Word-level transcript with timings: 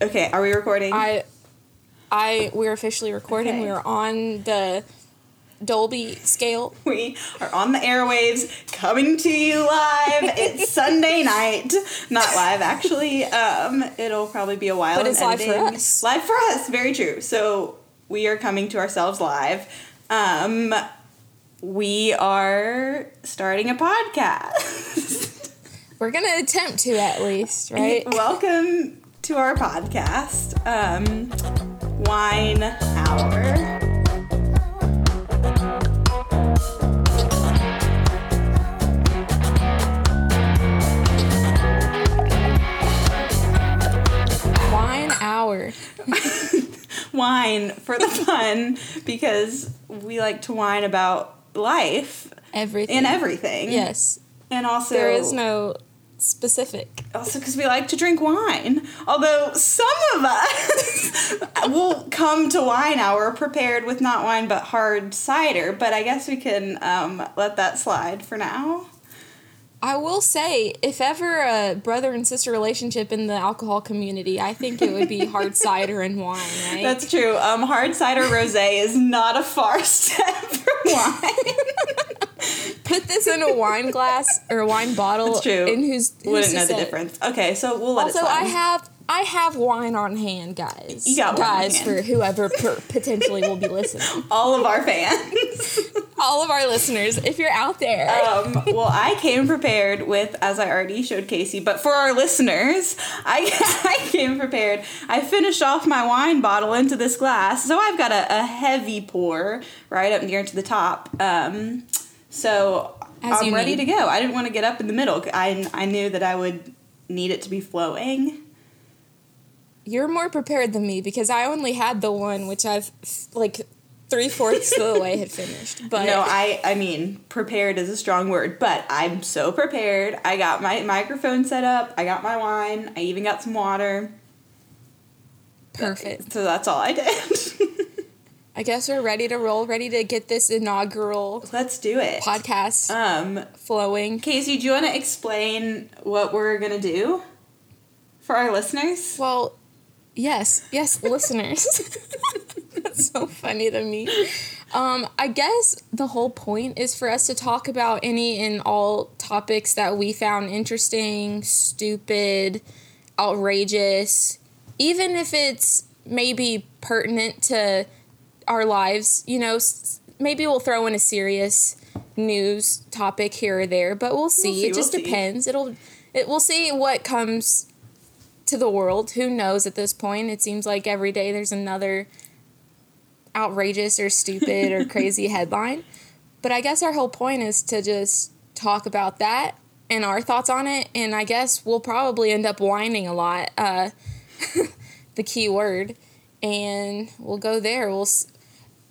Okay, 0.00 0.30
are 0.30 0.40
we 0.40 0.52
recording? 0.52 0.92
I, 0.92 1.24
I, 2.12 2.52
we're 2.54 2.70
officially 2.70 3.12
recording. 3.12 3.56
Okay. 3.56 3.62
We're 3.64 3.82
on 3.84 4.44
the 4.44 4.84
Dolby 5.64 6.14
scale. 6.14 6.72
we 6.84 7.16
are 7.40 7.52
on 7.52 7.72
the 7.72 7.80
airwaves 7.80 8.70
coming 8.70 9.16
to 9.16 9.28
you 9.28 9.66
live. 9.66 10.22
it's 10.38 10.70
Sunday 10.70 11.24
night. 11.24 11.74
Not 12.10 12.32
live, 12.36 12.60
actually. 12.60 13.24
Um, 13.24 13.82
it'll 13.98 14.28
probably 14.28 14.54
be 14.54 14.68
a 14.68 14.76
while. 14.76 14.98
But 14.98 15.06
in 15.06 15.12
it's 15.12 15.20
live 15.20 15.40
for 15.40 15.50
editing. 15.50 15.74
us. 15.74 16.02
Live 16.04 16.22
for 16.22 16.36
us, 16.50 16.68
very 16.68 16.92
true. 16.92 17.20
So 17.20 17.76
we 18.08 18.28
are 18.28 18.36
coming 18.36 18.68
to 18.68 18.78
ourselves 18.78 19.20
live. 19.20 19.66
Um, 20.10 20.72
we 21.60 22.12
are 22.12 23.08
starting 23.24 23.68
a 23.68 23.74
podcast. 23.74 25.52
We're 25.98 26.12
gonna 26.12 26.38
attempt 26.38 26.78
to 26.84 26.96
at 26.96 27.20
least, 27.20 27.72
right? 27.72 28.06
Welcome 28.14 29.02
to 29.28 29.36
our 29.36 29.54
podcast, 29.54 30.56
um, 30.66 31.28
Wine 32.04 32.62
Hour. 32.62 33.78
Wine 44.72 45.12
hour. 45.20 45.72
Wine 47.12 47.72
for 47.72 47.98
the 47.98 48.08
fun 48.08 48.78
because 49.04 49.70
we 49.88 50.20
like 50.20 50.40
to 50.42 50.54
whine 50.54 50.84
about 50.84 51.38
life 51.54 52.32
Everything. 52.54 52.96
and 52.96 53.06
everything. 53.06 53.70
Yes. 53.70 54.20
And 54.50 54.64
also, 54.64 54.94
There 54.94 55.12
is 55.12 55.34
no 55.34 55.74
specific. 56.18 57.04
also 57.14 57.38
because 57.38 57.56
we 57.56 57.66
like 57.66 57.88
to 57.88 57.96
drink 57.96 58.20
wine. 58.20 58.86
Although 59.06 59.52
some 59.54 59.86
of 60.16 60.24
us 60.24 61.34
will 61.68 62.06
come 62.10 62.48
to 62.50 62.62
wine 62.62 62.98
hour 62.98 63.32
prepared 63.32 63.84
with 63.84 64.00
not 64.00 64.24
wine 64.24 64.48
but 64.48 64.64
hard 64.64 65.14
cider, 65.14 65.72
but 65.72 65.92
I 65.92 66.02
guess 66.02 66.28
we 66.28 66.36
can 66.36 66.78
um, 66.82 67.26
let 67.36 67.56
that 67.56 67.78
slide 67.78 68.24
for 68.24 68.36
now. 68.36 68.86
I 69.80 69.96
will 69.96 70.20
say, 70.20 70.74
if 70.82 71.00
ever 71.00 71.40
a 71.42 71.76
brother 71.76 72.12
and 72.12 72.26
sister 72.26 72.50
relationship 72.50 73.12
in 73.12 73.28
the 73.28 73.34
alcohol 73.34 73.80
community, 73.80 74.40
I 74.40 74.52
think 74.52 74.82
it 74.82 74.92
would 74.92 75.08
be 75.08 75.24
hard 75.24 75.56
cider 75.56 76.00
and 76.02 76.20
wine, 76.20 76.40
right? 76.64 76.82
That's 76.82 77.08
true. 77.08 77.36
Um, 77.36 77.62
hard 77.62 77.94
cider 77.94 78.22
rosé 78.22 78.82
is 78.82 78.96
not 78.96 79.38
a 79.38 79.44
far 79.44 79.84
step 79.84 80.34
from 80.34 80.92
wine. 80.92 82.27
Put 82.84 83.04
this 83.04 83.26
in 83.26 83.42
a 83.42 83.54
wine 83.54 83.90
glass 83.90 84.40
or 84.50 84.60
a 84.60 84.66
wine 84.66 84.94
bottle. 84.94 85.26
That's 85.34 85.42
true. 85.42 85.66
And 85.72 85.84
who's, 85.84 86.14
who's 86.22 86.32
Wouldn't 86.32 86.54
know 86.54 86.60
the 86.66 86.74
say? 86.74 86.76
difference. 86.76 87.18
Okay, 87.22 87.54
so 87.54 87.78
we'll 87.78 87.94
let 87.94 88.06
Also, 88.06 88.18
it 88.20 88.22
slide. 88.22 88.42
I 88.42 88.46
have 88.46 88.90
I 89.10 89.20
have 89.22 89.56
wine 89.56 89.96
on 89.96 90.16
hand, 90.16 90.56
guys. 90.56 91.04
You 91.06 91.16
got 91.16 91.36
guys 91.38 91.80
for 91.80 92.02
whoever 92.02 92.50
per- 92.50 92.78
potentially 92.88 93.40
will 93.40 93.56
be 93.56 93.68
listening. 93.68 94.24
all 94.30 94.54
of 94.58 94.66
our 94.66 94.82
fans. 94.82 95.78
All 96.20 96.42
of 96.42 96.50
our 96.50 96.66
listeners, 96.66 97.16
if 97.18 97.38
you're 97.38 97.52
out 97.52 97.78
there, 97.78 98.08
um, 98.28 98.52
well, 98.66 98.88
I 98.90 99.14
came 99.20 99.46
prepared 99.46 100.02
with, 100.02 100.34
as 100.42 100.58
I 100.58 100.68
already 100.68 101.04
showed 101.04 101.28
Casey, 101.28 101.60
but 101.60 101.78
for 101.78 101.92
our 101.92 102.12
listeners, 102.12 102.96
I, 103.24 103.48
I 103.84 104.08
came 104.08 104.36
prepared. 104.36 104.82
I 105.08 105.20
finished 105.20 105.62
off 105.62 105.86
my 105.86 106.04
wine 106.04 106.40
bottle 106.40 106.74
into 106.74 106.96
this 106.96 107.16
glass, 107.16 107.64
so 107.68 107.78
I've 107.78 107.96
got 107.96 108.10
a, 108.10 108.26
a 108.40 108.44
heavy 108.44 109.00
pour 109.00 109.62
right 109.90 110.12
up 110.12 110.24
near 110.24 110.42
to 110.44 110.56
the 110.56 110.62
top. 110.64 111.08
Um, 111.20 111.84
so 112.38 112.94
As 113.22 113.42
I'm 113.42 113.52
ready 113.54 113.76
need. 113.76 113.84
to 113.86 113.92
go. 113.92 114.06
I 114.08 114.20
didn't 114.20 114.34
want 114.34 114.46
to 114.46 114.52
get 114.52 114.64
up 114.64 114.80
in 114.80 114.86
the 114.86 114.92
middle. 114.92 115.24
I, 115.34 115.68
I 115.74 115.84
knew 115.86 116.08
that 116.10 116.22
I 116.22 116.34
would 116.36 116.74
need 117.08 117.30
it 117.30 117.42
to 117.42 117.50
be 117.50 117.60
flowing. 117.60 118.42
you're 119.84 120.08
more 120.08 120.28
prepared 120.28 120.72
than 120.72 120.86
me 120.86 121.00
because 121.00 121.30
I 121.30 121.44
only 121.46 121.72
had 121.72 122.00
the 122.00 122.12
one, 122.12 122.46
which 122.46 122.64
I've 122.66 122.90
like 123.34 123.60
three 124.10 124.28
fourths 124.28 124.72
of 124.78 124.94
the 124.94 125.00
way 125.00 125.16
had 125.18 125.30
finished. 125.30 125.88
But 125.90 126.04
No, 126.06 126.22
I 126.26 126.60
I 126.64 126.74
mean 126.74 127.20
prepared 127.28 127.78
is 127.78 127.88
a 127.88 127.96
strong 127.96 128.28
word, 128.28 128.58
but 128.58 128.84
I'm 128.90 129.22
so 129.22 129.50
prepared. 129.52 130.18
I 130.24 130.36
got 130.36 130.62
my 130.62 130.80
microphone 130.82 131.44
set 131.44 131.64
up. 131.64 131.92
I 131.98 132.04
got 132.04 132.22
my 132.22 132.36
wine. 132.36 132.92
I 132.96 133.00
even 133.00 133.22
got 133.24 133.42
some 133.42 133.54
water. 133.54 134.12
perfect. 135.74 136.32
So 136.32 136.42
that's 136.44 136.66
all 136.68 136.78
I 136.80 136.92
did. 136.92 137.38
I 138.58 138.64
guess 138.64 138.88
we're 138.88 139.02
ready 139.02 139.28
to 139.28 139.36
roll, 139.38 139.66
ready 139.66 139.88
to 139.88 140.02
get 140.02 140.26
this 140.26 140.50
inaugural 140.50 141.44
Let's 141.52 141.78
do 141.78 142.00
it. 142.00 142.24
podcast 142.24 142.90
Um, 142.90 143.44
flowing. 143.54 144.18
Casey, 144.18 144.58
do 144.58 144.66
you 144.66 144.72
want 144.72 144.84
to 144.84 144.96
explain 144.96 145.90
what 146.02 146.32
we're 146.32 146.58
gonna 146.58 146.80
do 146.80 147.22
for 148.18 148.34
our 148.34 148.52
listeners? 148.52 149.16
Well, 149.16 149.56
yes, 150.16 150.66
yes, 150.72 151.00
listeners. 151.04 151.68
That's 152.74 153.12
so 153.12 153.28
funny 153.28 153.70
to 153.70 153.84
me. 153.84 154.08
Um, 154.74 155.06
I 155.16 155.28
guess 155.28 155.80
the 155.92 156.08
whole 156.08 156.30
point 156.30 156.80
is 156.80 156.98
for 156.98 157.08
us 157.08 157.28
to 157.28 157.36
talk 157.36 157.68
about 157.68 158.00
any 158.02 158.40
and 158.44 158.60
all 158.62 159.12
topics 159.18 159.72
that 159.74 159.96
we 159.96 160.12
found 160.12 160.50
interesting, 160.50 161.44
stupid, 161.44 162.62
outrageous, 163.20 164.40
even 164.80 165.12
if 165.12 165.32
it's 165.32 165.84
maybe 166.04 166.66
pertinent 166.80 167.40
to 167.44 167.86
our 168.48 168.64
lives. 168.64 169.24
You 169.26 169.38
know, 169.38 169.58
maybe 170.18 170.46
we'll 170.46 170.60
throw 170.60 170.86
in 170.86 170.94
a 170.94 170.98
serious 170.98 171.76
news 172.16 172.78
topic 172.90 173.34
here 173.34 173.60
or 173.60 173.66
there, 173.66 173.94
but 173.94 174.14
we'll 174.14 174.30
see. 174.30 174.54
see, 174.54 174.66
it 174.66 174.74
just 174.74 174.92
we'll 174.92 175.00
see. 175.00 175.04
depends. 175.04 175.46
It'll 175.46 175.76
it 176.14 176.28
we'll 176.28 176.40
see 176.40 176.70
what 176.72 177.04
comes 177.04 177.72
to 178.46 178.56
the 178.56 178.68
world. 178.68 179.12
Who 179.12 179.30
knows 179.30 179.66
at 179.66 179.74
this 179.74 179.92
point? 179.92 180.30
It 180.30 180.42
seems 180.42 180.66
like 180.66 180.86
every 180.86 181.12
day 181.12 181.32
there's 181.32 181.52
another 181.52 182.08
outrageous 183.36 184.00
or 184.00 184.10
stupid 184.10 184.72
or 184.72 184.84
crazy 184.88 185.28
headline. 185.28 185.84
But 186.42 186.52
I 186.52 186.60
guess 186.60 186.82
our 186.82 186.92
whole 186.92 187.08
point 187.08 187.42
is 187.42 187.62
to 187.64 187.82
just 187.82 188.32
talk 188.54 188.86
about 188.86 189.18
that 189.18 189.56
and 189.90 190.04
our 190.04 190.20
thoughts 190.20 190.50
on 190.50 190.66
it. 190.66 190.88
And 190.94 191.14
I 191.14 191.24
guess 191.24 191.64
we'll 191.64 191.80
probably 191.80 192.30
end 192.32 192.46
up 192.46 192.60
whining 192.60 193.06
a 193.06 193.14
lot, 193.14 193.50
uh, 193.58 193.90
the 195.14 195.22
key 195.22 195.48
word. 195.48 195.96
And 196.42 197.10
we'll 197.18 197.38
go 197.38 197.60
there. 197.60 197.90
We'll, 197.90 198.08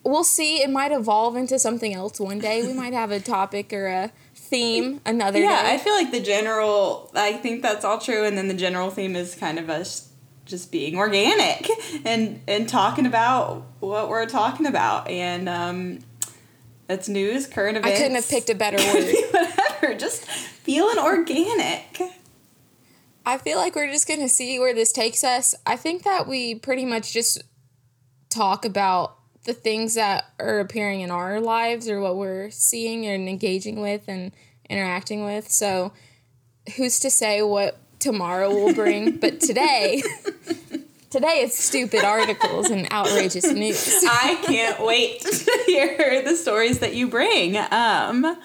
we'll 0.07 0.23
see. 0.23 0.62
It 0.62 0.69
might 0.69 0.91
evolve 0.91 1.35
into 1.35 1.59
something 1.59 1.94
else 1.94 2.19
one 2.19 2.40
day. 2.40 2.66
We 2.66 2.73
might 2.73 2.94
have 2.94 3.12
a 3.12 3.19
topic 3.19 3.72
or 3.73 3.88
a 3.88 4.12
theme 4.35 5.01
another 5.06 5.40
Yeah, 5.40 5.62
day. 5.63 5.73
I 5.73 5.78
feel 5.78 5.94
like 5.94 6.12
the 6.12 6.19
general. 6.22 7.12
I 7.16 7.34
think 7.34 7.62
that's 7.62 7.84
all 7.85 8.00
true, 8.00 8.23
and 8.25 8.38
then 8.38 8.47
the 8.47 8.53
general 8.53 8.90
theme 8.90 9.16
is 9.16 9.35
kind 9.35 9.59
of 9.59 9.69
us 9.69 10.09
just 10.45 10.72
being 10.72 10.95
organic 10.97 11.68
and 12.06 12.40
and 12.47 12.69
talking 12.69 13.06
about 13.06 13.63
what 13.81 14.09
we're 14.09 14.25
talking 14.25 14.66
about, 14.66 15.09
and 15.09 15.50
um, 15.50 16.00
that's 16.88 17.09
news, 17.09 17.47
current 17.47 17.78
events. 17.78 17.97
I 18.00 18.01
couldn't 18.01 18.16
have 18.16 18.29
picked 18.29 18.50
a 18.50 18.56
better 18.56 18.78
word. 18.94 19.13
whatever. 19.31 19.95
Just 20.00 20.24
feeling 20.25 20.97
organic. 20.97 22.00
I 23.25 23.38
feel 23.38 23.57
like 23.57 23.75
we're 23.75 23.91
just 23.91 24.07
gonna 24.07 24.29
see 24.29 24.57
where 24.57 24.74
this 24.74 24.94
takes 24.94 25.24
us. 25.25 25.53
I 25.66 25.75
think 25.75 26.03
that 26.03 26.28
we 26.28 26.56
pretty 26.56 26.85
much 26.85 27.12
just 27.12 27.44
talk 28.29 28.63
about 28.63 29.16
the 29.47 29.53
things 29.53 29.96
that 29.96 30.25
are 30.40 30.59
appearing 30.59 31.00
in 31.00 31.09
our 31.09 31.40
lives 31.40 31.88
or 31.90 32.02
what 32.02 32.18
we're 32.18 32.52
seeing 32.52 33.06
and 33.08 33.30
engaging 33.30 33.80
with 33.80 34.03
and 34.09 34.34
interacting 34.69 35.24
with. 35.24 35.50
So 35.50 35.94
who's 36.75 37.00
to 37.00 37.09
say 37.09 37.41
what 37.41 37.80
tomorrow 37.97 38.53
will 38.53 38.74
bring? 38.74 39.18
but 39.19 39.40
today 39.40 40.03
today 41.09 41.44
it's 41.44 41.57
stupid 41.57 42.03
articles 42.03 42.69
and 42.69 42.91
outrageous 42.91 43.50
news. 43.50 44.03
I 44.03 44.38
can't 44.44 44.86
wait 44.86 45.22
to 45.22 45.63
hear 45.66 46.22
the 46.24 46.36
stories 46.36 46.80
that 46.80 46.94
you 46.94 47.07
bring. 47.07 47.56
Um, 47.72 48.38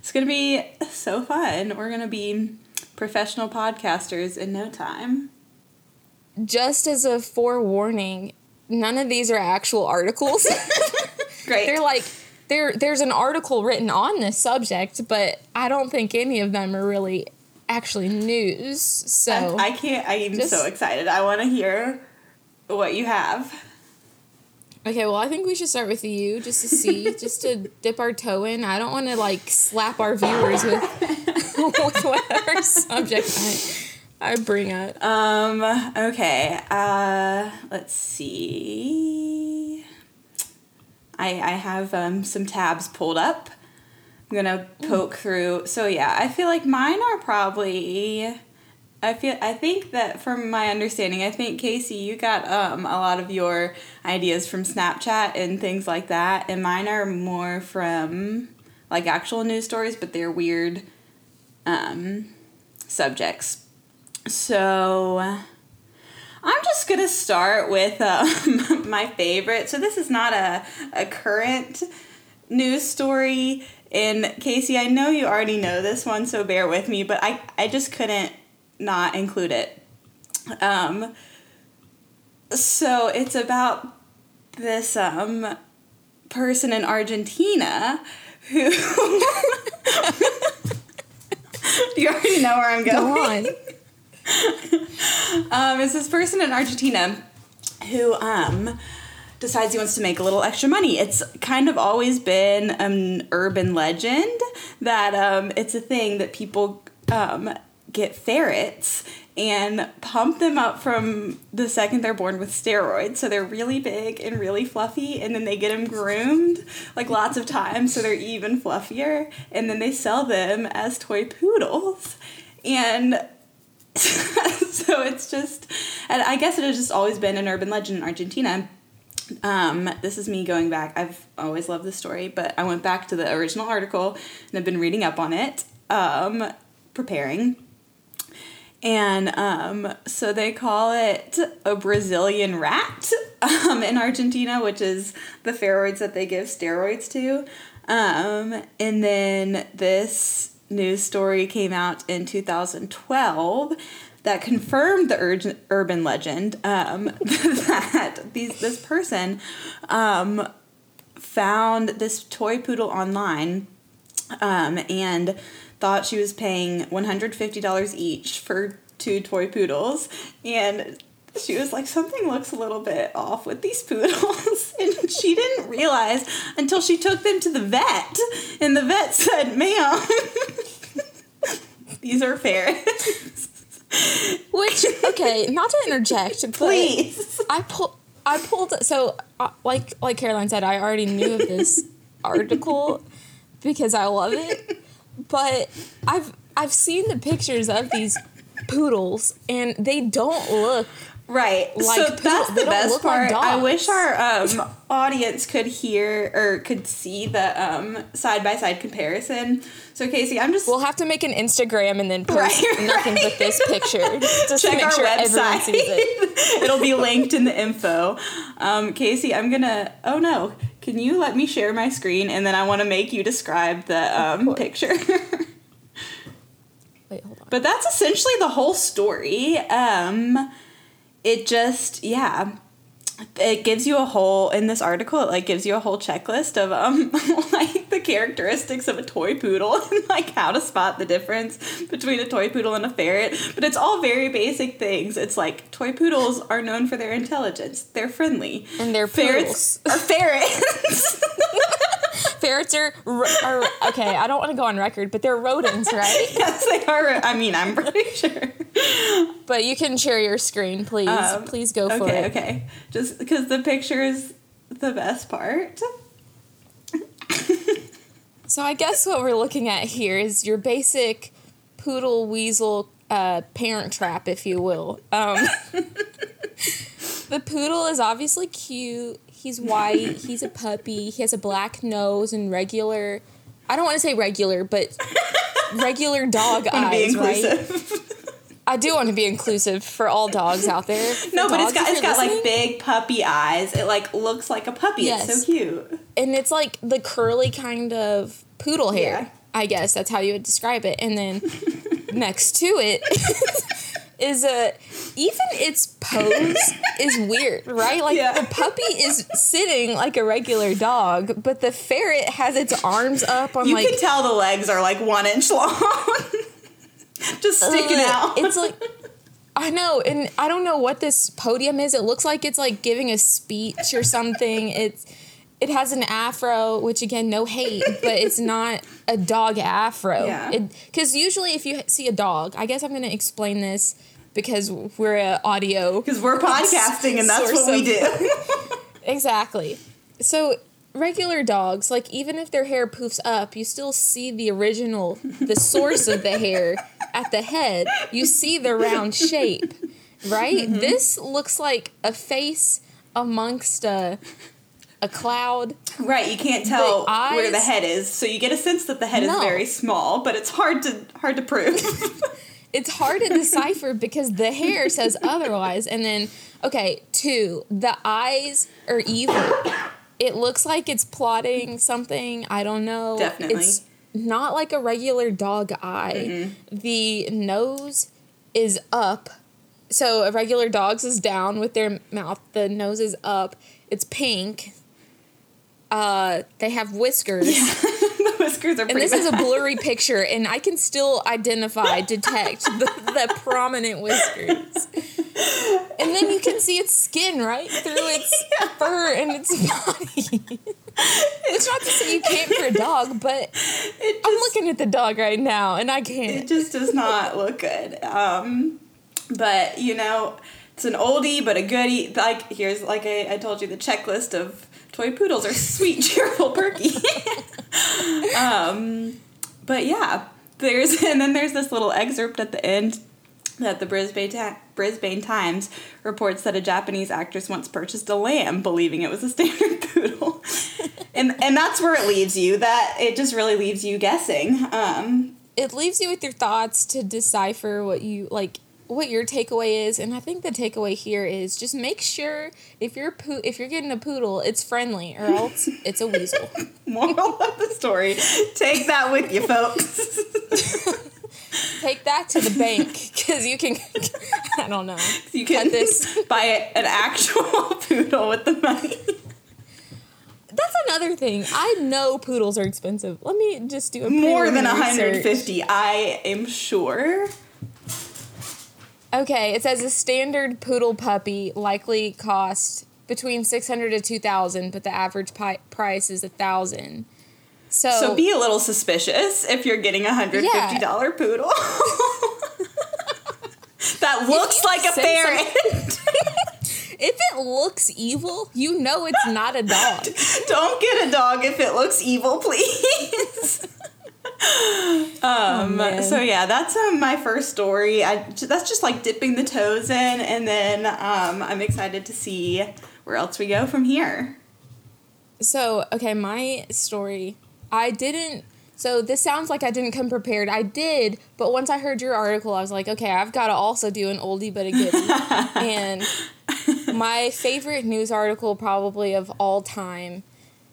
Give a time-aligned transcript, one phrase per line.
[0.00, 1.76] it's gonna be so fun.
[1.76, 2.56] We're gonna be
[2.96, 5.30] professional podcasters in no time.
[6.44, 8.32] Just as a forewarning,
[8.68, 10.46] none of these are actual articles.
[11.46, 11.66] Great.
[11.66, 12.04] they're like
[12.48, 16.76] there there's an article written on this subject but i don't think any of them
[16.76, 17.26] are really
[17.70, 20.06] actually news so I can't.
[20.08, 21.08] I am Just- so excited.
[21.08, 22.00] I want to hear
[22.66, 23.50] what you have.
[24.86, 27.98] okay well i think we should start with you just to see just to dip
[27.98, 30.82] our toe in i don't want to like slap our viewers with,
[31.58, 35.62] with whatever subject I, I bring up Um.
[35.96, 36.60] Okay.
[36.70, 37.50] Uh.
[37.70, 39.84] Let's see.
[41.18, 43.50] I I have um some tabs pulled up.
[44.30, 45.66] I'm gonna poke through.
[45.66, 48.34] So yeah, I feel like mine are probably
[49.02, 52.98] I feel I think that from my understanding, I think Casey, you got um a
[52.98, 53.74] lot of your
[54.04, 58.48] ideas from Snapchat and things like that, and mine are more from
[58.90, 60.82] like actual news stories, but they're weird
[61.66, 62.34] um
[62.88, 63.67] subjects.
[64.28, 69.68] So I'm just gonna start with um, my favorite.
[69.68, 71.82] So this is not a a current
[72.48, 73.66] news story.
[73.90, 77.40] And Casey, I know you already know this one, so bear with me, but I,
[77.56, 78.32] I just couldn't
[78.78, 79.82] not include it.
[80.60, 81.14] Um,
[82.50, 83.88] so it's about
[84.58, 85.56] this um,
[86.28, 88.00] person in Argentina
[88.50, 88.58] who.
[91.96, 93.44] you already know where I'm going.
[93.44, 93.56] Go on.
[95.50, 97.22] um, it's this person in Argentina
[97.90, 98.78] who um,
[99.40, 100.98] decides he wants to make a little extra money.
[100.98, 104.40] It's kind of always been an urban legend
[104.80, 107.50] that um, it's a thing that people um,
[107.92, 109.04] get ferrets
[109.36, 113.18] and pump them up from the second they're born with steroids.
[113.18, 116.64] So they're really big and really fluffy, and then they get them groomed
[116.96, 121.24] like lots of times so they're even fluffier, and then they sell them as toy
[121.24, 122.16] poodles.
[122.64, 123.24] And
[123.96, 125.70] so it's just,
[126.08, 128.68] and I guess it has just always been an urban legend in Argentina.
[129.42, 130.96] Um, this is me going back.
[130.96, 134.16] I've always loved this story, but I went back to the original article
[134.48, 136.52] and I've been reading up on it, um,
[136.94, 137.56] preparing.
[138.82, 143.10] And um, so they call it a Brazilian rat
[143.42, 147.44] um, in Argentina, which is the ferroids that they give steroids to.
[147.88, 153.74] Um, and then this news story came out in 2012
[154.22, 159.40] that confirmed the ur- urban legend um, that these this person
[159.88, 160.48] um,
[161.14, 163.66] found this toy poodle online
[164.40, 165.38] um, and
[165.80, 170.08] thought she was paying $150 each for two toy poodles.
[170.44, 171.02] And
[171.36, 174.74] she was like something looks a little bit off with these poodles.
[174.80, 176.24] And she didn't realize
[176.56, 178.18] until she took them to the vet
[178.60, 180.00] and the vet said ma'am
[182.00, 183.48] these are ferrets
[184.52, 187.40] which okay not to interject please.
[187.50, 191.84] I pulled i pulled so uh, like like caroline said i already knew of this
[192.22, 193.02] article
[193.62, 194.80] because i love it
[195.28, 195.68] but
[196.06, 198.16] i've i've seen the pictures of these
[198.68, 200.86] poodles and they don't look
[201.28, 201.76] Right.
[201.76, 203.30] Like so that's the best part.
[203.32, 208.80] Like I wish our um, audience could hear or could see the side by side
[208.80, 209.62] comparison.
[209.92, 213.14] So Casey, I'm just we'll have to make an Instagram and then post right, nothing
[213.14, 213.24] right.
[213.24, 215.18] but this picture just Check to make our sure website.
[215.18, 216.62] everyone sees it.
[216.62, 218.16] It'll be linked in the info.
[218.56, 219.92] Um, Casey, I'm gonna.
[220.04, 220.54] Oh no!
[220.80, 223.84] Can you let me share my screen and then I want to make you describe
[223.84, 224.94] the um, picture.
[227.10, 227.46] Wait, hold on.
[227.50, 229.58] But that's essentially the whole story.
[229.58, 230.50] Um,
[231.24, 232.56] it just yeah
[233.40, 236.56] it gives you a whole in this article it like gives you a whole checklist
[236.56, 237.10] of um
[237.52, 242.20] like the characteristics of a toy poodle and like how to spot the difference between
[242.20, 243.36] a toy poodle and a ferret.
[243.54, 245.16] But it's all very basic things.
[245.16, 247.82] It's like toy poodles are known for their intelligence.
[247.82, 248.66] They're friendly.
[248.78, 251.22] And they're ferrets are ferrets
[252.40, 256.26] ferrets are, are okay i don't want to go on record but they're rodents right?
[256.34, 258.52] Yes they are i mean i'm pretty sure.
[259.46, 261.08] But you can share your screen please.
[261.08, 262.30] Um, please go for okay, it.
[262.30, 262.40] okay.
[262.40, 262.66] Okay.
[262.90, 264.34] just because the picture is
[264.68, 265.80] the best part.
[268.46, 271.32] So i guess what we're looking at here is your basic
[271.76, 275.00] poodle weasel uh, parent trap if you will.
[275.12, 275.38] Um,
[277.28, 280.16] the poodle is obviously cute He's white.
[280.16, 281.10] he's a puppy.
[281.10, 283.22] He has a black nose and regular.
[283.68, 284.96] I don't want to say regular, but
[285.74, 287.60] regular dog eyes, right?
[288.66, 291.14] I do want to be inclusive for all dogs out there.
[291.14, 292.34] For no, but dogs, it's got it's got listening.
[292.36, 293.74] like big puppy eyes.
[293.74, 295.04] It like looks like a puppy.
[295.04, 295.28] Yes.
[295.28, 296.00] It's so cute.
[296.16, 299.20] And it's like the curly kind of poodle hair.
[299.22, 299.28] Yeah.
[299.54, 300.96] I guess that's how you would describe it.
[300.98, 301.40] And then
[302.12, 303.02] next to it
[304.18, 304.72] is a
[305.16, 306.56] even its pose
[307.00, 308.02] is weird, right?
[308.02, 308.32] Like yeah.
[308.32, 313.56] the puppy is sitting like a regular dog, but the ferret has its arms up
[313.56, 315.70] on you like can tell the legs are like one inch long.
[317.40, 318.38] Just sticking uh, out.
[318.38, 318.74] It's like
[319.56, 321.92] I know, and I don't know what this podium is.
[321.92, 324.68] It looks like it's like giving a speech or something.
[324.68, 325.04] It's
[325.60, 330.26] it has an afro, which again, no hate, but it's not a dog afro.
[330.26, 330.66] Yeah.
[330.86, 333.96] Because usually, if you see a dog, I guess I'm going to explain this
[334.34, 336.00] because we're an audio.
[336.00, 338.30] Because we're podcasting and that's what we do.
[339.02, 339.78] exactly.
[340.20, 340.56] So
[340.94, 345.56] regular dogs, like even if their hair poofs up, you still see the original, the
[345.56, 346.76] source of the hair
[347.12, 349.74] at the head, you see the round shape,
[350.28, 350.68] right?
[350.68, 350.78] Mm-hmm.
[350.78, 352.80] This looks like a face
[353.16, 354.18] amongst a
[355.00, 355.74] a cloud.
[355.98, 359.00] Right, you can't tell The where the head is, so you get a sense that
[359.00, 359.38] the head No.
[359.38, 361.80] is very small, but it's hard to hard to prove.
[362.70, 365.86] It's hard to decipher because the hair says otherwise.
[365.86, 366.28] And then,
[366.62, 369.42] okay, two, the eyes are evil.
[370.18, 372.46] It looks like it's plotting something.
[372.50, 373.16] I don't know.
[373.18, 373.56] Definitely.
[373.56, 376.12] It's not like a regular dog eye.
[376.14, 376.76] Mm-hmm.
[376.76, 378.10] The nose
[378.52, 379.30] is up.
[379.88, 382.40] So a regular dog's is down with their mouth.
[382.52, 383.56] The nose is up.
[383.90, 384.74] It's pink.
[385.90, 387.46] Uh, they have whiskers.
[387.46, 392.64] the whiskers are And this is a blurry picture, and I can still identify, detect
[392.64, 394.88] the, the prominent whiskers.
[396.00, 398.44] And then you can see its skin right through its
[398.78, 400.60] fur and its body.
[401.46, 403.50] it's not to say you can't for a dog, but
[404.00, 406.42] It I'm looking at the dog right now, and I can't.
[406.42, 408.02] It just does not look good.
[408.04, 408.80] Um,
[409.30, 410.36] but you know,
[410.74, 412.12] it's an oldie but a goodie.
[412.14, 414.66] Like here's like I, I told you the checklist of
[414.98, 416.90] toy poodles are sweet, cheerful, perky.
[418.36, 419.16] um,
[419.64, 420.28] but yeah,
[420.58, 423.00] there's and then there's this little excerpt at the end
[423.58, 425.68] that the Brisbane Ta- Brisbane Times
[426.04, 430.42] reports that a Japanese actress once purchased a lamb, believing it was a standard poodle,
[431.14, 432.56] and and that's where it leaves you.
[432.58, 434.66] That it just really leaves you guessing.
[434.72, 438.58] Um, It leaves you with your thoughts to decipher what you like.
[438.88, 442.96] What your takeaway is, and I think the takeaway here is just make sure if
[442.96, 443.14] you're
[443.44, 446.50] if you're getting a poodle, it's friendly, or else it's a weasel.
[446.86, 448.16] Moral of the story:
[448.54, 450.18] Take that with you, folks.
[451.80, 453.76] Take that to the bank because you can.
[454.58, 454.96] I don't know.
[455.32, 456.18] You can this.
[456.28, 458.96] buy an actual poodle with the money.
[460.48, 461.44] That's another thing.
[461.52, 463.18] I know poodles are expensive.
[463.22, 465.24] Let me just do a More than preliminary search.
[465.24, 467.28] 150, I am sure.
[469.12, 474.70] Okay, it says a standard poodle puppy likely cost between six hundred to two thousand,
[474.72, 477.06] but the average pi- price is a thousand.
[477.70, 481.10] So, So be a little suspicious if you're getting a $150 Yeah.
[481.18, 481.50] poodle.
[484.00, 485.46] that looks like a ferret.
[486.98, 490.06] if it looks evil, you know it's not a dog.
[490.46, 493.66] Don't get a dog if it looks evil, please.
[495.22, 496.02] um man.
[496.02, 500.20] so yeah that's um, my first story I, that's just like dipping the toes in
[500.20, 502.62] and then um, i'm excited to see
[503.04, 504.36] where else we go from here
[505.40, 507.36] So, okay, my story.
[507.70, 508.44] I didn't.
[508.76, 510.48] So, this sounds like I didn't come prepared.
[510.48, 513.52] I did, but once I heard your article, I was like, okay, I've got to
[513.52, 515.08] also do an oldie but a goodie.
[515.54, 516.02] and
[516.96, 520.22] my favorite news article, probably of all time,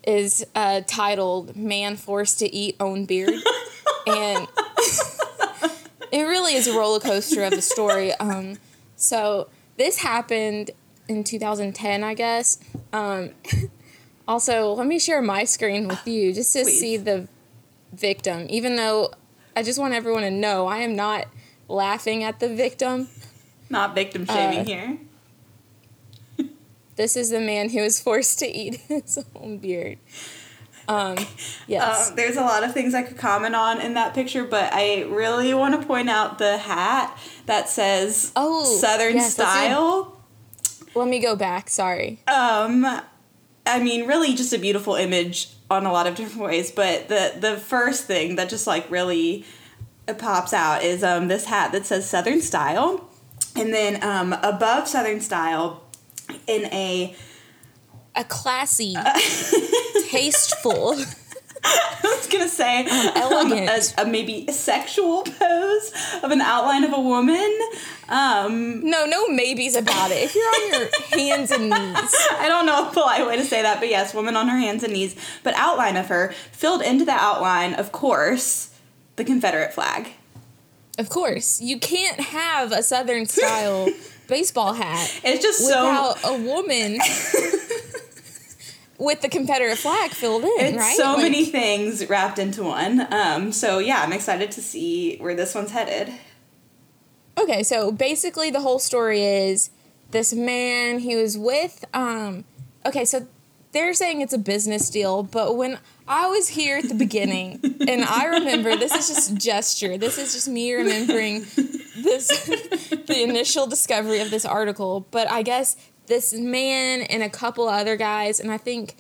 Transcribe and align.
is 0.07 0.45
uh, 0.55 0.81
titled 0.85 1.55
Man 1.55 1.95
Forced 1.97 2.39
to 2.39 2.53
Eat 2.53 2.75
Own 2.79 3.05
Beard. 3.05 3.33
and 4.07 4.47
it 6.11 6.21
really 6.23 6.53
is 6.55 6.67
a 6.67 6.77
roller 6.77 6.99
coaster 6.99 7.43
of 7.43 7.53
a 7.53 7.61
story. 7.61 8.13
Um, 8.13 8.57
so, 8.95 9.49
this 9.77 9.97
happened 9.99 10.71
in 11.07 11.23
2010, 11.23 12.03
I 12.03 12.13
guess. 12.13 12.59
Um, 12.93 13.31
also, 14.27 14.73
let 14.73 14.87
me 14.87 14.99
share 14.99 15.21
my 15.21 15.43
screen 15.43 15.87
with 15.87 16.07
you 16.07 16.33
just 16.33 16.53
to 16.53 16.63
Please. 16.63 16.79
see 16.79 16.97
the 16.97 17.27
victim. 17.93 18.47
Even 18.49 18.75
though 18.75 19.11
I 19.55 19.63
just 19.63 19.79
want 19.79 19.93
everyone 19.93 20.21
to 20.23 20.31
know 20.31 20.67
I 20.67 20.77
am 20.79 20.95
not 20.95 21.27
laughing 21.67 22.23
at 22.23 22.39
the 22.39 22.47
victim. 22.49 23.07
not 23.69 23.95
victim 23.95 24.25
shaming 24.25 24.59
Uh, 24.59 24.63
here 24.65 24.97
This 26.95 27.15
is 27.15 27.29
the 27.29 27.39
man 27.39 27.69
who 27.69 27.81
was 27.81 27.99
forced 27.99 28.39
to 28.39 28.47
eat 28.47 28.75
his 28.87 29.23
own 29.35 29.57
beard. 29.57 29.97
Um, 30.87 31.17
yes. 31.67 32.09
Um, 32.09 32.15
there's 32.15 32.37
a 32.37 32.41
lot 32.41 32.63
of 32.63 32.73
things 32.73 32.93
I 32.93 33.03
could 33.03 33.17
comment 33.17 33.55
on 33.55 33.81
in 33.81 33.95
that 33.95 34.13
picture, 34.13 34.43
but 34.43 34.71
I 34.71 35.03
really 35.03 35.53
want 35.53 35.79
to 35.79 35.85
point 35.85 36.09
out 36.09 36.37
the 36.37 36.57
hat 36.57 37.17
that 37.47 37.69
says 37.69 38.31
Oh, 38.35 38.63
Southern 38.63 39.15
yes, 39.15 39.33
style. 39.33 40.21
Let 40.93 41.07
me 41.07 41.19
go 41.19 41.35
back. 41.35 41.69
Sorry. 41.69 42.19
Um, 42.27 42.85
I 43.65 43.81
mean, 43.81 44.07
really, 44.07 44.35
just 44.35 44.53
a 44.53 44.59
beautiful 44.59 44.95
image 44.95 45.49
on 45.69 45.85
a 45.85 45.91
lot 45.91 46.07
of 46.07 46.15
different 46.15 46.43
ways. 46.43 46.71
But 46.71 47.09
the 47.09 47.33
the 47.39 47.57
first 47.57 48.05
thing 48.05 48.35
that 48.35 48.49
just 48.49 48.67
like 48.67 48.89
really 48.91 49.43
pops 50.17 50.53
out 50.53 50.83
is 50.83 51.03
um 51.03 51.27
this 51.27 51.45
hat 51.45 51.71
that 51.71 51.85
says 51.85 52.07
Southern 52.07 52.41
style, 52.41 53.09
and 53.55 53.73
then 53.73 54.03
um 54.03 54.33
above 54.43 54.87
Southern 54.87 55.19
style, 55.19 55.81
in 56.47 56.65
a 56.65 57.15
A 58.15 58.23
classy, 58.23 58.95
tasteful. 60.09 60.95
I 61.67 61.97
was 62.03 62.27
gonna 62.27 62.47
say 62.47 62.85
elegant. 63.15 63.69
um, 63.69 63.79
a, 63.97 64.01
a 64.03 64.05
maybe 64.11 64.45
sexual 64.51 65.23
pose 65.23 65.91
of 66.21 66.29
an 66.31 66.39
outline 66.41 66.83
of 66.83 66.93
a 66.93 66.99
woman. 66.99 67.51
Um, 68.07 68.87
No, 68.87 69.05
no 69.07 69.27
maybes 69.29 69.75
about 69.75 70.11
it. 70.11 70.17
If 70.23 70.35
you're 70.35 70.45
on 70.45 70.69
your 70.81 70.89
hands 71.19 71.49
and 71.51 71.63
knees. 71.71 72.15
I 72.37 72.45
don't 72.47 72.67
know 72.67 72.87
a 72.87 72.93
polite 72.93 73.25
way 73.25 73.37
to 73.37 73.43
say 73.43 73.63
that, 73.63 73.79
but 73.79 73.89
yes, 73.89 74.13
woman 74.13 74.35
on 74.35 74.47
her 74.47 74.57
hands 74.57 74.83
and 74.83 74.93
knees. 74.93 75.15
But 75.43 75.55
outline 75.55 75.97
of 75.97 76.07
her 76.07 76.33
filled 76.51 76.83
into 76.83 77.03
the 77.03 77.13
outline, 77.13 77.73
of 77.73 77.91
course, 77.91 78.69
the 79.15 79.23
Confederate 79.23 79.73
flag. 79.73 80.09
Of 80.99 81.09
course, 81.09 81.59
you 81.61 81.79
can't 81.79 82.19
have 82.19 82.71
a 82.71 82.83
Southern 82.83 83.25
style 83.25 83.89
baseball 84.27 84.73
hat 84.73 85.09
It's 85.23 85.41
just 85.43 85.59
so 85.59 85.65
without 85.67 86.17
a 86.23 86.33
woman 86.43 86.99
with 88.97 89.21
the 89.21 89.29
Confederate 89.29 89.77
flag 89.77 90.11
filled 90.11 90.43
in, 90.43 90.51
it's 90.59 90.77
right? 90.77 90.95
so 90.95 91.13
Like, 91.13 91.23
many 91.23 91.45
things 91.45 92.07
wrapped 92.09 92.39
into 92.39 92.63
one. 92.63 93.11
Um, 93.13 93.51
so 93.51 93.79
yeah, 93.79 94.01
I'm 94.01 94.13
excited 94.13 94.51
to 94.51 94.61
see 94.61 95.17
where 95.17 95.35
this 95.35 95.53
one's 95.53 95.71
headed. 95.71 96.13
Okay, 97.37 97.63
so 97.63 97.91
basically 97.91 98.49
the 98.49 98.61
whole 98.61 98.79
story 98.79 99.21
is 99.23 99.69
this 100.11 100.33
man 100.33 100.99
he 100.99 101.15
was 101.15 101.37
with 101.37 101.83
um 101.93 102.45
okay, 102.85 103.03
so 103.03 103.27
they're 103.73 103.93
saying 103.93 104.21
it's 104.21 104.31
a 104.31 104.37
business 104.37 104.89
deal, 104.89 105.21
but 105.23 105.57
when 105.57 105.79
I 106.07 106.27
was 106.27 106.47
here 106.49 106.77
at 106.77 106.87
the 106.87 106.95
beginning 106.95 107.59
and 107.85 108.05
I 108.05 108.25
remember 108.37 108.77
this 108.77 108.93
is 108.93 109.07
just 109.09 109.35
gesture. 109.35 109.97
This 109.97 110.17
is 110.17 110.31
just 110.33 110.47
me 110.47 110.71
remembering 110.73 111.45
this 111.95 112.27
the 112.45 113.23
initial 113.23 113.67
discovery 113.67 114.19
of 114.19 114.31
this 114.31 114.45
article, 114.45 115.07
but 115.11 115.29
I 115.29 115.41
guess 115.41 115.77
this 116.07 116.33
man 116.33 117.01
and 117.03 117.23
a 117.23 117.29
couple 117.29 117.67
other 117.67 117.95
guys 117.95 118.39
and 118.39 118.51
I 118.51 118.57
think 118.57 118.95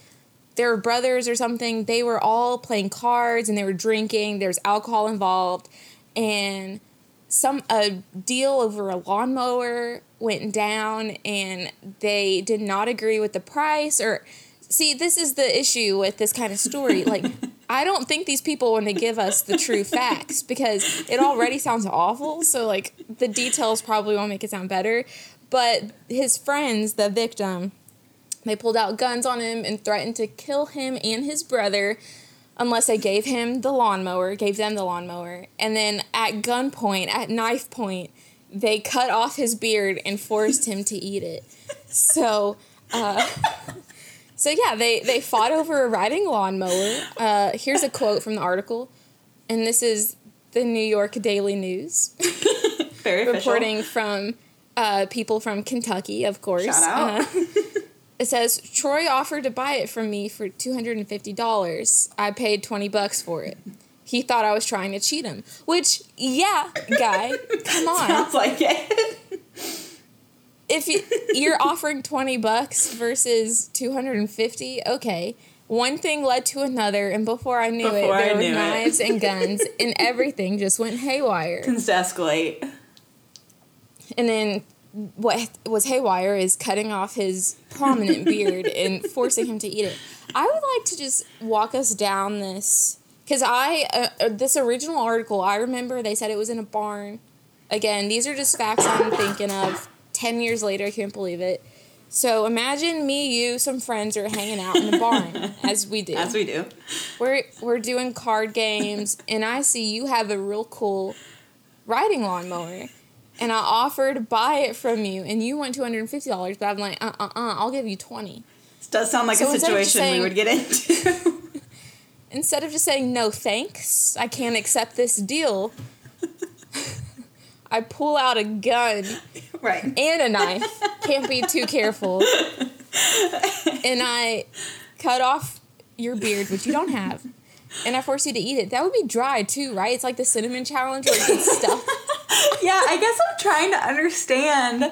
they 0.55 0.65
were 0.65 0.77
brothers 0.77 1.27
or 1.27 1.35
something. 1.35 1.85
They 1.85 2.01
were 2.01 2.19
all 2.19 2.57
playing 2.57 2.89
cards 2.89 3.49
and 3.49 3.57
they 3.57 3.63
were 3.63 3.73
drinking. 3.73 4.39
There 4.39 4.47
was 4.47 4.59
alcohol 4.63 5.07
involved 5.07 5.69
and 6.15 6.79
some 7.27 7.61
a 7.69 8.01
deal 8.17 8.53
over 8.53 8.89
a 8.89 8.97
lawnmower 8.97 10.01
went 10.19 10.53
down 10.53 11.11
and 11.25 11.71
they 11.99 12.41
did 12.41 12.61
not 12.61 12.87
agree 12.87 13.19
with 13.19 13.33
the 13.33 13.39
price 13.39 13.99
or 13.99 14.23
see 14.61 14.93
this 14.93 15.17
is 15.17 15.33
the 15.33 15.59
issue 15.59 15.97
with 15.99 16.17
this 16.17 16.31
kind 16.31 16.53
of 16.53 16.59
story 16.59 17.03
like 17.03 17.25
i 17.69 17.83
don't 17.83 18.07
think 18.07 18.25
these 18.25 18.41
people 18.41 18.71
want 18.71 18.85
to 18.85 18.93
give 18.93 19.19
us 19.19 19.41
the 19.41 19.57
true 19.57 19.83
facts 19.99 20.41
because 20.43 21.07
it 21.09 21.19
already 21.19 21.57
sounds 21.57 21.85
awful 21.85 22.43
so 22.43 22.65
like 22.65 22.93
the 23.17 23.27
details 23.27 23.81
probably 23.81 24.15
won't 24.15 24.29
make 24.29 24.43
it 24.43 24.49
sound 24.49 24.69
better 24.69 25.03
but 25.49 25.91
his 26.09 26.37
friends 26.37 26.93
the 26.93 27.09
victim 27.09 27.71
they 28.43 28.55
pulled 28.55 28.77
out 28.77 28.97
guns 28.97 29.25
on 29.25 29.39
him 29.39 29.65
and 29.65 29.83
threatened 29.83 30.15
to 30.15 30.27
kill 30.27 30.67
him 30.67 30.97
and 31.03 31.25
his 31.25 31.41
brother 31.43 31.97
unless 32.57 32.87
they 32.87 32.97
gave 32.97 33.25
him 33.25 33.61
the 33.61 33.71
lawnmower, 33.71 34.35
gave 34.35 34.57
them 34.57 34.75
the 34.75 34.83
lawnmower. 34.83 35.47
And 35.59 35.75
then 35.75 36.01
at 36.13 36.35
gunpoint, 36.35 37.09
at 37.09 37.29
knife 37.29 37.69
point, 37.69 38.11
they 38.51 38.79
cut 38.79 39.09
off 39.09 39.35
his 39.35 39.55
beard 39.55 39.99
and 40.05 40.19
forced 40.19 40.65
him 40.65 40.83
to 40.85 40.95
eat 40.95 41.23
it. 41.23 41.43
So, 41.87 42.57
uh, 42.93 43.27
so 44.45 44.51
yeah, 44.51 44.75
they, 44.75 44.99
they 44.99 45.21
fought 45.21 45.51
over 45.51 45.85
a 45.85 45.87
riding 45.89 46.29
lawnmower. 46.29 46.99
Uh, 47.17 47.49
here's 47.55 47.81
a 47.81 47.89
quote 47.89 48.21
from 48.21 48.35
the 48.35 48.41
article, 48.41 48.91
and 49.49 49.65
this 49.65 49.81
is 49.81 50.17
the 50.51 50.63
New 50.63 50.85
York 50.85 51.13
Daily 51.13 51.55
News. 51.55 52.13
Very 52.97 53.25
reporting 53.25 53.81
from 53.81 54.35
uh, 54.77 55.07
people 55.09 55.39
from 55.39 55.63
Kentucky, 55.63 56.25
of 56.25 56.43
course. 56.43 56.65
Shout 56.65 56.83
out. 56.83 57.21
Uh, 57.21 57.41
it 58.19 58.27
says 58.27 58.61
Troy 58.61 59.07
offered 59.09 59.45
to 59.45 59.49
buy 59.49 59.77
it 59.77 59.89
from 59.89 60.11
me 60.11 60.29
for 60.29 60.47
two 60.47 60.75
hundred 60.75 60.97
and 60.97 61.07
fifty 61.07 61.33
dollars. 61.33 62.13
I 62.15 62.29
paid 62.29 62.61
twenty 62.61 62.87
bucks 62.87 63.23
for 63.23 63.43
it. 63.43 63.57
He 64.03 64.21
thought 64.21 64.45
I 64.45 64.53
was 64.53 64.67
trying 64.67 64.91
to 64.91 64.99
cheat 64.99 65.25
him. 65.25 65.43
Which, 65.65 66.03
yeah, 66.17 66.69
guy, 66.99 67.31
come 67.65 67.87
on. 67.87 68.07
Sounds 68.07 68.33
like 68.35 68.57
it. 68.59 69.94
If 70.67 70.87
you, 70.87 71.01
you're 71.33 71.61
offering 71.61 72.01
twenty 72.01 72.37
bucks 72.37 72.93
versus 72.93 73.67
two 73.67 73.93
hundred 73.93 74.17
and 74.17 74.29
fifty, 74.29 74.81
okay. 74.85 75.35
One 75.67 75.97
thing 75.97 76.23
led 76.23 76.45
to 76.47 76.61
another, 76.61 77.09
and 77.09 77.25
before 77.25 77.59
I 77.59 77.71
knew 77.71 77.85
Before 77.85 77.97
it, 77.97 78.11
I 78.11 78.21
there 78.25 78.35
were 78.35 78.41
knew 78.41 78.51
it. 78.51 78.53
knives 78.53 78.99
and 78.99 79.19
guns, 79.19 79.63
and 79.79 79.93
everything 79.97 80.59
just 80.59 80.77
went 80.77 80.99
haywire. 80.99 81.63
Tends 81.63 81.87
escalate. 81.87 82.63
And 84.15 84.29
then 84.29 84.63
what 85.15 85.49
was 85.65 85.85
haywire 85.85 86.35
is 86.35 86.55
cutting 86.55 86.91
off 86.91 87.15
his 87.15 87.57
prominent 87.71 88.25
beard 88.25 88.67
and 88.67 89.03
forcing 89.11 89.47
him 89.47 89.57
to 89.59 89.67
eat 89.67 89.85
it. 89.85 89.97
I 90.35 90.43
would 90.45 90.61
like 90.77 90.85
to 90.85 90.97
just 90.97 91.25
walk 91.41 91.73
us 91.73 91.95
down 91.95 92.39
this 92.39 92.99
because 93.25 93.41
I 93.43 93.87
uh, 93.93 94.07
uh, 94.21 94.29
this 94.29 94.55
original 94.55 94.99
article 94.99 95.41
I 95.41 95.55
remember 95.55 96.03
they 96.03 96.13
said 96.15 96.29
it 96.29 96.37
was 96.37 96.49
in 96.49 96.59
a 96.59 96.63
barn. 96.63 97.19
Again, 97.71 98.07
these 98.07 98.27
are 98.27 98.35
just 98.35 98.55
facts 98.57 98.85
I'm 98.85 99.09
thinking 99.11 99.49
of. 99.51 99.89
Ten 100.15 100.39
years 100.39 100.63
later, 100.63 100.85
I 100.85 100.91
can't 100.91 101.11
believe 101.11 101.41
it. 101.41 101.61
So 102.07 102.45
imagine 102.45 103.05
me, 103.05 103.37
you, 103.37 103.59
some 103.59 103.81
friends 103.81 104.15
are 104.15 104.29
hanging 104.29 104.61
out 104.61 104.77
in 104.77 104.89
the 104.89 104.97
barn 104.97 105.51
as 105.63 105.85
we 105.85 106.01
do. 106.01 106.13
As 106.15 106.33
we 106.33 106.45
do. 106.45 106.63
We're 107.19 107.43
we're 107.61 107.79
doing 107.79 108.13
card 108.13 108.53
games, 108.53 109.17
and 109.27 109.43
I 109.43 109.61
see 109.61 109.93
you 109.93 110.05
have 110.05 110.31
a 110.31 110.37
real 110.37 110.63
cool 110.63 111.15
riding 111.85 112.21
lawnmower, 112.21 112.85
and 113.41 113.51
I 113.51 113.55
offer 113.57 114.13
to 114.13 114.21
buy 114.21 114.59
it 114.59 114.77
from 114.77 115.03
you, 115.03 115.23
and 115.23 115.43
you 115.43 115.57
want 115.57 115.75
two 115.75 115.83
hundred 115.83 115.99
and 115.99 116.09
fifty 116.09 116.29
dollars, 116.29 116.55
but 116.57 116.67
I'm 116.67 116.77
like, 116.77 116.97
uh 117.03 117.11
uh 117.19 117.25
uh, 117.35 117.55
I'll 117.57 117.71
give 117.71 117.85
you 117.87 117.97
twenty. 117.97 118.43
This 118.79 118.87
does 118.87 119.11
sound 119.11 119.27
like 119.27 119.37
So 119.37 119.49
a 119.49 119.53
instead 119.53 119.73
of 119.73 119.77
just 119.79 119.91
situation 119.91 120.11
saying- 120.11 120.21
we 120.21 120.27
would 120.29 120.35
get 120.35 120.47
into. 120.47 121.41
Instead 122.31 122.63
of 122.63 122.71
just 122.71 122.83
saying 122.85 123.11
no 123.13 123.31
thanks, 123.31 124.15
I 124.17 124.27
can't 124.27 124.55
accept 124.57 124.95
this 124.97 125.15
deal. 125.17 125.71
I 127.71 127.81
pull 127.81 128.15
out 128.17 128.37
a 128.37 128.43
gun 128.43 129.05
right. 129.65 129.83
and 129.83 130.21
a 130.21 130.29
knife. 130.29 130.81
Can't 131.01 131.29
be 131.29 131.41
too 131.41 131.65
careful. 131.65 132.21
And 133.83 134.01
I 134.01 134.45
cut 134.99 135.21
off 135.21 135.59
your 135.97 136.15
beard, 136.15 136.49
which 136.49 136.65
you 136.65 136.71
don't 136.71 136.91
have. 136.91 137.25
And 137.85 137.95
I 137.95 138.01
force 138.01 138.25
you 138.25 138.33
to 138.33 138.39
eat 138.39 138.57
it. 138.57 138.69
That 138.69 138.83
would 138.83 138.93
be 138.93 139.03
dry 139.03 139.43
too, 139.43 139.73
right? 139.73 139.93
It's 139.93 140.03
like 140.03 140.17
the 140.17 140.25
cinnamon 140.25 140.65
challenge 140.65 141.07
where 141.07 141.27
gets 141.27 141.57
stuck. 141.57 141.83
Yeah, 142.61 142.81
I 142.87 142.97
guess 142.99 143.19
I'm 143.29 143.39
trying 143.39 143.71
to 143.71 143.87
understand. 143.87 144.91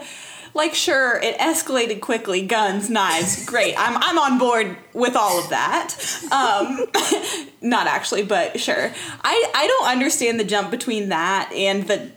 Like, 0.54 0.76
sure, 0.76 1.18
it 1.18 1.38
escalated 1.40 2.00
quickly. 2.00 2.46
Guns, 2.46 2.90
knives, 2.90 3.46
great. 3.46 3.76
I'm 3.78 3.98
I'm 3.98 4.20
on 4.20 4.38
board 4.38 4.78
with 4.94 5.16
all 5.16 5.40
of 5.40 5.50
that. 5.50 5.96
Um, 6.32 6.86
not 7.62 7.88
actually, 7.88 8.24
but 8.24 8.60
sure. 8.60 8.94
I 9.24 9.52
I 9.56 9.68
don't 9.68 9.88
understand 9.88 10.40
the 10.40 10.44
jump 10.44 10.70
between 10.72 11.10
that 11.10 11.52
and 11.54 11.88
the 11.88 12.12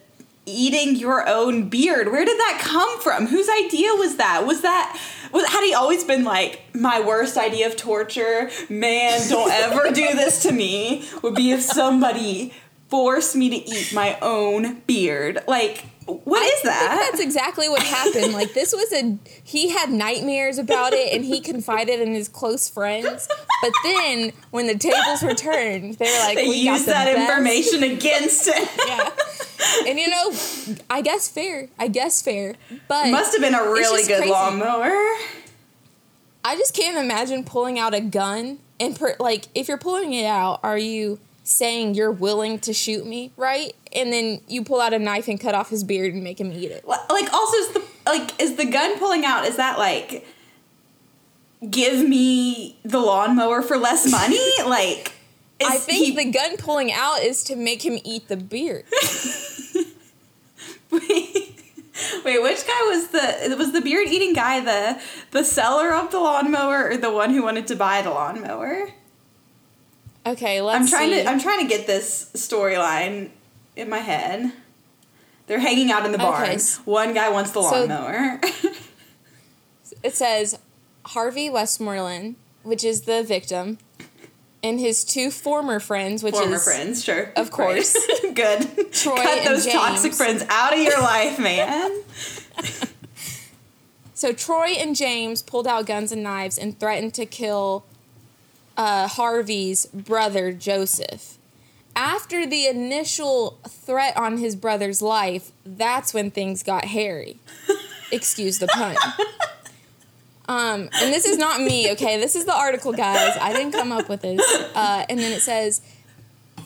eating 0.46 0.96
your 0.96 1.28
own 1.28 1.68
beard. 1.68 2.10
Where 2.10 2.24
did 2.24 2.38
that 2.38 2.58
come 2.62 3.00
from? 3.00 3.26
Whose 3.26 3.48
idea 3.48 3.90
was 3.94 4.16
that? 4.16 4.46
Was 4.46 4.62
that 4.62 4.98
was 5.32 5.46
had 5.46 5.64
he 5.64 5.74
always 5.74 6.04
been 6.04 6.24
like 6.24 6.62
my 6.72 7.00
worst 7.00 7.36
idea 7.36 7.66
of 7.66 7.76
torture? 7.76 8.50
Man, 8.68 9.28
don't 9.28 9.50
ever 9.52 9.90
do 9.92 10.14
this 10.14 10.42
to 10.42 10.52
me. 10.52 11.04
Would 11.22 11.34
be 11.34 11.50
if 11.50 11.62
somebody 11.62 12.52
forced 12.88 13.34
me 13.34 13.50
to 13.50 13.56
eat 13.56 13.92
my 13.92 14.18
own 14.22 14.80
beard. 14.86 15.40
Like 15.46 15.84
what 16.06 16.42
is 16.42 16.50
I 16.50 16.52
think 16.52 16.62
that? 16.64 17.08
that's 17.10 17.20
exactly 17.22 17.68
what 17.68 17.82
happened. 17.82 18.32
Like 18.32 18.54
this 18.54 18.72
was 18.72 18.92
a 18.92 19.18
he 19.44 19.70
had 19.70 19.90
nightmares 19.90 20.58
about 20.58 20.92
it 20.92 21.12
and 21.14 21.24
he 21.24 21.40
confided 21.40 22.00
in 22.00 22.14
his 22.14 22.28
close 22.28 22.68
friends. 22.68 23.28
But 23.62 23.72
then 23.84 24.32
when 24.50 24.66
the 24.68 24.76
tables 24.76 25.22
were 25.22 25.34
turned, 25.34 25.94
they 25.94 26.04
were 26.06 26.18
like, 26.26 26.36
They 26.36 26.48
we 26.48 26.64
got 26.64 26.72
use 26.74 26.84
that 26.86 27.06
best- 27.14 27.30
information 27.30 27.82
against 27.82 28.48
it. 28.48 28.68
Yeah. 28.86 29.10
And 29.88 29.98
you 29.98 30.08
know, 30.08 30.32
I 30.88 31.00
guess 31.02 31.28
fair. 31.28 31.68
I 31.78 31.88
guess 31.88 32.22
fair. 32.22 32.54
But 32.88 33.10
Must 33.10 33.32
have 33.32 33.40
been 33.40 33.54
a 33.54 33.62
really 33.62 34.04
good 34.06 34.18
crazy. 34.18 34.30
lawnmower. 34.32 34.92
I 36.44 36.54
just 36.56 36.74
can't 36.74 36.96
imagine 36.98 37.42
pulling 37.44 37.78
out 37.78 37.92
a 37.94 38.00
gun 38.00 38.58
and 38.78 38.94
per, 38.96 39.16
like 39.18 39.46
if 39.54 39.66
you're 39.68 39.78
pulling 39.78 40.12
it 40.12 40.26
out, 40.26 40.60
are 40.62 40.78
you 40.78 41.18
saying 41.46 41.94
you're 41.94 42.10
willing 42.10 42.58
to 42.58 42.72
shoot 42.72 43.06
me, 43.06 43.30
right? 43.36 43.72
And 43.94 44.12
then 44.12 44.40
you 44.48 44.64
pull 44.64 44.80
out 44.80 44.92
a 44.92 44.98
knife 44.98 45.28
and 45.28 45.40
cut 45.40 45.54
off 45.54 45.70
his 45.70 45.84
beard 45.84 46.12
and 46.12 46.24
make 46.24 46.40
him 46.40 46.50
eat 46.52 46.72
it. 46.72 46.86
Like 46.86 47.32
also 47.32 47.56
is 47.58 47.72
the 47.72 47.82
like 48.04 48.42
is 48.42 48.56
the 48.56 48.64
gun 48.66 48.98
pulling 48.98 49.24
out 49.24 49.46
is 49.46 49.56
that 49.56 49.78
like 49.78 50.26
give 51.70 52.06
me 52.06 52.78
the 52.84 52.98
lawnmower 52.98 53.62
for 53.62 53.76
less 53.78 54.10
money? 54.10 54.40
like 54.66 55.12
is 55.60 55.68
I 55.68 55.76
think 55.78 56.04
he- 56.04 56.16
the 56.16 56.32
gun 56.32 56.56
pulling 56.56 56.92
out 56.92 57.22
is 57.22 57.44
to 57.44 57.54
make 57.56 57.84
him 57.84 57.98
eat 58.04 58.26
the 58.28 58.36
beard. 58.36 58.84
Wait, 60.90 62.42
which 62.42 62.66
guy 62.66 62.82
was 62.88 63.08
the 63.08 63.54
was 63.56 63.72
the 63.72 63.80
beard 63.80 64.08
eating 64.08 64.32
guy 64.32 64.60
the 64.60 65.00
the 65.30 65.44
seller 65.44 65.94
of 65.94 66.10
the 66.10 66.18
lawnmower 66.18 66.90
or 66.90 66.96
the 66.96 67.10
one 67.10 67.30
who 67.30 67.42
wanted 67.42 67.66
to 67.68 67.76
buy 67.76 68.02
the 68.02 68.10
lawnmower? 68.10 68.88
Okay, 70.26 70.60
let's 70.60 70.80
I'm 70.80 70.88
trying 70.88 71.10
see. 71.10 71.22
to 71.22 71.28
I'm 71.28 71.40
trying 71.40 71.60
to 71.60 71.68
get 71.68 71.86
this 71.86 72.30
storyline 72.34 73.30
in 73.76 73.88
my 73.88 73.98
head. 73.98 74.52
They're 75.46 75.60
hanging 75.60 75.92
out 75.92 76.04
in 76.04 76.12
the 76.12 76.18
barn. 76.18 76.42
Okay, 76.42 76.58
One 76.84 77.14
guy 77.14 77.28
wants 77.28 77.52
the 77.52 77.62
so- 77.62 77.80
lawnmower. 77.86 78.40
it 80.02 80.14
says 80.14 80.58
Harvey 81.04 81.48
Westmoreland, 81.48 82.34
which 82.64 82.82
is 82.82 83.02
the 83.02 83.22
victim, 83.22 83.78
and 84.64 84.80
his 84.80 85.04
two 85.04 85.30
former 85.30 85.78
friends, 85.78 86.24
which 86.24 86.34
Former 86.34 86.56
is 86.56 86.64
friends, 86.64 87.04
sure. 87.04 87.32
of 87.36 87.52
course. 87.52 87.96
Good. 88.34 88.92
Troy 88.92 89.14
Cut 89.16 89.44
those 89.44 89.66
toxic 89.66 90.12
friends 90.14 90.42
out 90.48 90.72
of 90.72 90.80
your 90.80 91.00
life, 91.00 91.38
man. 91.38 92.02
So 94.14 94.32
Troy 94.32 94.68
and 94.78 94.96
James 94.96 95.42
pulled 95.42 95.66
out 95.66 95.84
guns 95.84 96.10
and 96.10 96.22
knives 96.22 96.56
and 96.56 96.80
threatened 96.80 97.12
to 97.14 97.26
kill 97.26 97.84
uh, 98.76 99.08
Harvey's 99.08 99.86
brother 99.86 100.52
Joseph. 100.52 101.38
After 101.94 102.46
the 102.46 102.66
initial 102.66 103.58
threat 103.66 104.16
on 104.16 104.36
his 104.36 104.54
brother's 104.54 105.00
life, 105.00 105.50
that's 105.64 106.12
when 106.12 106.30
things 106.30 106.62
got 106.62 106.84
hairy. 106.84 107.38
Excuse 108.12 108.58
the 108.58 108.66
pun. 108.66 108.96
Um, 110.48 110.82
and 111.00 111.12
this 111.12 111.24
is 111.24 111.38
not 111.38 111.60
me, 111.60 111.90
okay? 111.92 112.20
This 112.20 112.36
is 112.36 112.44
the 112.44 112.54
article, 112.54 112.92
guys. 112.92 113.36
I 113.40 113.52
didn't 113.52 113.72
come 113.72 113.92
up 113.92 114.08
with 114.08 114.22
this. 114.22 114.40
Uh, 114.74 115.04
and 115.08 115.18
then 115.18 115.32
it 115.32 115.40
says 115.40 115.80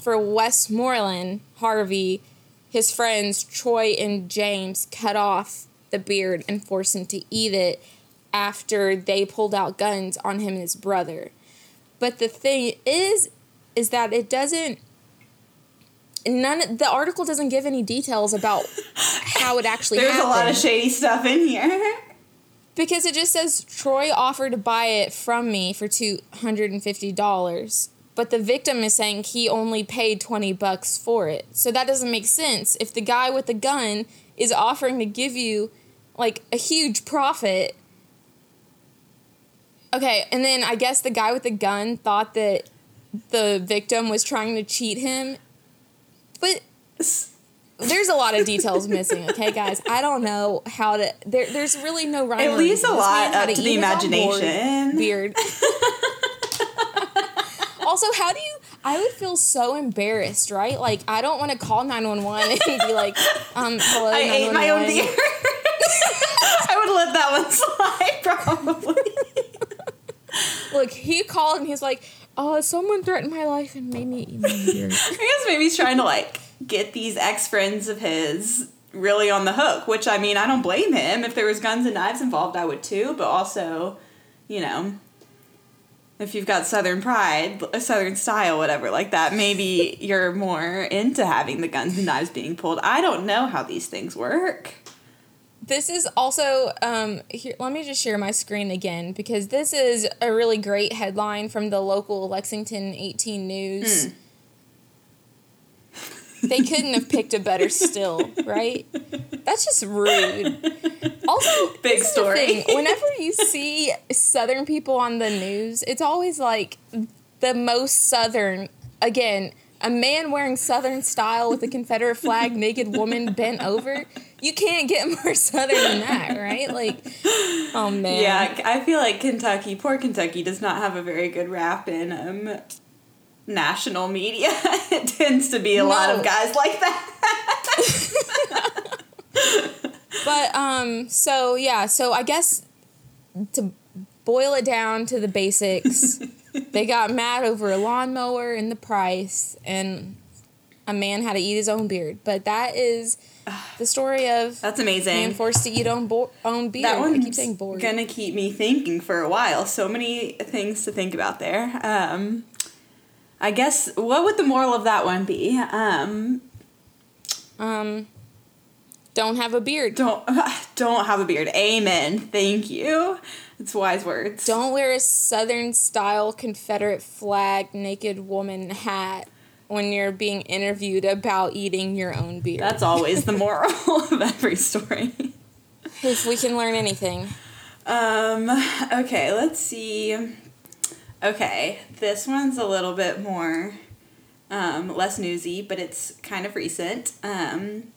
for 0.01 0.19
Westmoreland, 0.19 1.41
Harvey, 1.57 2.21
his 2.69 2.95
friends 2.95 3.43
Troy 3.43 3.95
and 3.99 4.31
James 4.31 4.87
cut 4.91 5.17
off 5.17 5.67
the 5.91 5.99
beard 5.99 6.45
and 6.49 6.65
forced 6.65 6.95
him 6.95 7.07
to 7.07 7.23
eat 7.31 7.55
it 7.55 7.83
after 8.33 8.95
they 8.95 9.25
pulled 9.25 9.55
out 9.55 9.79
guns 9.79 10.17
on 10.19 10.41
him 10.41 10.55
and 10.55 10.63
his 10.63 10.77
brother. 10.77 11.31
But 12.01 12.19
the 12.19 12.27
thing 12.27 12.73
is, 12.85 13.31
is 13.77 13.91
that 13.91 14.13
it 14.13 14.29
doesn't. 14.29 14.81
None. 16.27 16.77
The 16.77 16.89
article 16.91 17.25
doesn't 17.25 17.49
give 17.51 17.65
any 17.65 17.83
details 17.83 18.35
about 18.35 18.65
how 18.97 19.59
it 19.59 19.65
actually 19.65 19.99
There's 20.01 20.13
happened 20.13 20.29
a 20.29 20.37
lot 20.37 20.49
of 20.51 20.57
shady 20.57 20.89
stuff 20.91 21.25
in 21.25 21.47
here. 21.47 21.97
because 22.75 23.07
it 23.07 23.15
just 23.15 23.33
says 23.33 23.65
Troy 23.65 24.11
offered 24.13 24.51
to 24.53 24.59
buy 24.59 24.87
it 24.87 25.13
from 25.13 25.51
me 25.53 25.73
for 25.73 25.89
two 25.89 26.19
hundred 26.35 26.73
and 26.73 26.83
fifty 26.83 27.11
dollars, 27.13 27.89
but 28.15 28.29
the 28.31 28.39
victim 28.39 28.79
is 28.79 28.93
saying 28.93 29.25
he 29.25 29.49
only 29.49 29.83
paid 29.83 30.21
20 30.21 30.53
bucks 30.55 30.99
for 30.99 31.29
it. 31.29 31.47
So 31.53 31.71
that 31.73 31.87
doesn't 31.87 32.11
make 32.11 32.27
sense. 32.27 32.77
If 32.81 32.93
the 32.93 33.01
guy 33.01 33.31
with 33.31 33.47
the 33.47 33.55
gun 33.55 34.05
is 34.37 34.53
offering 34.53 34.99
to 34.99 35.07
give 35.07 35.33
you 35.33 35.71
like 36.19 36.43
a 36.53 36.57
huge 36.57 37.05
profit. 37.07 37.75
Okay, 39.93 40.25
and 40.31 40.45
then 40.45 40.63
I 40.63 40.77
guess 40.77 41.01
the 41.01 41.11
guy 41.11 41.33
with 41.33 41.43
the 41.43 41.51
gun 41.51 41.97
thought 41.97 42.35
that 42.35 42.71
the 43.31 43.61
victim 43.63 44.09
was 44.09 44.23
trying 44.23 44.55
to 44.55 44.63
cheat 44.63 44.99
him. 44.99 45.37
But 46.41 46.61
there's 47.79 48.09
a 48.09 48.15
lot 48.15 48.39
of 48.39 48.47
details 48.47 48.87
missing, 48.87 49.29
okay, 49.31 49.51
guys? 49.51 49.81
I 49.89 50.01
don't 50.01 50.23
know 50.23 50.63
how 50.67 50.97
to. 50.97 51.13
There, 51.27 51.51
there's 51.51 51.77
really 51.77 52.07
no 52.07 52.27
rhyme. 52.27 52.41
It 52.41 52.57
leaves 52.57 52.85
a 52.85 52.93
lot 52.93 53.35
up 53.35 53.49
to 53.49 53.61
the 53.61 53.77
own 53.77 53.81
board 53.81 54.43
imagination. 54.43 54.97
Weird. 54.97 55.35
also, 57.87 58.07
how 58.15 58.33
do 58.33 58.39
you? 58.39 58.59
I 58.85 58.99
would 58.99 59.13
feel 59.13 59.37
so 59.37 59.77
embarrassed, 59.77 60.51
right? 60.51 60.79
Like 60.81 61.01
I 61.09 61.21
don't 61.21 61.39
want 61.39 61.53
to 61.53 61.59
call 61.59 61.85
nine 61.85 62.07
one 62.07 62.23
one 62.23 62.49
and 62.51 62.61
be 62.87 62.93
like, 62.93 63.17
um, 63.55 63.79
hello, 63.81 64.11
I 64.11 64.21
ate 64.21 64.53
my 64.53 64.71
own 64.71 64.83
911. 64.83 64.87
beer. 64.87 65.05
I 66.69 66.77
would 66.79 66.95
let 66.95 67.13
that 67.13 67.33
one 67.33 67.51
slide, 67.51 68.21
probably. 68.23 68.95
Look, 70.73 70.91
he 70.91 71.23
called 71.25 71.59
and 71.59 71.67
he's 71.67 71.83
like, 71.83 72.03
oh, 72.37 72.61
someone 72.61 73.03
threatened 73.03 73.33
my 73.33 73.45
life 73.45 73.75
and 73.75 73.93
made 73.93 74.07
me 74.07 74.23
eat. 74.23 74.41
I 74.45 74.89
guess 74.89 75.45
maybe 75.47 75.65
he's 75.65 75.77
trying 75.77 75.97
to 75.99 76.05
like 76.05 76.41
get 76.67 76.93
these 76.93 77.17
ex 77.17 77.49
friends 77.49 77.89
of 77.89 77.99
his 77.99 78.71
really 78.93 79.31
on 79.31 79.45
the 79.45 79.53
hook. 79.53 79.87
Which 79.87 80.09
I 80.09 80.19
mean, 80.19 80.37
I 80.37 80.47
don't 80.47 80.63
blame 80.63 80.93
him. 80.93 81.25
If 81.25 81.35
there 81.35 81.47
was 81.47 81.61
guns 81.61 81.87
and 81.87 81.95
knives 81.95 82.21
involved, 82.21 82.57
I 82.57 82.65
would 82.65 82.83
too. 82.83 83.15
But 83.17 83.27
also, 83.27 83.99
you 84.49 84.61
know, 84.61 84.95
if 86.21 86.35
you've 86.35 86.47
got 86.47 86.67
Southern 86.67 87.01
pride, 87.01 87.63
a 87.73 87.81
Southern 87.81 88.15
style, 88.15 88.59
whatever 88.59 88.91
like 88.91 89.11
that, 89.11 89.35
maybe 89.35 89.97
you're 90.01 90.33
more 90.33 90.83
into 90.83 91.27
having 91.27 91.61
the 91.61 91.69
guns 91.69 91.97
and 91.97 92.07
knives 92.07 92.31
being 92.31 92.57
pulled. 92.57 92.79
I 92.83 93.01
don't 93.01 93.27
know 93.27 93.47
how 93.47 93.63
these 93.63 93.87
things 93.87 94.15
work. 94.15 94.75
This 95.63 95.89
is 95.91 96.09
also 96.17 96.73
um 96.83 97.21
here 97.29 97.55
let 97.59 97.73
me 97.73 97.85
just 97.85 98.03
share 98.03 98.19
my 98.19 98.31
screen 98.31 98.71
again 98.71 99.13
because 99.13 99.49
this 99.49 99.73
is 99.73 100.09
a 100.21 100.33
really 100.33 100.59
great 100.59 100.93
headline 100.93 101.49
from 101.49 101.71
the 101.71 101.81
local 101.81 102.29
Lexington 102.29 102.95
18 102.95 103.47
news. 103.47 104.07
Hmm. 104.07 104.11
They 106.43 106.61
couldn't 106.63 106.95
have 106.95 107.09
picked 107.11 107.35
a 107.35 107.39
better 107.39 107.69
still, 107.69 108.31
right? 108.47 108.87
That's 109.45 109.65
just 109.67 109.83
rude. 109.85 111.19
Also, 111.29 111.73
Big 111.83 111.99
this 111.99 112.09
is 112.09 112.15
the 112.15 112.21
story. 112.23 112.63
thing, 112.63 112.77
Whenever 112.77 113.07
you 113.19 113.33
see 113.35 113.93
southern 114.11 114.65
people 114.65 114.95
on 114.95 115.19
the 115.19 115.29
news, 115.29 115.83
it's 115.83 116.01
always 116.01 116.39
like 116.39 116.79
the 117.41 117.53
most 117.53 118.09
southern 118.09 118.71
again, 119.03 119.53
a 119.83 119.91
man 119.91 120.31
wearing 120.31 120.57
southern 120.57 121.03
style 121.03 121.51
with 121.51 121.63
a 121.63 121.69
Confederate 121.69 122.17
flag, 122.17 122.57
naked 122.57 122.97
woman 122.97 123.33
bent 123.35 123.63
over. 123.63 124.05
You 124.43 124.53
can't 124.53 124.89
get 124.89 125.09
more 125.25 125.35
southern 125.35 125.77
than 125.77 126.01
that, 126.01 126.37
right? 126.37 126.73
Like, 126.73 127.05
oh 127.75 127.91
man. 127.91 128.23
Yeah, 128.23 128.63
I 128.65 128.81
feel 128.81 128.99
like 128.99 129.21
Kentucky, 129.21 129.77
poor 129.77 129.99
Kentucky, 129.99 130.43
does 130.43 130.61
not 130.61 130.77
have 130.77 130.97
a 130.97 131.03
very 131.03 131.29
good 131.29 131.49
rap 131.49 131.89
in 131.89 132.13
um, 132.13 132.59
national 133.47 134.09
media. 134.09 134.49
it 134.53 135.09
tends 135.09 135.49
to 135.51 135.59
be 135.59 135.77
a 135.77 135.85
lot 135.85 136.11
of 136.11 136.25
guys 136.25 136.55
like 136.55 136.81
that. 136.81 137.07
But 140.25 140.55
um, 140.55 141.09
so 141.09 141.55
yeah, 141.55 141.87
so 141.87 142.13
I 142.13 142.23
guess 142.23 142.63
to 143.53 143.73
boil 144.25 144.55
it 144.55 144.65
down 144.65 145.07
to 145.07 145.21
the 145.21 145.29
basics, 145.29 146.21
they 146.73 146.87
got 146.87 147.11
mad 147.11 147.45
over 147.45 147.71
a 147.71 147.77
lawnmower 147.77 148.53
and 148.53 148.71
the 148.71 148.77
price, 148.77 149.57
and 149.65 150.17
a 150.87 150.93
man 150.93 151.23
had 151.23 151.35
to 151.35 151.39
eat 151.41 151.57
his 151.57 151.69
own 151.69 151.89
beard. 151.89 152.19
But 152.25 152.45
that 152.45 152.77
is 152.77 153.17
the 153.79 153.87
story 153.87 154.29
of 154.31 154.61
That's 154.61 154.81
amazing. 154.81 155.35
forced 155.35 155.63
to 155.65 155.71
eat 155.71 155.87
own 155.87 156.07
bo- 156.07 156.31
own 156.45 156.71
beard. 156.71 156.85
That 156.85 156.97
I 156.97 157.01
one's 157.01 157.25
keep 157.25 157.35
saying 157.35 157.55
board. 157.57 157.81
gonna 157.81 158.05
keep 158.07 158.35
me 158.35 158.53
thinking 158.53 159.01
for 159.01 159.21
a 159.21 159.29
while. 159.29 159.67
So 159.67 159.89
many 159.89 160.33
things 160.33 160.85
to 160.85 160.93
think 160.93 161.15
about 161.15 161.39
there. 161.39 161.79
Um, 161.83 162.45
I 163.41 163.51
guess 163.51 163.89
what 163.97 164.25
would 164.25 164.37
the 164.37 164.43
moral 164.43 164.75
of 164.75 164.85
that 164.85 165.05
one 165.05 165.25
be? 165.25 165.59
Um, 165.73 166.43
Um, 167.59 168.07
don't 169.15 169.37
have 169.37 169.55
a 169.55 169.61
beard. 169.61 169.95
don't 169.95 170.25
don't 170.77 171.07
have 171.07 171.21
a 171.21 171.25
beard. 171.25 171.49
Amen. 171.49 172.19
Thank 172.19 172.71
you. 172.71 173.19
It's 173.59 173.75
wise 173.75 174.05
words. 174.05 174.47
Don't 174.47 174.73
wear 174.73 174.93
a 174.93 175.01
Southern 175.01 175.75
style 175.75 176.33
Confederate 176.33 177.03
flag 177.03 177.75
naked 177.75 178.21
woman 178.21 178.71
hat 178.71 179.29
when 179.71 179.93
you're 179.93 180.11
being 180.11 180.41
interviewed 180.43 181.05
about 181.05 181.55
eating 181.55 181.95
your 181.95 182.17
own 182.17 182.41
beer. 182.41 182.59
That's 182.59 182.83
always 182.83 183.25
the 183.25 183.33
moral 183.33 183.71
of 183.89 184.21
every 184.21 184.57
story. 184.57 185.15
if 186.03 186.27
we 186.27 186.37
can 186.37 186.57
learn 186.57 186.75
anything. 186.75 187.29
Um, 187.87 188.51
okay, 188.93 189.33
let's 189.33 189.61
see. 189.61 190.35
Okay, 191.23 191.79
this 192.01 192.27
one's 192.27 192.59
a 192.59 192.67
little 192.67 192.95
bit 192.95 193.21
more 193.23 193.75
um, 194.51 194.89
less 194.89 195.19
newsy, 195.19 195.63
but 195.63 195.79
it's 195.79 196.13
kind 196.23 196.47
of 196.47 196.57
recent. 196.57 197.13
Um, 197.23 197.93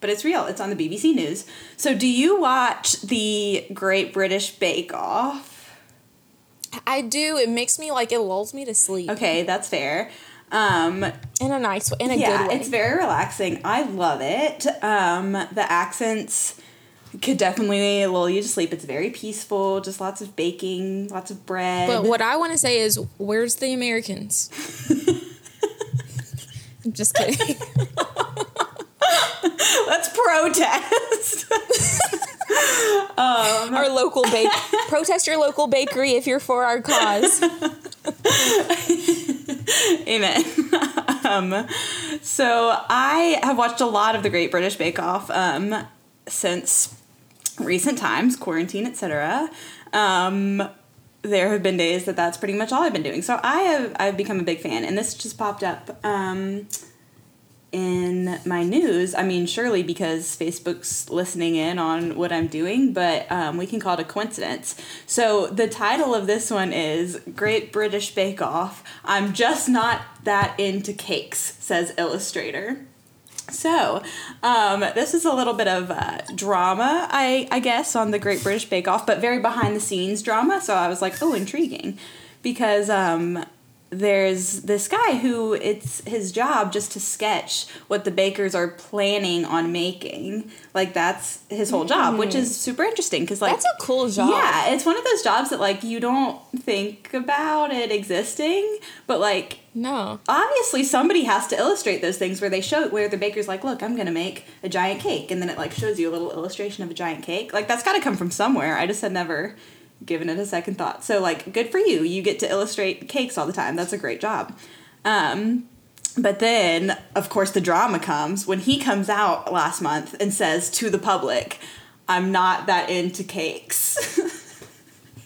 but 0.00 0.10
it's 0.10 0.24
real. 0.24 0.46
It's 0.46 0.60
on 0.60 0.68
the 0.70 0.76
BBC 0.76 1.14
News. 1.14 1.46
So, 1.76 1.94
do 1.94 2.08
you 2.08 2.40
watch 2.40 3.00
the 3.02 3.66
Great 3.72 4.12
British 4.12 4.50
Bake 4.50 4.92
Off? 4.92 5.78
I 6.86 7.02
do. 7.02 7.36
It 7.36 7.48
makes 7.48 7.78
me 7.78 7.92
like 7.92 8.10
it 8.10 8.18
lulls 8.18 8.52
me 8.52 8.64
to 8.64 8.74
sleep 8.74 9.08
Okay, 9.10 9.44
that's 9.44 9.68
fair. 9.68 10.10
Um, 10.54 11.04
in 11.40 11.50
a 11.50 11.58
nice 11.58 11.90
way, 11.90 11.96
in 11.98 12.10
a 12.12 12.14
yeah, 12.14 12.38
good 12.38 12.48
way. 12.48 12.54
it's 12.54 12.68
very 12.68 12.96
relaxing. 12.96 13.60
I 13.64 13.82
love 13.82 14.20
it. 14.22 14.64
Um, 14.84 15.32
the 15.32 15.66
accents 15.68 16.60
could 17.20 17.38
definitely 17.38 18.06
lull 18.06 18.30
you 18.30 18.40
to 18.40 18.46
sleep. 18.48 18.72
It's 18.72 18.84
very 18.84 19.10
peaceful. 19.10 19.80
Just 19.80 20.00
lots 20.00 20.20
of 20.20 20.36
baking, 20.36 21.08
lots 21.08 21.32
of 21.32 21.44
bread. 21.44 21.88
but 21.88 22.04
what 22.04 22.22
I 22.22 22.36
want 22.36 22.52
to 22.52 22.58
say 22.58 22.78
is, 22.78 23.00
where's 23.18 23.56
the 23.56 23.72
Americans? 23.72 24.48
I'm 26.84 26.92
just 26.92 27.14
kidding. 27.14 27.56
Let's 29.88 30.16
protest. 30.16 31.46
our 33.18 33.88
local 33.88 34.22
bake 34.24 34.50
protest 34.88 35.26
your 35.26 35.38
local 35.38 35.66
bakery 35.66 36.12
if 36.12 36.26
you're 36.26 36.38
for 36.40 36.64
our 36.64 36.80
cause. 36.80 37.40
Amen. 40.08 40.44
um, 41.24 41.66
so 42.22 42.76
I 42.88 43.38
have 43.42 43.58
watched 43.58 43.80
a 43.80 43.86
lot 43.86 44.14
of 44.14 44.22
the 44.22 44.30
Great 44.30 44.50
British 44.50 44.76
Bake 44.76 44.98
Off 44.98 45.30
um, 45.30 45.86
since 46.26 47.00
recent 47.58 47.98
times, 47.98 48.36
quarantine, 48.36 48.86
etc. 48.86 49.50
Um, 49.92 50.68
there 51.22 51.50
have 51.50 51.62
been 51.62 51.76
days 51.76 52.04
that 52.04 52.16
that's 52.16 52.36
pretty 52.36 52.54
much 52.54 52.72
all 52.72 52.82
I've 52.82 52.92
been 52.92 53.02
doing. 53.02 53.22
So 53.22 53.40
I 53.42 53.62
have 53.62 53.96
I've 53.98 54.16
become 54.16 54.40
a 54.40 54.42
big 54.44 54.60
fan, 54.60 54.84
and 54.84 54.96
this 54.96 55.14
just 55.14 55.38
popped 55.38 55.62
up 55.62 55.98
um, 56.04 56.68
in 57.74 58.38
my 58.46 58.62
news. 58.62 59.16
I 59.16 59.24
mean, 59.24 59.46
surely 59.46 59.82
because 59.82 60.36
Facebook's 60.36 61.10
listening 61.10 61.56
in 61.56 61.80
on 61.80 62.14
what 62.14 62.30
I'm 62.30 62.46
doing, 62.46 62.92
but 62.92 63.30
um, 63.32 63.56
we 63.56 63.66
can 63.66 63.80
call 63.80 63.94
it 63.94 64.00
a 64.00 64.04
coincidence. 64.04 64.76
So 65.06 65.48
the 65.48 65.66
title 65.66 66.14
of 66.14 66.28
this 66.28 66.52
one 66.52 66.72
is 66.72 67.20
Great 67.34 67.72
British 67.72 68.14
Bake 68.14 68.40
Off. 68.40 68.84
I'm 69.04 69.32
just 69.32 69.68
not 69.68 70.02
that 70.22 70.58
into 70.58 70.92
cakes, 70.92 71.56
says 71.58 71.92
illustrator. 71.98 72.86
So, 73.50 74.02
um, 74.42 74.80
this 74.94 75.12
is 75.12 75.24
a 75.24 75.32
little 75.32 75.52
bit 75.52 75.68
of 75.68 75.90
uh, 75.90 76.18
drama, 76.34 77.08
I, 77.10 77.48
I 77.50 77.58
guess, 77.58 77.94
on 77.96 78.12
the 78.12 78.18
Great 78.20 78.42
British 78.42 78.66
Bake 78.66 78.86
Off, 78.86 79.04
but 79.04 79.20
very 79.20 79.40
behind 79.40 79.74
the 79.74 79.80
scenes 79.80 80.22
drama. 80.22 80.60
So 80.62 80.74
I 80.74 80.88
was 80.88 81.02
like, 81.02 81.20
oh, 81.20 81.34
intriguing. 81.34 81.98
Because 82.40 82.88
um, 82.88 83.44
there's 83.98 84.62
this 84.62 84.88
guy 84.88 85.16
who 85.16 85.54
it's 85.54 86.02
his 86.06 86.32
job 86.32 86.72
just 86.72 86.92
to 86.92 87.00
sketch 87.00 87.66
what 87.86 88.04
the 88.04 88.10
bakers 88.10 88.54
are 88.54 88.68
planning 88.68 89.44
on 89.44 89.72
making. 89.72 90.50
Like, 90.72 90.94
that's 90.94 91.40
his 91.48 91.70
whole 91.70 91.84
job, 91.84 92.18
which 92.18 92.30
mm. 92.30 92.36
is 92.36 92.56
super 92.56 92.82
interesting. 92.82 93.22
Because, 93.22 93.40
like, 93.40 93.52
That's 93.52 93.64
a 93.64 93.76
cool 93.80 94.08
job. 94.08 94.30
yeah, 94.30 94.72
it's 94.72 94.84
one 94.84 94.96
of 94.96 95.04
those 95.04 95.22
jobs 95.22 95.50
that, 95.50 95.60
like, 95.60 95.82
you 95.82 96.00
don't 96.00 96.40
think 96.56 97.14
about 97.14 97.72
it 97.72 97.92
existing, 97.92 98.78
but, 99.06 99.20
like, 99.20 99.60
No. 99.74 100.20
obviously 100.28 100.82
somebody 100.84 101.24
has 101.24 101.46
to 101.48 101.56
illustrate 101.56 102.02
those 102.02 102.18
things 102.18 102.40
where 102.40 102.50
they 102.50 102.60
show 102.60 102.88
where 102.88 103.08
the 103.08 103.16
baker's 103.16 103.48
like 103.48 103.64
look 103.64 103.82
i'm 103.82 103.96
gonna 103.96 104.12
make 104.12 104.46
a 104.62 104.68
giant 104.68 105.00
cake 105.00 105.32
and 105.32 105.42
then 105.42 105.48
it 105.50 105.58
like 105.58 105.72
shows 105.72 105.98
you 105.98 106.08
a 106.08 106.12
little 106.12 106.30
illustration 106.30 106.84
of 106.84 106.90
a 106.90 106.94
giant 106.94 107.24
cake 107.24 107.52
like 107.52 107.66
that's 107.66 107.82
gotta 107.82 108.00
come 108.00 108.16
from 108.16 108.30
somewhere 108.30 108.76
i 108.76 108.86
just 108.86 109.02
had 109.02 109.10
never 109.10 109.56
given 110.04 110.28
it 110.28 110.38
a 110.38 110.46
second 110.46 110.76
thought. 110.76 111.04
So 111.04 111.20
like 111.20 111.52
good 111.52 111.70
for 111.70 111.78
you. 111.78 112.02
You 112.02 112.22
get 112.22 112.38
to 112.40 112.50
illustrate 112.50 113.08
cakes 113.08 113.38
all 113.38 113.46
the 113.46 113.52
time. 113.52 113.76
That's 113.76 113.92
a 113.92 113.98
great 113.98 114.20
job. 114.20 114.56
Um, 115.04 115.68
but 116.16 116.38
then 116.38 116.96
of 117.14 117.28
course 117.28 117.50
the 117.50 117.60
drama 117.60 117.98
comes 117.98 118.46
when 118.46 118.60
he 118.60 118.78
comes 118.78 119.08
out 119.08 119.52
last 119.52 119.82
month 119.82 120.14
and 120.20 120.32
says 120.32 120.70
to 120.70 120.88
the 120.88 120.98
public 120.98 121.58
i'm 122.08 122.30
not 122.30 122.66
that 122.66 122.88
into 122.88 123.24
cakes. 123.24 124.20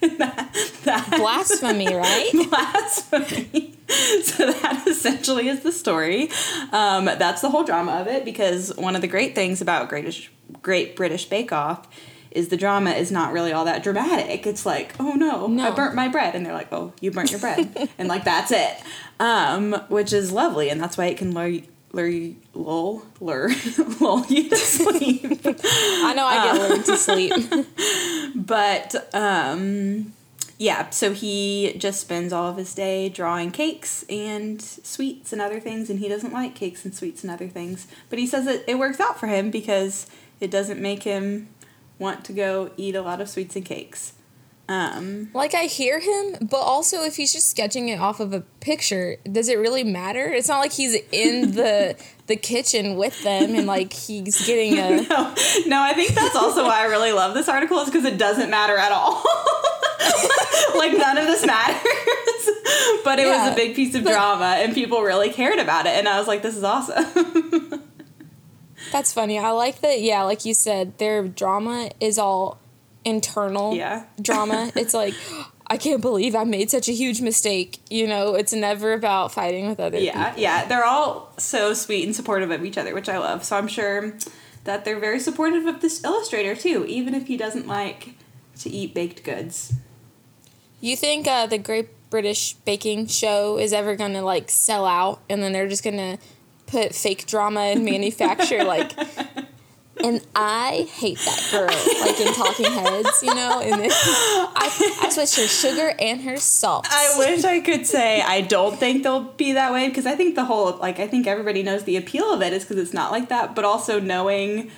That, 0.01 0.55
that 0.85 1.11
Blasphemy, 1.17 1.93
right? 1.95 2.31
blasphemy. 2.49 3.75
So 4.23 4.53
that 4.53 4.85
essentially 4.87 5.49
is 5.49 5.61
the 5.61 5.73
story. 5.73 6.29
Um, 6.73 7.07
that's 7.07 7.41
the 7.41 7.49
whole 7.49 7.65
drama 7.65 7.93
of 7.93 8.07
it 8.07 8.23
because 8.23 8.77
one 8.77 8.95
of 8.95 9.01
the 9.01 9.09
great 9.09 9.35
things 9.35 9.63
about 9.63 9.89
Great, 9.89 10.29
Great 10.61 10.95
British 10.95 11.25
Bake 11.25 11.53
Off 11.53 11.89
is 12.31 12.49
the 12.49 12.57
drama 12.57 12.91
is 12.91 13.11
not 13.11 13.33
really 13.33 13.53
all 13.53 13.65
that 13.65 13.83
dramatic. 13.83 14.47
It's 14.47 14.65
like, 14.67 14.95
oh 15.01 15.13
no, 15.13 15.47
No. 15.47 15.69
I 15.69 15.71
burnt 15.75 15.95
my 15.95 16.09
bread, 16.09 16.35
and 16.35 16.45
they're 16.45 16.53
like, 16.53 16.73
oh, 16.73 16.93
you 17.01 17.11
burnt 17.11 17.31
your 17.31 17.41
bread, 17.41 17.89
and 17.99 18.09
like 18.09 18.25
that's 18.25 18.51
it, 18.53 18.83
um, 19.21 19.73
which 19.89 20.13
is 20.13 20.31
lovely, 20.33 20.69
and 20.71 20.81
that's 20.81 20.97
why 20.99 21.07
it 21.07 21.17
can 21.19 21.33
lure. 21.33 21.61
Lure, 21.93 22.07
you- 22.07 22.37
lull, 22.53 23.03
lure, 23.19 23.49
lull 24.01 24.23
you 24.27 24.51
to 24.51 24.57
sleep. 24.57 25.25
I 25.25 26.13
know 26.15 26.27
I 26.27 26.53
get 26.53 26.69
lured 26.69 26.85
to 26.85 26.97
sleep. 26.99 27.33
But 28.35 29.15
um 29.15 30.13
yeah, 30.59 30.91
so 30.91 31.13
he 31.15 31.75
just 31.79 32.01
spends 32.01 32.33
all 32.33 32.49
of 32.51 32.57
his 32.59 32.75
day 32.75 33.09
drawing 33.09 33.53
cakes 33.53 34.05
and 34.11 34.61
sweets 34.61 35.33
and 35.33 35.41
other 35.41 35.61
things 35.61 35.89
and 35.89 35.99
he 36.01 36.09
doesn't 36.09 36.33
like 36.33 36.55
cakes 36.55 36.85
and 36.85 36.95
sweets 36.95 37.23
and 37.23 37.31
other 37.31 37.49
things. 37.49 37.87
But 38.11 38.19
he 38.19 38.27
says 38.27 38.47
it 38.47 38.79
works 38.79 39.01
out 39.01 39.19
for 39.19 39.27
him 39.29 39.51
because 39.51 40.09
it 40.41 40.51
doesn't 40.51 40.81
make 40.81 41.05
him 41.05 41.49
want 41.99 42.25
to 42.27 42.33
go 42.33 42.71
eat 42.77 42.95
a 42.95 43.03
lot 43.03 43.21
of 43.21 43.29
sweets 43.29 43.57
and 43.57 43.65
cakes. 43.65 44.15
Um 44.69 45.31
Like 45.33 45.55
I 45.55 45.65
hear 45.65 45.99
him, 45.99 46.37
but 46.43 46.59
also 46.59 47.03
if 47.03 47.17
he's 47.17 47.33
just 47.33 47.49
sketching 47.49 47.89
it 47.89 47.99
off 48.01 48.21
of 48.21 48.33
a 48.35 48.43
picture, 48.61 49.17
does 49.31 49.49
it 49.49 49.59
really 49.59 49.83
matter? 49.83 50.27
It's 50.27 50.49
not 50.49 50.59
like 50.59 50.73
he's 50.73 50.95
in 51.11 51.53
the 51.61 51.97
the 52.27 52.37
kitchen 52.37 52.97
with 52.97 53.23
them 53.23 53.55
and 53.55 53.67
like 53.67 53.93
he's 53.95 54.47
getting 54.47 54.79
a 54.79 54.91
no, 55.09 55.35
no, 55.67 55.83
I 55.83 55.95
think 55.95 56.11
that's 56.11 56.37
also 56.37 56.65
why 56.65 56.81
I 56.83 56.85
really 56.85 57.13
love 57.13 57.33
this 57.33 57.49
article 57.49 57.79
is 57.79 57.87
because 57.87 58.05
it 58.05 58.19
doesn't 58.19 58.51
matter 58.51 58.77
at 58.77 58.93
all. 58.93 59.25
like 60.77 60.93
none 60.97 61.17
of 61.17 61.25
this 61.25 61.47
matters. 61.47 61.83
but 63.05 63.19
it 63.19 63.27
was 63.27 63.53
a 63.53 63.55
big 63.57 63.75
piece 63.75 63.95
of 63.95 64.03
drama 64.05 64.57
and 64.59 64.75
people 64.75 65.01
really 65.01 65.31
cared 65.31 65.59
about 65.59 65.87
it 65.87 65.93
and 65.93 66.07
I 66.07 66.19
was 66.19 66.29
like, 66.29 66.43
this 66.43 66.57
is 66.57 66.65
awesome. 66.65 67.83
That's 68.93 69.13
funny. 69.13 69.39
I 69.39 69.51
like 69.51 69.81
that 69.81 70.01
yeah, 70.01 70.23
like 70.23 70.45
you 70.45 70.55
said, 70.55 70.99
their 70.99 71.27
drama 71.27 71.91
is 72.01 72.19
all 72.19 72.59
internal 73.05 73.75
Yeah. 73.75 74.05
drama. 74.21 74.71
It's 74.77 74.95
like 74.95 75.15
I 75.71 75.77
can't 75.77 76.01
believe 76.01 76.35
I 76.35 76.45
made 76.45 76.71
such 76.71 76.89
a 76.89 76.93
huge 76.93 77.21
mistake. 77.21 77.79
You 77.91 78.07
know, 78.07 78.35
it's 78.35 78.53
never 78.55 78.95
about 78.95 79.33
fighting 79.33 79.69
with 79.69 79.79
other 79.81 79.99
Yeah, 79.99 80.29
people. 80.31 80.43
yeah. 80.43 80.65
They're 80.67 80.85
all 80.85 81.33
so 81.37 81.75
sweet 81.75 82.05
and 82.07 82.17
supportive 82.17 82.51
of 82.51 82.65
each 82.65 82.79
other, 82.79 82.95
which 82.95 83.09
I 83.09 83.19
love. 83.19 83.45
So 83.45 83.57
I'm 83.57 83.69
sure 83.69 84.15
that 84.65 84.85
they're 84.85 84.99
very 84.99 85.21
supportive 85.21 85.67
of 85.67 85.81
this 85.83 86.03
illustrator 86.05 86.55
too, 86.57 86.85
even 86.89 87.15
if 87.15 87.27
he 87.27 87.37
doesn't 87.37 87.67
like 87.67 88.15
to 88.61 88.71
eat 88.71 88.95
baked 88.95 89.25
goods. 89.25 89.75
You 90.81 90.97
think 90.97 91.27
uh, 91.29 91.47
the 91.47 91.59
Great 91.59 91.89
British 92.11 92.55
Baking 92.65 93.07
Show 93.07 93.59
is 93.59 93.73
ever 93.73 93.95
gonna 93.97 94.23
like 94.23 94.49
sell 94.51 94.87
out, 94.87 95.21
and 95.29 95.43
then 95.43 95.53
they're 95.53 95.69
just 95.69 95.85
gonna 95.85 96.19
put 96.69 96.95
fake 96.95 97.27
drama 97.27 97.61
and 97.61 97.85
manufacture 97.85 98.65
like? 98.65 98.93
And 100.03 100.25
I 100.35 100.89
hate 100.93 101.19
that 101.19 101.49
girl, 101.51 102.07
like 102.07 102.21
in 102.21 102.33
Talking 102.33 102.73
Heads, 102.73 103.23
you 103.23 103.35
know. 103.35 103.61
And 103.61 103.81
then 103.81 103.91
I, 103.91 104.99
I 105.03 105.09
switched 105.09 105.37
her 105.37 105.47
sugar 105.47 105.93
and 105.99 106.21
her 106.23 106.37
salt. 106.37 106.87
I 106.89 107.15
wish 107.19 107.45
I 107.45 107.61
could 107.61 107.87
say 107.87 108.23
I 108.23 108.43
don't 108.43 108.79
think 108.79 109.03
they'll 109.03 109.25
be 109.25 109.55
that 109.55 109.73
way 109.73 109.89
because 109.89 110.07
I 110.07 110.15
think 110.15 110.37
the 110.37 110.45
whole 110.45 110.77
like 110.77 111.01
I 111.01 111.09
think 111.09 111.27
everybody 111.27 111.63
knows 111.63 111.85
the 111.85 111.97
appeal 111.97 112.33
of 112.33 112.43
it 112.43 112.53
is 112.53 112.63
because 112.63 112.79
it's 112.79 112.95
not 112.95 113.11
like 113.11 113.29
that, 113.31 113.57
but 113.57 113.65
also 113.65 113.99
knowing 113.99 114.71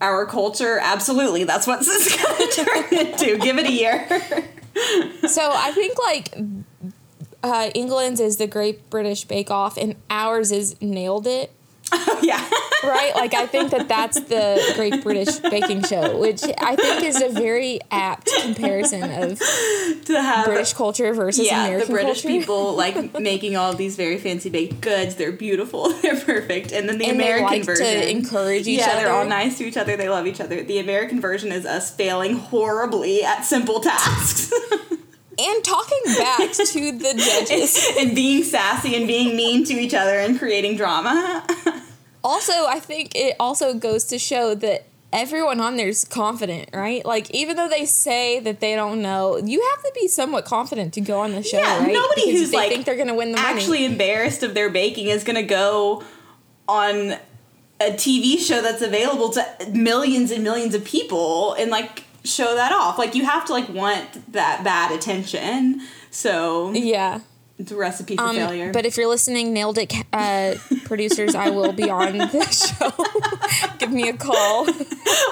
our 0.00 0.26
culture, 0.26 0.78
absolutely, 0.82 1.44
that's 1.44 1.66
what 1.66 1.78
this 1.80 1.88
is 1.88 2.22
going 2.22 2.50
to 2.50 2.64
turn 2.64 3.06
into. 3.06 3.38
Give 3.38 3.58
it 3.58 3.66
a 3.66 3.72
year. 3.72 4.06
so 5.28 5.50
I 5.54 5.72
think 5.72 5.98
like 6.04 6.34
uh, 7.46 7.70
England's 7.74 8.20
is 8.20 8.36
the 8.36 8.46
Great 8.46 8.90
British 8.90 9.24
Bake 9.24 9.50
Off, 9.50 9.76
and 9.76 9.96
ours 10.10 10.52
is 10.52 10.80
Nailed 10.80 11.26
It. 11.26 11.52
yeah. 12.22 12.44
right? 12.84 13.12
Like 13.14 13.34
I 13.34 13.46
think 13.46 13.70
that 13.70 13.88
that's 13.88 14.20
the 14.20 14.72
Great 14.74 15.02
British 15.02 15.36
Baking 15.38 15.82
Show, 15.82 16.18
which 16.18 16.42
I 16.58 16.76
think 16.76 17.04
is 17.04 17.20
a 17.20 17.28
very 17.28 17.80
apt 17.90 18.30
comparison 18.42 19.02
of 19.02 19.38
to 20.04 20.20
have 20.20 20.46
British 20.46 20.72
culture 20.72 21.12
versus 21.14 21.46
yeah, 21.46 21.64
American 21.64 21.88
the 21.88 21.92
British 21.92 22.22
culture. 22.22 22.38
people 22.38 22.74
like 22.74 23.18
making 23.18 23.56
all 23.56 23.74
these 23.74 23.96
very 23.96 24.18
fancy 24.18 24.50
baked 24.50 24.80
goods. 24.80 25.16
They're 25.16 25.32
beautiful. 25.32 25.92
They're 26.06 26.20
perfect. 26.20 26.72
And 26.72 26.88
then 26.88 26.98
the 26.98 27.06
And 27.06 27.16
American 27.16 27.66
like 27.66 27.78
to 27.78 28.10
encourage 28.10 28.66
each 28.66 28.80
yeah, 28.80 28.96
they're 28.96 29.12
all 29.12 29.26
nice 29.26 29.58
to 29.58 29.64
each 29.64 29.76
other. 29.76 29.96
They 29.96 30.08
love 30.08 30.26
each 30.26 30.40
other. 30.40 30.62
The 30.62 30.78
American 30.78 31.20
version 31.20 31.52
is 31.52 31.64
us 31.64 31.94
failing 31.94 32.36
horribly 32.36 33.24
at 33.24 33.42
simple 33.42 33.80
tasks 33.80 34.52
and 35.46 35.64
talking 35.64 36.00
back 36.18 36.38
to 36.52 36.64
the 36.64 37.14
judges. 37.46 37.88
and 37.98 38.14
being 38.14 38.42
sassy 38.42 38.94
and 38.96 39.06
being 39.06 39.36
mean 39.36 39.64
to 39.64 39.74
each 39.74 39.94
other 39.94 40.18
and 40.18 40.38
creating 40.38 40.76
drama. 40.76 41.46
Also, 42.24 42.52
I 42.66 42.80
think 42.80 43.12
it 43.14 43.36
also 43.38 43.72
goes 43.72 44.06
to 44.06 44.18
show 44.18 44.52
that 44.56 44.86
everyone 45.12 45.60
on 45.60 45.76
there's 45.76 46.04
confident, 46.04 46.70
right? 46.74 47.06
Like 47.06 47.30
even 47.30 47.54
though 47.54 47.68
they 47.68 47.84
say 47.84 48.40
that 48.40 48.58
they 48.58 48.74
don't 48.74 49.00
know, 49.00 49.36
you 49.36 49.64
have 49.70 49.84
to 49.84 49.92
be 49.94 50.08
somewhat 50.08 50.44
confident 50.44 50.92
to 50.94 51.00
go 51.00 51.20
on 51.20 51.30
the 51.30 51.44
show, 51.44 51.58
Yeah, 51.58 51.78
right? 51.84 51.92
nobody 51.92 52.24
Because 52.26 52.40
who's, 52.40 52.50
they 52.50 52.56
like, 52.56 52.68
think 52.70 52.84
they're 52.84 52.96
gonna 52.96 53.14
win 53.14 53.30
the 53.30 53.38
money. 53.40 53.56
Actually 53.60 53.84
embarrassed 53.84 54.42
of 54.42 54.54
their 54.54 54.70
baking 54.70 55.06
is 55.06 55.22
going 55.22 55.36
to 55.36 55.44
go 55.44 56.02
on 56.66 57.12
a 57.80 57.90
TV 57.92 58.38
show 58.40 58.60
that's 58.60 58.82
available 58.82 59.28
to 59.30 59.46
millions 59.72 60.32
and 60.32 60.42
millions 60.42 60.74
of 60.74 60.84
people 60.84 61.52
and 61.54 61.70
like 61.70 62.02
show 62.26 62.54
that 62.54 62.72
off. 62.72 62.98
Like 62.98 63.14
you 63.14 63.24
have 63.24 63.44
to 63.46 63.52
like 63.52 63.68
want 63.68 64.32
that 64.32 64.62
bad 64.64 64.92
attention. 64.92 65.80
So 66.10 66.72
yeah. 66.72 67.20
it's 67.58 67.70
a 67.72 67.76
recipe 67.76 68.16
for 68.16 68.22
Um, 68.24 68.36
failure. 68.36 68.72
but 68.72 68.84
if 68.86 68.96
you're 68.96 69.08
listening, 69.08 69.52
nailed 69.52 69.78
it, 69.78 69.92
uh, 70.12 70.54
producers. 70.86 71.34
I 71.34 71.50
will 71.50 71.72
be 71.72 71.90
on 71.90 72.18
the 72.18 72.28
show. 72.50 73.76
Give 73.78 73.90
me 73.90 74.08
a 74.08 74.16
call. 74.16 74.64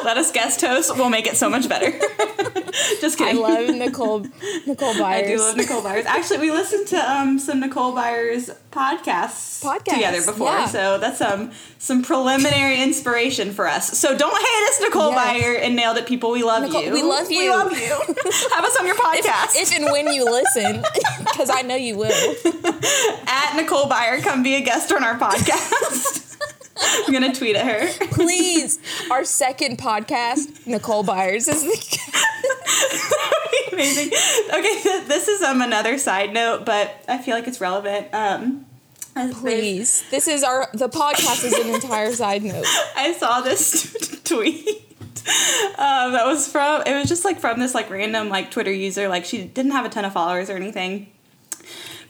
let 0.04 0.16
us 0.16 0.30
guest 0.32 0.60
host. 0.60 0.96
We'll 0.96 1.10
make 1.10 1.26
it 1.26 1.36
so 1.36 1.48
much 1.48 1.68
better. 1.68 1.90
Just 3.00 3.18
kidding. 3.18 3.36
I 3.42 3.48
love 3.48 3.74
Nicole 3.74 4.26
Nicole 4.66 4.98
Byers. 4.98 5.24
I 5.24 5.28
do 5.28 5.38
love 5.38 5.56
Nicole 5.56 5.82
Byers. 5.82 6.06
Actually, 6.06 6.38
we 6.40 6.50
listened 6.50 6.88
to 6.88 6.96
um, 7.10 7.38
some 7.38 7.60
Nicole 7.60 7.94
Byers 7.94 8.50
podcasts, 8.72 9.62
Podcasts, 9.62 9.84
together 9.94 10.24
before, 10.26 10.48
yeah. 10.48 10.66
so 10.66 10.98
that's 10.98 11.20
um, 11.20 11.52
some 11.78 12.02
preliminary 12.02 12.82
inspiration 12.82 13.52
for 13.52 13.68
us. 13.68 13.96
So 13.96 14.18
don't 14.18 14.36
hate 14.36 14.68
us, 14.68 14.80
Nicole 14.82 15.12
Yes. 15.12 15.42
Byer 15.42 15.60
and 15.64 15.76
Nailed 15.76 15.96
It 15.98 16.06
people. 16.06 16.32
We 16.32 16.42
love 16.42 16.64
Nicole, 16.64 16.82
you. 16.82 16.92
we 16.92 17.02
love 17.04 17.30
you. 17.30 17.38
We 17.38 17.50
love 17.50 17.72
you. 17.72 17.96
Have 18.54 18.64
us 18.64 18.76
on 18.80 18.86
your 18.86 18.96
podcast 18.96 19.54
if 19.54 19.72
and 19.76 19.84
when 19.92 20.08
you 20.12 20.24
listen, 20.24 20.82
because 21.20 21.50
I 21.50 21.62
know 21.62 21.76
you 21.76 21.96
will. 21.96 22.34
at 23.28 23.54
Nicole 23.56 23.88
Byer. 23.88 24.20
Come 24.22 24.42
be 24.42 24.56
a 24.56 24.60
guest 24.60 24.90
on 24.92 25.04
our 25.04 25.16
podcast. 25.16 25.43
I'm 27.07 27.12
gonna 27.12 27.35
tweet 27.35 27.57
at 27.57 27.66
her. 27.66 28.07
Please, 28.09 28.78
our 29.11 29.24
second 29.24 29.78
podcast, 29.78 30.66
Nicole 30.66 31.02
Byers 31.02 31.48
is 31.48 31.62
the. 31.62 31.98
Amazing. 33.72 34.09
Okay, 34.48 35.04
this 35.07 35.28
is 35.28 35.42
um 35.42 35.61
another 35.61 35.98
side 35.98 36.33
note, 36.33 36.64
but 36.64 36.94
I 37.09 37.18
feel 37.18 37.35
like 37.35 37.46
it's 37.48 37.61
relevant. 37.61 38.09
Um, 38.12 38.66
Please, 39.33 40.04
this 40.11 40.26
is 40.26 40.42
our 40.42 40.68
the 40.74 40.88
podcast 40.88 41.44
is 41.44 41.52
an 41.52 41.72
entire 41.72 42.12
side 42.12 42.42
note. 42.42 42.64
I 42.96 43.12
saw 43.12 43.40
this 43.40 44.20
tweet. 44.24 44.66
Um, 45.78 46.12
that 46.12 46.26
was 46.26 46.50
from 46.50 46.83
it 46.87 46.94
was 46.94 47.09
just 47.09 47.24
like 47.24 47.38
from 47.38 47.61
this 47.61 47.74
like 47.74 47.90
random 47.90 48.28
like 48.28 48.50
Twitter 48.50 48.72
user. 48.72 49.09
Like 49.09 49.24
she 49.24 49.44
didn't 49.44 49.72
have 49.72 49.85
a 49.85 49.88
ton 49.88 50.04
of 50.04 50.12
followers 50.12 50.50
or 50.50 50.57
anything. 50.57 51.12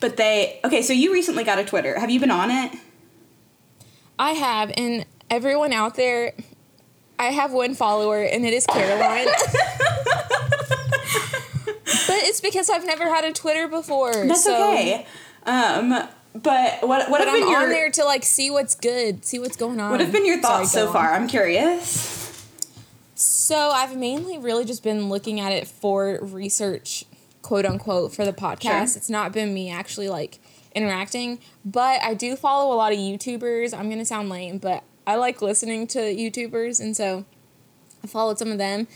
But 0.01 0.17
they 0.17 0.61
okay, 0.65 0.83
so 0.83 0.93
you 0.93 1.13
recently 1.13 1.45
got 1.45 1.59
a 1.59 1.65
Twitter. 1.65 1.99
Have 1.99 2.11
you 2.11 2.21
been 2.21 2.31
on 2.31 2.51
it? 2.51 2.73
I 4.19 4.33
have, 4.33 4.73
and 4.77 5.05
everyone 5.31 5.73
out 5.73 5.95
there, 5.97 6.33
I 7.19 7.27
have 7.27 7.53
one 7.53 7.75
follower, 7.75 8.23
and 8.23 8.45
it 8.47 8.53
is 8.55 8.67
Caroline. 8.67 9.27
but 12.07 12.17
it's 12.23 12.41
because 12.41 12.71
I've 12.71 12.85
never 12.87 13.05
had 13.13 13.25
a 13.25 13.33
Twitter 13.33 13.69
before. 13.69 14.13
That's 14.27 14.45
so, 14.45 14.73
okay. 14.73 15.07
Um, 15.45 15.91
but 16.35 16.83
what 16.83 17.09
what 17.09 17.11
But 17.11 17.21
have 17.21 17.29
I'm 17.29 17.41
been 17.41 17.49
your 17.49 17.63
on 17.63 17.69
there 17.71 17.91
to 17.91 18.05
like 18.05 18.25
see 18.25 18.51
what's 18.51 18.75
good, 18.75 19.25
see 19.25 19.39
what's 19.39 19.57
going 19.57 19.81
on. 19.81 19.91
what 19.91 20.01
have 20.01 20.11
been 20.13 20.27
your 20.27 20.41
Sorry, 20.41 20.59
thoughts 20.65 20.75
go 20.75 20.81
so 20.83 20.87
on. 20.89 20.93
far? 20.93 21.13
I'm 21.13 21.29
curious. 21.29 22.21
So 23.15 23.57
I've 23.71 23.97
mainly 23.97 24.39
really 24.39 24.65
just 24.65 24.83
been 24.83 25.09
looking 25.09 25.39
at 25.41 25.53
it 25.53 25.69
for 25.69 26.19
research, 26.23 27.05
quote 27.45 27.67
unquote, 27.67 28.13
for 28.13 28.25
the 28.25 28.33
podcast. 28.33 28.63
Sure. 28.63 28.97
It's 28.97 29.11
not 29.11 29.33
been 29.33 29.53
me 29.55 29.71
actually 29.71 30.09
like 30.09 30.41
interacting, 30.75 31.39
but 31.65 32.03
I 32.03 32.15
do 32.15 32.35
follow 32.35 32.75
a 32.75 32.77
lot 32.77 32.93
of 32.93 32.99
YouTubers. 32.99 33.79
I'm 33.79 33.89
gonna 33.91 34.07
sound 34.07 34.31
lame, 34.31 34.59
but 34.59 34.83
I 35.07 35.17
like 35.17 35.43
listening 35.43 35.87
to 35.89 35.99
YouTubers, 35.99 36.81
and 36.81 36.97
so 36.97 37.27
I 38.03 38.07
followed 38.07 38.39
some 38.39 38.51
of 38.51 38.59
them. 38.59 38.89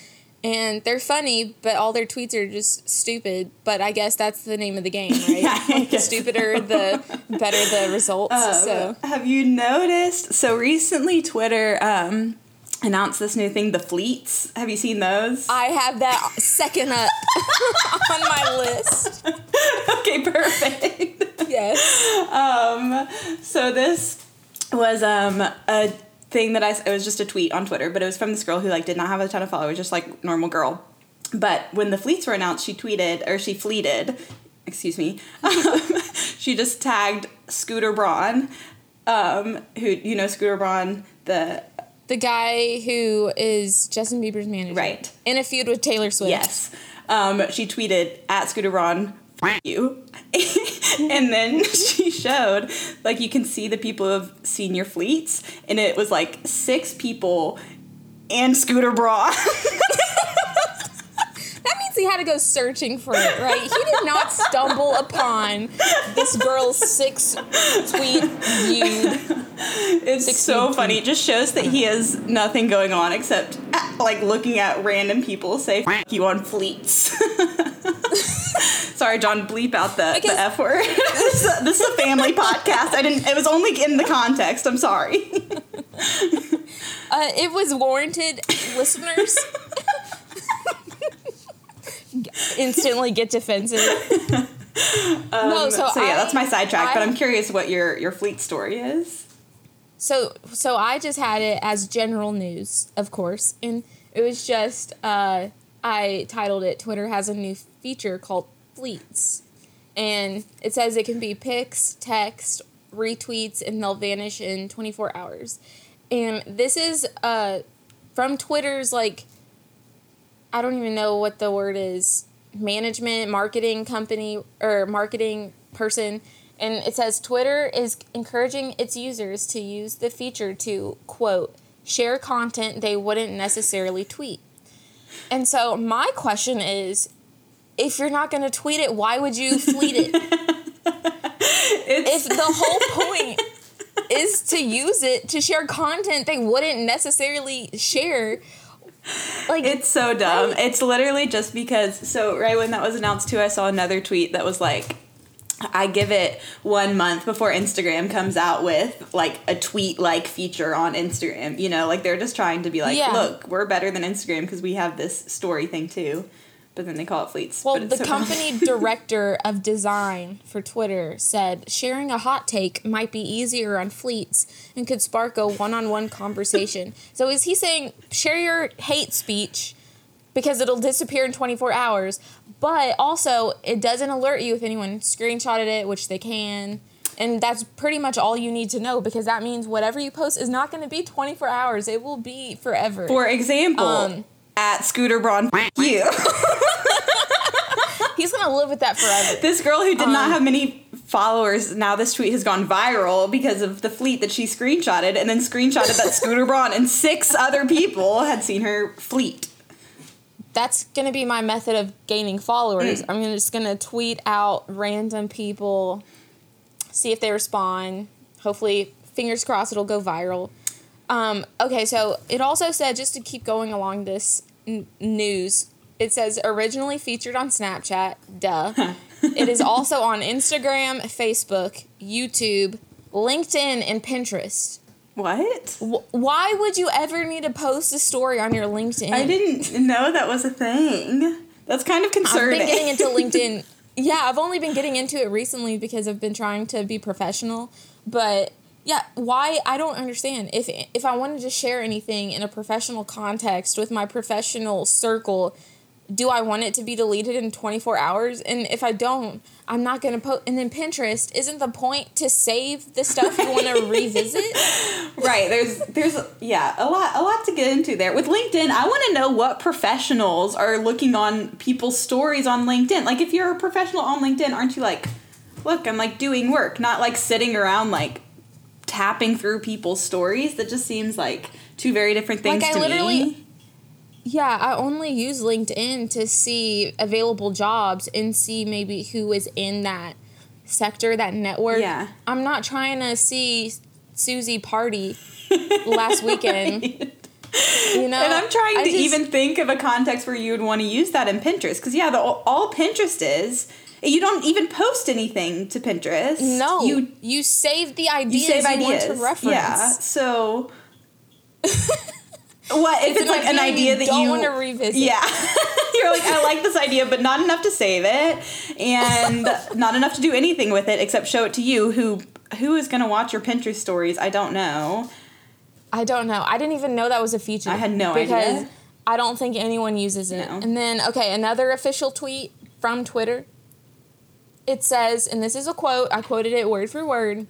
And 0.42 0.84
they're 0.84 1.00
funny, 1.00 1.56
but 1.62 1.76
all 1.76 1.92
their 1.92 2.06
tweets 2.06 2.32
are 2.32 2.48
just 2.48 2.88
stupid. 2.88 3.50
But 3.64 3.80
I 3.80 3.90
guess 3.92 4.14
that's 4.14 4.44
the 4.44 4.56
name 4.56 4.78
of 4.78 4.84
the 4.84 4.90
game, 4.90 5.12
right? 5.12 5.42
Yeah, 5.68 5.84
the 5.84 5.98
stupider, 5.98 6.60
the 6.60 7.02
better 7.28 7.56
the 7.56 7.92
results. 7.92 8.32
Um, 8.32 8.54
so 8.64 8.96
have 9.02 9.26
you 9.26 9.44
noticed? 9.44 10.32
So 10.32 10.56
recently, 10.56 11.20
Twitter 11.22 11.76
um, 11.82 12.36
announced 12.82 13.18
this 13.18 13.36
new 13.36 13.48
thing, 13.48 13.72
the 13.72 13.78
fleets. 13.78 14.52
Have 14.56 14.68
you 14.70 14.76
seen 14.76 15.00
those? 15.00 15.48
I 15.48 15.64
have 15.66 15.98
that 16.00 16.30
second 16.38 16.92
up 16.92 17.10
on 18.12 18.20
my 18.20 18.56
list. 18.58 19.26
okay, 19.98 20.22
perfect. 20.22 21.48
yes. 21.48 22.28
Um, 22.30 23.08
so 23.42 23.72
this 23.72 24.24
was 24.72 25.02
um 25.02 25.40
a 25.40 25.88
thing 26.30 26.52
that 26.52 26.62
I 26.62 26.70
it 26.70 26.92
was 26.92 27.04
just 27.04 27.20
a 27.20 27.24
tweet 27.24 27.52
on 27.52 27.66
Twitter, 27.66 27.90
but 27.90 28.02
it 28.02 28.06
was 28.06 28.16
from 28.16 28.30
this 28.30 28.44
girl 28.44 28.60
who 28.60 28.68
like 28.68 28.84
did 28.84 28.96
not 28.96 29.08
have 29.08 29.20
a 29.20 29.28
ton 29.28 29.42
of 29.42 29.50
followers, 29.50 29.76
just 29.76 29.92
like 29.92 30.22
normal 30.22 30.48
girl. 30.48 30.84
But 31.32 31.66
when 31.72 31.90
the 31.90 31.98
fleets 31.98 32.26
were 32.26 32.32
announced, 32.32 32.64
she 32.64 32.74
tweeted 32.74 33.26
or 33.28 33.38
she 33.38 33.52
fleeted, 33.54 34.16
excuse 34.66 34.98
me. 34.98 35.20
Um, 35.42 35.80
she 36.38 36.54
just 36.56 36.80
tagged 36.80 37.26
Scooter 37.48 37.92
Braun, 37.92 38.48
um, 39.06 39.60
who 39.78 39.86
you 39.88 40.14
know 40.14 40.26
Scooter 40.26 40.56
Braun, 40.56 41.04
the 41.24 41.62
The 42.08 42.16
guy 42.16 42.80
who 42.80 43.32
is 43.36 43.86
Justin 43.88 44.20
Bieber's 44.20 44.46
manager. 44.46 44.74
Right. 44.74 45.10
In 45.24 45.36
a 45.36 45.44
feud 45.44 45.68
with 45.68 45.82
Taylor 45.82 46.10
Swift. 46.10 46.30
Yes. 46.30 46.70
Um, 47.08 47.42
she 47.50 47.66
tweeted 47.66 48.18
at 48.28 48.48
Scooter 48.48 48.70
Braun, 48.70 49.14
"F- 49.42 49.60
you. 49.62 50.04
and 50.34 51.32
then 51.32 51.64
she 51.74 52.10
showed, 52.10 52.70
like, 53.04 53.20
you 53.20 53.28
can 53.28 53.44
see 53.44 53.68
the 53.68 53.78
people 53.78 54.06
who 54.06 54.12
have 54.12 54.34
seen 54.42 54.74
your 54.74 54.84
fleets, 54.84 55.42
and 55.68 55.78
it 55.78 55.96
was 55.96 56.10
like 56.10 56.38
six 56.44 56.94
people 56.94 57.58
and 58.30 58.56
Scooter 58.56 58.92
Braun. 58.92 59.32
He 61.98 62.04
had 62.04 62.18
to 62.18 62.24
go 62.24 62.38
searching 62.38 62.96
for 62.98 63.12
it, 63.16 63.40
right? 63.40 63.60
He 63.60 63.68
did 63.68 64.04
not 64.04 64.30
stumble 64.32 64.94
upon 64.94 65.68
this 66.14 66.36
girl's 66.36 66.76
six 66.76 67.34
tweet 67.34 68.22
viewed. 68.24 69.20
it's 70.06 70.26
so 70.40 70.66
16 70.68 70.72
funny. 70.74 70.98
It 70.98 71.04
just 71.04 71.22
shows 71.24 71.52
that 71.52 71.64
he 71.64 71.82
has 71.82 72.16
nothing 72.20 72.68
going 72.68 72.92
on 72.92 73.12
except, 73.12 73.58
uh, 73.74 73.96
like, 73.98 74.22
looking 74.22 74.58
at 74.60 74.84
random 74.84 75.22
people 75.24 75.58
say, 75.58 75.82
F- 75.84 76.04
you 76.12 76.24
on 76.26 76.44
fleets. 76.44 77.18
Sorry, 78.96 79.18
John, 79.18 79.46
bleep 79.48 79.74
out 79.74 79.96
the, 79.96 80.12
Because- 80.14 80.36
the 80.36 80.40
F 80.40 80.58
word. 80.58 80.84
this, 80.84 81.44
is 81.44 81.60
a, 81.60 81.64
this 81.64 81.80
is 81.80 81.88
a 81.88 81.96
family 81.96 82.32
podcast. 82.32 82.94
I 82.94 83.02
didn't, 83.02 83.26
it 83.26 83.34
was 83.34 83.46
only 83.46 83.82
in 83.82 83.96
the 83.96 84.04
context. 84.04 84.66
I'm 84.66 84.78
sorry. 84.78 85.30
Uh, 87.10 87.30
it 87.38 87.50
was 87.50 87.72
warranted, 87.74 88.38
listeners. 88.76 89.38
Instantly 92.58 93.10
get 93.10 93.30
defensive. 93.30 93.80
no, 94.30 94.46
so, 95.70 95.84
Um, 95.86 95.90
so 95.92 96.02
yeah, 96.02 96.12
I- 96.12 96.16
that's 96.16 96.34
my 96.34 96.46
sidetrack. 96.46 96.94
but 96.94 97.00
I- 97.02 97.06
I'm 97.06 97.14
curious 97.14 97.50
what 97.50 97.68
your 97.68 97.96
your 97.98 98.12
fleet 98.12 98.40
story 98.40 98.78
is. 98.80 99.24
So 99.96 100.32
so 100.52 100.76
I 100.76 100.98
just 100.98 101.18
had 101.18 101.42
it 101.42 101.58
as 101.62 101.88
general 101.88 102.32
news, 102.32 102.92
of 102.96 103.10
course, 103.10 103.54
and 103.62 103.82
it 104.12 104.22
was 104.22 104.46
just 104.46 104.92
uh, 105.02 105.48
I 105.82 106.26
titled 106.28 106.62
it 106.62 106.78
"Twitter 106.78 107.08
has 107.08 107.28
a 107.28 107.34
new 107.34 107.54
feature 107.82 108.18
called 108.18 108.46
Fleets," 108.74 109.42
and 109.96 110.44
it 110.62 110.72
says 110.74 110.96
it 110.96 111.04
can 111.04 111.18
be 111.18 111.34
pics, 111.34 111.96
text, 112.00 112.62
retweets, 112.94 113.60
and 113.66 113.82
they'll 113.82 113.94
vanish 113.96 114.40
in 114.40 114.68
24 114.68 115.16
hours. 115.16 115.58
And 116.10 116.42
this 116.46 116.76
is 116.76 117.06
uh, 117.22 117.60
from 118.14 118.38
Twitter's 118.38 118.92
like 118.92 119.24
I 120.58 120.62
don't 120.62 120.76
even 120.76 120.96
know 120.96 121.16
what 121.16 121.38
the 121.38 121.52
word 121.52 121.76
is 121.76 122.26
management 122.52 123.30
marketing 123.30 123.84
company 123.84 124.42
or 124.60 124.86
marketing 124.86 125.52
person 125.72 126.20
and 126.58 126.74
it 126.84 126.96
says 126.96 127.20
Twitter 127.20 127.70
is 127.72 127.96
encouraging 128.12 128.74
its 128.76 128.96
users 128.96 129.46
to 129.48 129.60
use 129.60 129.96
the 129.96 130.10
feature 130.10 130.54
to 130.54 130.96
quote 131.06 131.54
share 131.84 132.18
content 132.18 132.80
they 132.80 132.96
wouldn't 132.96 133.32
necessarily 133.32 134.04
tweet. 134.04 134.40
And 135.30 135.46
so 135.46 135.76
my 135.76 136.10
question 136.16 136.60
is 136.60 137.08
if 137.76 138.00
you're 138.00 138.10
not 138.10 138.32
going 138.32 138.42
to 138.42 138.50
tweet 138.50 138.80
it, 138.80 138.92
why 138.94 139.20
would 139.20 139.36
you 139.36 139.58
fleet 139.60 139.94
it? 139.96 140.14
If 141.90 142.24
the 142.24 142.42
whole 142.44 143.06
point 143.06 143.40
is 144.10 144.42
to 144.48 144.62
use 144.62 145.02
it 145.02 145.28
to 145.28 145.40
share 145.40 145.66
content 145.66 146.26
they 146.26 146.38
wouldn't 146.38 146.80
necessarily 146.80 147.70
share 147.76 148.40
like 149.48 149.64
it's 149.64 149.88
so 149.88 150.14
dumb. 150.14 150.52
It's 150.58 150.82
literally 150.82 151.26
just 151.26 151.54
because. 151.54 152.08
So 152.08 152.36
right 152.38 152.56
when 152.56 152.70
that 152.72 152.82
was 152.82 152.94
announced 152.94 153.28
too, 153.28 153.40
I 153.40 153.48
saw 153.48 153.68
another 153.68 154.00
tweet 154.00 154.32
that 154.32 154.44
was 154.44 154.60
like. 154.60 154.96
I 155.72 155.88
give 155.88 156.12
it 156.12 156.40
one 156.62 156.96
month 156.96 157.24
before 157.24 157.50
Instagram 157.52 158.08
comes 158.08 158.36
out 158.36 158.62
with 158.62 159.12
like 159.12 159.40
a 159.48 159.56
tweet 159.56 159.98
like 159.98 160.28
feature 160.28 160.72
on 160.72 160.94
Instagram. 160.94 161.58
You 161.58 161.68
know, 161.68 161.88
like 161.88 162.04
they're 162.04 162.16
just 162.16 162.36
trying 162.36 162.62
to 162.62 162.70
be 162.70 162.80
like, 162.80 162.96
Yeah. 162.96 163.10
look, 163.10 163.48
we're 163.48 163.66
better 163.66 163.90
than 163.90 164.02
Instagram 164.04 164.42
because 164.42 164.62
we 164.62 164.74
have 164.74 164.96
this 164.96 165.18
story 165.26 165.66
thing 165.66 165.88
too. 165.88 166.30
But 166.78 166.86
then 166.86 166.94
they 166.94 167.04
call 167.04 167.24
it 167.24 167.30
fleets. 167.30 167.64
Well, 167.64 167.80
the 167.80 167.96
so 167.96 168.04
company 168.04 168.56
director 168.64 169.36
of 169.44 169.64
design 169.64 170.38
for 170.44 170.62
Twitter 170.62 171.18
said 171.18 171.68
sharing 171.68 172.12
a 172.12 172.18
hot 172.18 172.46
take 172.46 172.84
might 172.84 173.10
be 173.10 173.18
easier 173.18 173.78
on 173.78 173.90
fleets 173.90 174.46
and 174.76 174.86
could 174.86 175.02
spark 175.02 175.36
a 175.36 175.48
one 175.48 175.74
on 175.74 175.90
one 175.90 176.08
conversation. 176.08 176.94
So, 177.12 177.30
is 177.30 177.42
he 177.42 177.56
saying 177.56 177.94
share 178.12 178.38
your 178.38 178.70
hate 178.78 179.12
speech 179.12 179.74
because 180.34 180.60
it'll 180.60 180.78
disappear 180.78 181.24
in 181.24 181.32
24 181.32 181.72
hours, 181.72 182.20
but 182.60 182.94
also 182.96 183.54
it 183.64 183.80
doesn't 183.80 184.10
alert 184.10 184.42
you 184.42 184.54
if 184.54 184.62
anyone 184.62 185.00
screenshotted 185.00 185.66
it, 185.66 185.88
which 185.88 186.06
they 186.06 186.18
can. 186.18 186.80
And 187.18 187.40
that's 187.40 187.64
pretty 187.64 187.98
much 187.98 188.16
all 188.16 188.36
you 188.36 188.52
need 188.52 188.70
to 188.70 188.78
know 188.78 189.00
because 189.00 189.24
that 189.24 189.42
means 189.42 189.66
whatever 189.66 189.98
you 189.98 190.12
post 190.12 190.40
is 190.40 190.48
not 190.48 190.70
going 190.70 190.84
to 190.84 190.88
be 190.88 191.02
24 191.02 191.48
hours. 191.48 191.88
It 191.88 192.04
will 192.04 192.18
be 192.18 192.54
forever. 192.54 193.08
For 193.08 193.26
example, 193.26 193.84
Um, 193.84 194.24
at 194.58 194.84
Scooter 194.84 195.20
Braun, 195.20 195.50
you. 195.76 196.02
He's 198.16 198.32
to 198.32 198.50
live 198.50 198.68
with 198.68 198.80
that 198.80 198.98
forever. 198.98 199.40
This 199.40 199.60
girl 199.60 199.82
who 199.82 199.94
did 199.94 200.00
Um, 200.00 200.12
not 200.12 200.32
have 200.32 200.42
many 200.42 200.84
followers, 201.06 201.76
now 201.76 201.94
this 201.94 202.14
tweet 202.14 202.32
has 202.32 202.42
gone 202.42 202.66
viral 202.66 203.30
because 203.30 203.62
of 203.62 203.82
the 203.82 203.90
fleet 203.90 204.20
that 204.20 204.32
she 204.32 204.44
screenshotted 204.46 205.16
and 205.16 205.30
then 205.30 205.38
screenshotted 205.38 205.96
that 205.96 206.12
Scooter 206.14 206.44
Braun 206.44 206.72
and 206.72 206.88
six 206.88 207.32
other 207.36 207.66
people 207.66 208.24
had 208.24 208.42
seen 208.42 208.62
her 208.62 208.94
fleet. 208.94 209.46
that's 210.54 210.84
gonna 210.86 211.12
be 211.12 211.24
my 211.24 211.40
method 211.40 211.76
of 211.76 211.92
gaining 212.08 212.40
followers. 212.40 213.00
Mm. 213.02 213.04
I'm 213.08 213.22
gonna 213.22 213.34
just 213.36 213.52
gonna 213.52 213.76
tweet 213.76 214.18
out 214.26 214.64
random 214.66 215.28
people, 215.28 216.02
see 216.90 217.12
if 217.12 217.20
they 217.20 217.30
respond. 217.30 218.08
Hopefully, 218.40 218.92
fingers 219.14 219.44
crossed, 219.44 219.70
it'll 219.70 219.84
go 219.84 220.00
viral. 220.00 220.50
Um, 221.08 221.46
okay, 221.60 221.84
so 221.84 222.16
it 222.28 222.40
also 222.40 222.70
said 222.72 222.96
just 222.96 223.14
to 223.14 223.20
keep 223.20 223.44
going 223.44 223.72
along 223.72 224.04
this 224.04 224.42
n- 224.68 224.86
news. 225.00 225.70
It 225.98 226.12
says 226.12 226.38
originally 226.44 226.98
featured 226.98 227.34
on 227.34 227.48
Snapchat. 227.48 228.16
Duh. 228.38 228.72
it 229.22 229.48
is 229.48 229.60
also 229.60 229.96
on 230.02 230.20
Instagram, 230.20 231.00
Facebook, 231.02 231.86
YouTube, 232.00 232.78
LinkedIn, 233.12 233.82
and 233.88 234.02
Pinterest. 234.02 234.78
What? 235.14 235.76
Wh- 235.80 236.14
Why 236.14 236.54
would 236.56 236.76
you 236.76 236.88
ever 236.94 237.24
need 237.24 237.42
to 237.42 237.50
post 237.50 237.92
a 237.92 237.98
story 237.98 238.38
on 238.38 238.54
your 238.54 238.66
LinkedIn? 238.66 239.10
I 239.12 239.26
didn't 239.26 239.84
know 239.86 240.12
that 240.12 240.28
was 240.28 240.44
a 240.44 240.50
thing. 240.50 241.40
That's 241.66 241.82
kind 241.82 242.04
of 242.04 242.12
concerning. 242.12 242.60
I've 242.62 242.66
been 242.68 242.76
getting 242.76 242.88
into 242.88 243.04
LinkedIn. 243.38 243.64
Yeah, 243.96 244.20
I've 244.22 244.38
only 244.38 244.60
been 244.60 244.74
getting 244.74 244.94
into 244.94 245.20
it 245.20 245.28
recently 245.28 245.76
because 245.76 246.06
I've 246.06 246.20
been 246.20 246.34
trying 246.34 246.68
to 246.68 246.84
be 246.84 247.00
professional. 247.00 247.72
But 248.06 248.52
yeah, 248.88 249.02
why 249.16 249.58
I 249.66 249.76
don't 249.76 249.96
understand. 249.96 250.48
If 250.54 250.70
if 250.94 251.04
I 251.04 251.14
wanted 251.14 251.42
to 251.42 251.50
share 251.50 251.82
anything 251.82 252.32
in 252.32 252.40
a 252.40 252.48
professional 252.48 253.04
context 253.04 253.76
with 253.76 253.90
my 253.90 254.06
professional 254.06 254.86
circle, 254.86 255.54
do 256.12 256.30
I 256.30 256.40
want 256.40 256.62
it 256.62 256.72
to 256.72 256.82
be 256.82 256.96
deleted 256.96 257.36
in 257.36 257.50
24 257.50 257.98
hours? 257.98 258.40
And 258.40 258.66
if 258.70 258.82
I 258.82 258.92
don't, 258.92 259.42
I'm 259.68 259.82
not 259.82 260.00
going 260.00 260.14
to 260.14 260.20
post 260.26 260.44
and 260.46 260.56
then 260.56 260.70
Pinterest, 260.70 261.30
isn't 261.36 261.58
the 261.58 261.68
point 261.68 262.16
to 262.16 262.30
save 262.30 262.94
the 262.94 263.04
stuff 263.04 263.36
you 263.36 263.50
want 263.50 263.66
to 263.66 263.86
revisit? 263.90 264.42
right. 265.18 265.50
There's 265.50 265.80
there's 265.88 266.16
yeah, 266.40 266.74
a 266.78 266.88
lot 266.88 267.14
a 267.14 267.22
lot 267.22 267.44
to 267.44 267.54
get 267.54 267.70
into 267.70 267.94
there. 267.94 268.14
With 268.14 268.26
LinkedIn, 268.26 268.70
I 268.70 268.86
want 268.86 269.02
to 269.08 269.12
know 269.12 269.28
what 269.28 269.60
professionals 269.60 270.54
are 270.54 270.78
looking 270.78 271.14
on 271.14 271.56
people's 271.56 271.98
stories 271.98 272.46
on 272.46 272.64
LinkedIn. 272.64 273.04
Like 273.04 273.20
if 273.20 273.34
you're 273.34 273.52
a 273.52 273.58
professional 273.58 274.00
on 274.00 274.22
LinkedIn, 274.22 274.52
aren't 274.52 274.76
you 274.76 274.82
like, 274.82 275.08
look, 275.62 275.86
I'm 275.86 275.98
like 275.98 276.16
doing 276.16 276.50
work, 276.50 276.80
not 276.80 277.00
like 277.00 277.18
sitting 277.18 277.54
around 277.54 277.90
like 277.90 278.22
tapping 278.88 279.36
through 279.36 279.60
people's 279.60 280.00
stories. 280.02 280.56
That 280.56 280.68
just 280.68 280.86
seems 280.86 281.16
like 281.16 281.50
two 281.76 281.92
very 281.92 282.14
different 282.14 282.40
things 282.40 282.62
Like, 282.62 282.70
I 282.70 282.74
to 282.74 282.80
literally- 282.80 283.24
me. 283.24 283.44
Yeah, 284.24 284.58
I 284.60 284.74
only 284.76 285.08
use 285.08 285.40
LinkedIn 285.40 286.10
to 286.10 286.26
see 286.26 286.92
available 286.98 287.50
jobs 287.50 288.08
and 288.08 288.36
see 288.36 288.64
maybe 288.66 289.02
who 289.04 289.32
is 289.32 289.48
in 289.56 289.82
that 289.84 290.16
sector, 290.66 291.16
that 291.16 291.32
network. 291.32 291.80
Yeah. 291.80 292.08
I'm 292.26 292.42
not 292.44 292.62
trying 292.62 293.00
to 293.00 293.16
see 293.16 293.72
Susie 294.12 294.58
party 294.58 295.16
last 295.86 296.22
weekend. 296.22 296.82
You 296.84 298.08
know, 298.08 298.18
And 298.22 298.34
I'm 298.34 298.50
trying 298.50 298.76
I 298.76 298.84
to 298.84 298.90
just- 298.90 299.02
even 299.02 299.24
think 299.30 299.56
of 299.58 299.70
a 299.70 299.76
context 299.76 300.26
where 300.26 300.36
you 300.36 300.52
would 300.52 300.60
want 300.60 300.82
to 300.82 300.86
use 300.86 301.12
that 301.12 301.26
in 301.26 301.40
Pinterest. 301.40 301.76
Because, 301.76 301.94
yeah, 301.94 302.10
the, 302.10 302.18
all 302.18 302.70
Pinterest 302.70 303.22
is, 303.22 303.66
you 304.02 304.20
don't 304.20 304.44
even 304.44 304.68
post 304.68 305.08
anything 305.08 305.68
to 305.68 305.80
Pinterest. 305.80 306.40
no, 306.40 306.82
You, 306.84 307.08
you 307.20 307.42
save 307.42 307.96
the 307.96 308.04
you 308.04 308.08
ideas 308.12 308.34
you, 308.34 308.48
save 308.48 308.64
ideas. 308.64 308.88
want 309.08 309.18
to 309.18 309.22
reference. 309.24 309.44
Yeah. 309.54 309.90
So, 309.92 310.70
What 312.70 313.02
if 313.02 313.12
It's 313.16 313.20
it's, 313.22 313.30
an 313.30 313.36
like 313.36 313.46
an 313.46 313.58
idea 313.58 313.92
you 313.94 313.98
that 314.00 314.06
don't 314.08 314.22
you 314.22 314.28
wanna 314.30 314.50
revisit. 314.50 314.94
Yeah, 314.96 315.20
you're 315.94 316.10
like, 316.12 316.22
I 316.22 316.42
like 316.42 316.62
this 316.62 316.76
idea, 316.76 317.06
but 317.06 317.22
not 317.22 317.40
enough 317.40 317.62
to 317.62 317.70
save 317.70 318.02
it, 318.04 318.78
and 318.78 319.48
not 319.74 319.94
enough 319.94 320.14
to 320.16 320.20
do 320.20 320.32
anything 320.34 320.70
with 320.70 320.86
it 320.86 321.00
except 321.00 321.26
show 321.28 321.44
it 321.46 321.54
to 321.54 321.62
you. 321.62 321.92
Who 321.92 322.20
who 322.58 322.76
is 322.76 322.86
going 322.86 323.00
to 323.00 323.06
watch 323.08 323.32
your 323.32 323.40
Pinterest 323.40 323.76
stories? 323.76 324.18
I 324.18 324.28
don't 324.28 324.52
know. 324.52 325.08
I 325.94 326.04
don't 326.04 326.26
know. 326.26 326.44
I 326.46 326.58
didn't 326.58 326.74
even 326.74 326.94
know 326.94 327.08
that 327.08 327.22
was 327.22 327.32
a 327.32 327.38
feature. 327.38 327.70
I 327.70 327.76
had 327.76 327.92
no 327.92 328.12
because 328.12 328.32
idea. 328.32 328.68
I 329.06 329.16
don't 329.16 329.38
think 329.38 329.56
anyone 329.56 329.96
uses 329.96 330.30
it. 330.30 330.46
No. 330.46 330.58
And 330.60 330.76
then, 330.76 331.00
okay, 331.08 331.32
another 331.32 331.70
official 331.70 332.10
tweet 332.10 332.52
from 332.80 333.04
Twitter. 333.04 333.46
It 334.68 334.84
says, 334.84 335.26
and 335.26 335.42
this 335.42 335.56
is 335.56 335.66
a 335.66 335.72
quote, 335.72 336.08
I 336.12 336.20
quoted 336.20 336.52
it 336.52 336.68
word 336.68 336.90
for 336.90 337.06
word. 337.06 337.46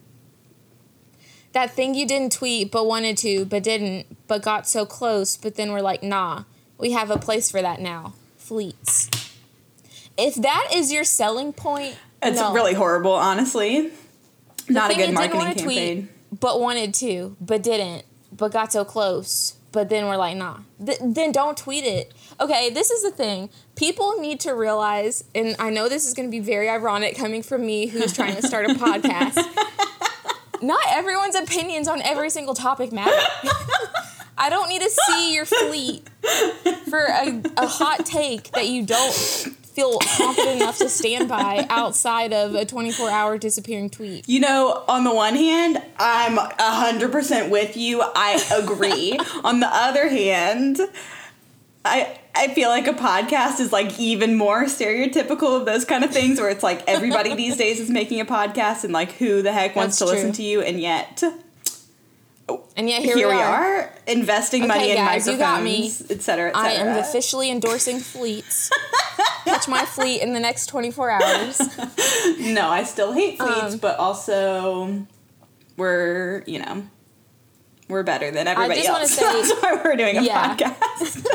That 1.53 1.73
thing 1.73 1.97
you 1.97 2.07
didn't 2.07 2.31
tweet 2.31 2.71
but 2.71 2.87
wanted 2.87 3.17
to, 3.19 3.45
but 3.45 3.65
didn't, 3.65 4.07
but 4.29 4.41
got 4.41 4.69
so 4.69 4.87
close, 4.87 5.37
but 5.37 5.57
then 5.57 5.73
we're 5.73 5.81
like, 5.81 6.05
nah, 6.05 6.45
we 6.79 6.93
have 6.93 7.11
a 7.11 7.19
place 7.19 7.51
for 7.51 7.61
that 7.61 7.81
now. 7.81 8.15
Fleets. 8.37 9.11
If 10.17 10.37
that 10.37 10.71
is 10.73 10.93
your 10.93 11.03
selling 11.03 11.53
point, 11.53 11.97
It's 12.23 12.39
no. 12.39 12.53
really 12.53 12.75
horrible, 12.75 13.13
honestly. 13.13 13.91
The 14.69 14.73
Not 14.75 14.91
a 14.93 14.95
good 14.95 15.01
you 15.01 15.07
didn't 15.07 15.15
marketing 15.17 15.39
wanna 15.41 15.55
campaign. 15.57 16.09
but 16.39 16.61
wanted 16.61 16.95
to, 16.95 17.37
but 17.41 17.65
didn't, 17.65 18.05
but 18.31 18.53
got 18.53 18.73
so 18.73 18.85
close, 18.85 19.57
but 19.73 19.89
then 19.89 20.07
we're 20.07 20.17
like, 20.17 20.37
nah. 20.37 20.59
Th- 20.85 20.99
then 21.03 21.33
don't 21.33 21.57
tweet 21.57 21.83
it. 21.85 22.13
Okay, 22.41 22.71
this 22.71 22.93
is 22.93 23.03
the 23.03 23.11
thing. 23.11 23.51
People 23.79 24.17
need 24.19 24.41
to 24.41 24.51
realize, 24.57 25.23
and 25.37 25.55
I 25.61 25.71
know 25.71 25.89
this 25.89 26.05
is 26.05 26.13
going 26.13 26.27
to 26.27 26.31
be 26.33 26.41
very 26.41 26.69
ironic 26.69 27.17
coming 27.17 27.45
from 27.45 27.65
me 27.65 27.87
who's 27.87 28.13
trying 28.13 28.35
to 28.35 28.43
start 28.43 28.67
a 28.67 28.75
podcast. 28.75 29.37
Not 30.63 30.81
everyone's 30.89 31.37
opinions 31.37 31.87
on 31.87 32.03
every 32.03 32.31
single 32.31 32.55
topic 32.55 32.91
matter. 32.91 33.17
I 34.37 34.51
don't 34.51 34.69
need 34.69 34.83
to 34.83 34.91
see 34.91 35.33
your 35.33 35.45
fleet 35.45 36.09
for 36.91 37.05
a, 37.05 37.41
a 37.57 37.67
hot 37.69 38.05
take 38.05 38.51
that 38.51 38.67
you 38.67 38.85
don't 38.85 39.15
feel 39.15 40.01
confident 40.17 40.61
enough 40.61 40.79
to 40.79 40.89
stand 40.89 41.29
by 41.29 41.65
outside 41.71 42.33
of 42.33 42.57
a 42.57 42.65
24 42.65 43.11
hour 43.11 43.39
disappearing 43.39 43.91
tweet. 43.91 44.29
You 44.29 44.41
know, 44.41 44.83
on 44.89 45.05
the 45.05 45.15
one 45.15 45.37
hand, 45.37 45.81
I'm 46.01 46.37
100% 46.37 47.49
with 47.49 47.77
you. 47.77 48.03
I 48.03 48.45
agree. 48.61 49.17
on 49.45 49.61
the 49.61 49.69
other 49.69 50.09
hand, 50.09 50.81
I 51.85 52.19
I 52.39 52.49
feel 52.55 52.69
like 52.69 52.87
a 52.87 52.93
podcast 52.93 53.59
is 53.61 53.73
like 53.73 53.99
even 53.99 54.37
more 54.37 54.65
stereotypical 54.65 55.59
of 55.59 55.67
those 55.67 55.85
kind 55.85 56.05
of 56.05 56.11
things 56.13 56.41
where 56.41 56.49
it's 56.51 56.63
like 56.63 56.83
everybody 56.87 57.35
these 57.35 57.57
days 57.65 57.81
is 57.81 57.91
making 57.91 58.21
a 58.21 58.25
podcast 58.25 58.85
and 58.85 58.93
like 58.93 59.13
who 59.13 59.43
the 59.43 59.53
heck 59.53 59.75
wants 59.75 59.99
That's 59.99 60.11
to 60.11 60.17
listen 60.17 60.33
to 60.33 60.43
you 60.43 60.63
and 60.63 60.81
yet 60.81 61.23
And 62.77 62.89
yet 62.89 63.03
here, 63.03 63.17
here, 63.17 63.29
we 63.29 63.35
are 63.35 63.93
investing 64.07 64.67
money 64.69 64.91
in 64.93 64.97
guys, 64.97 65.27
microphones, 65.27 66.11
et 66.11 66.23
cetera, 66.23 66.51
et 66.51 66.57
I 66.57 66.71
am 66.75 66.97
officially 66.97 67.51
endorsing 67.51 67.99
fleets. 67.99 68.71
Catch 69.45 69.67
my 69.69 69.85
fleet 69.85 70.23
in 70.23 70.33
the 70.33 70.41
next 70.41 70.67
24 70.67 71.11
hours. 71.11 71.61
No, 72.39 72.69
I 72.69 72.85
still 72.85 73.13
hate 73.13 73.39
fleets, 73.39 73.75
Um, 73.75 73.79
but 73.79 73.99
also 73.99 75.07
we're, 75.77 76.43
you 76.47 76.59
know, 76.61 76.87
we're 77.89 78.03
better 78.03 78.31
than 78.31 78.47
everybody 78.47 78.83
just 78.83 78.89
else. 78.89 79.11
say- 79.13 79.25
That's 79.25 79.63
why 79.63 79.81
we're 79.85 79.97
doing 79.97 80.19
a 80.19 80.23
Yeah. 80.23 80.55
podcast. 80.57 81.27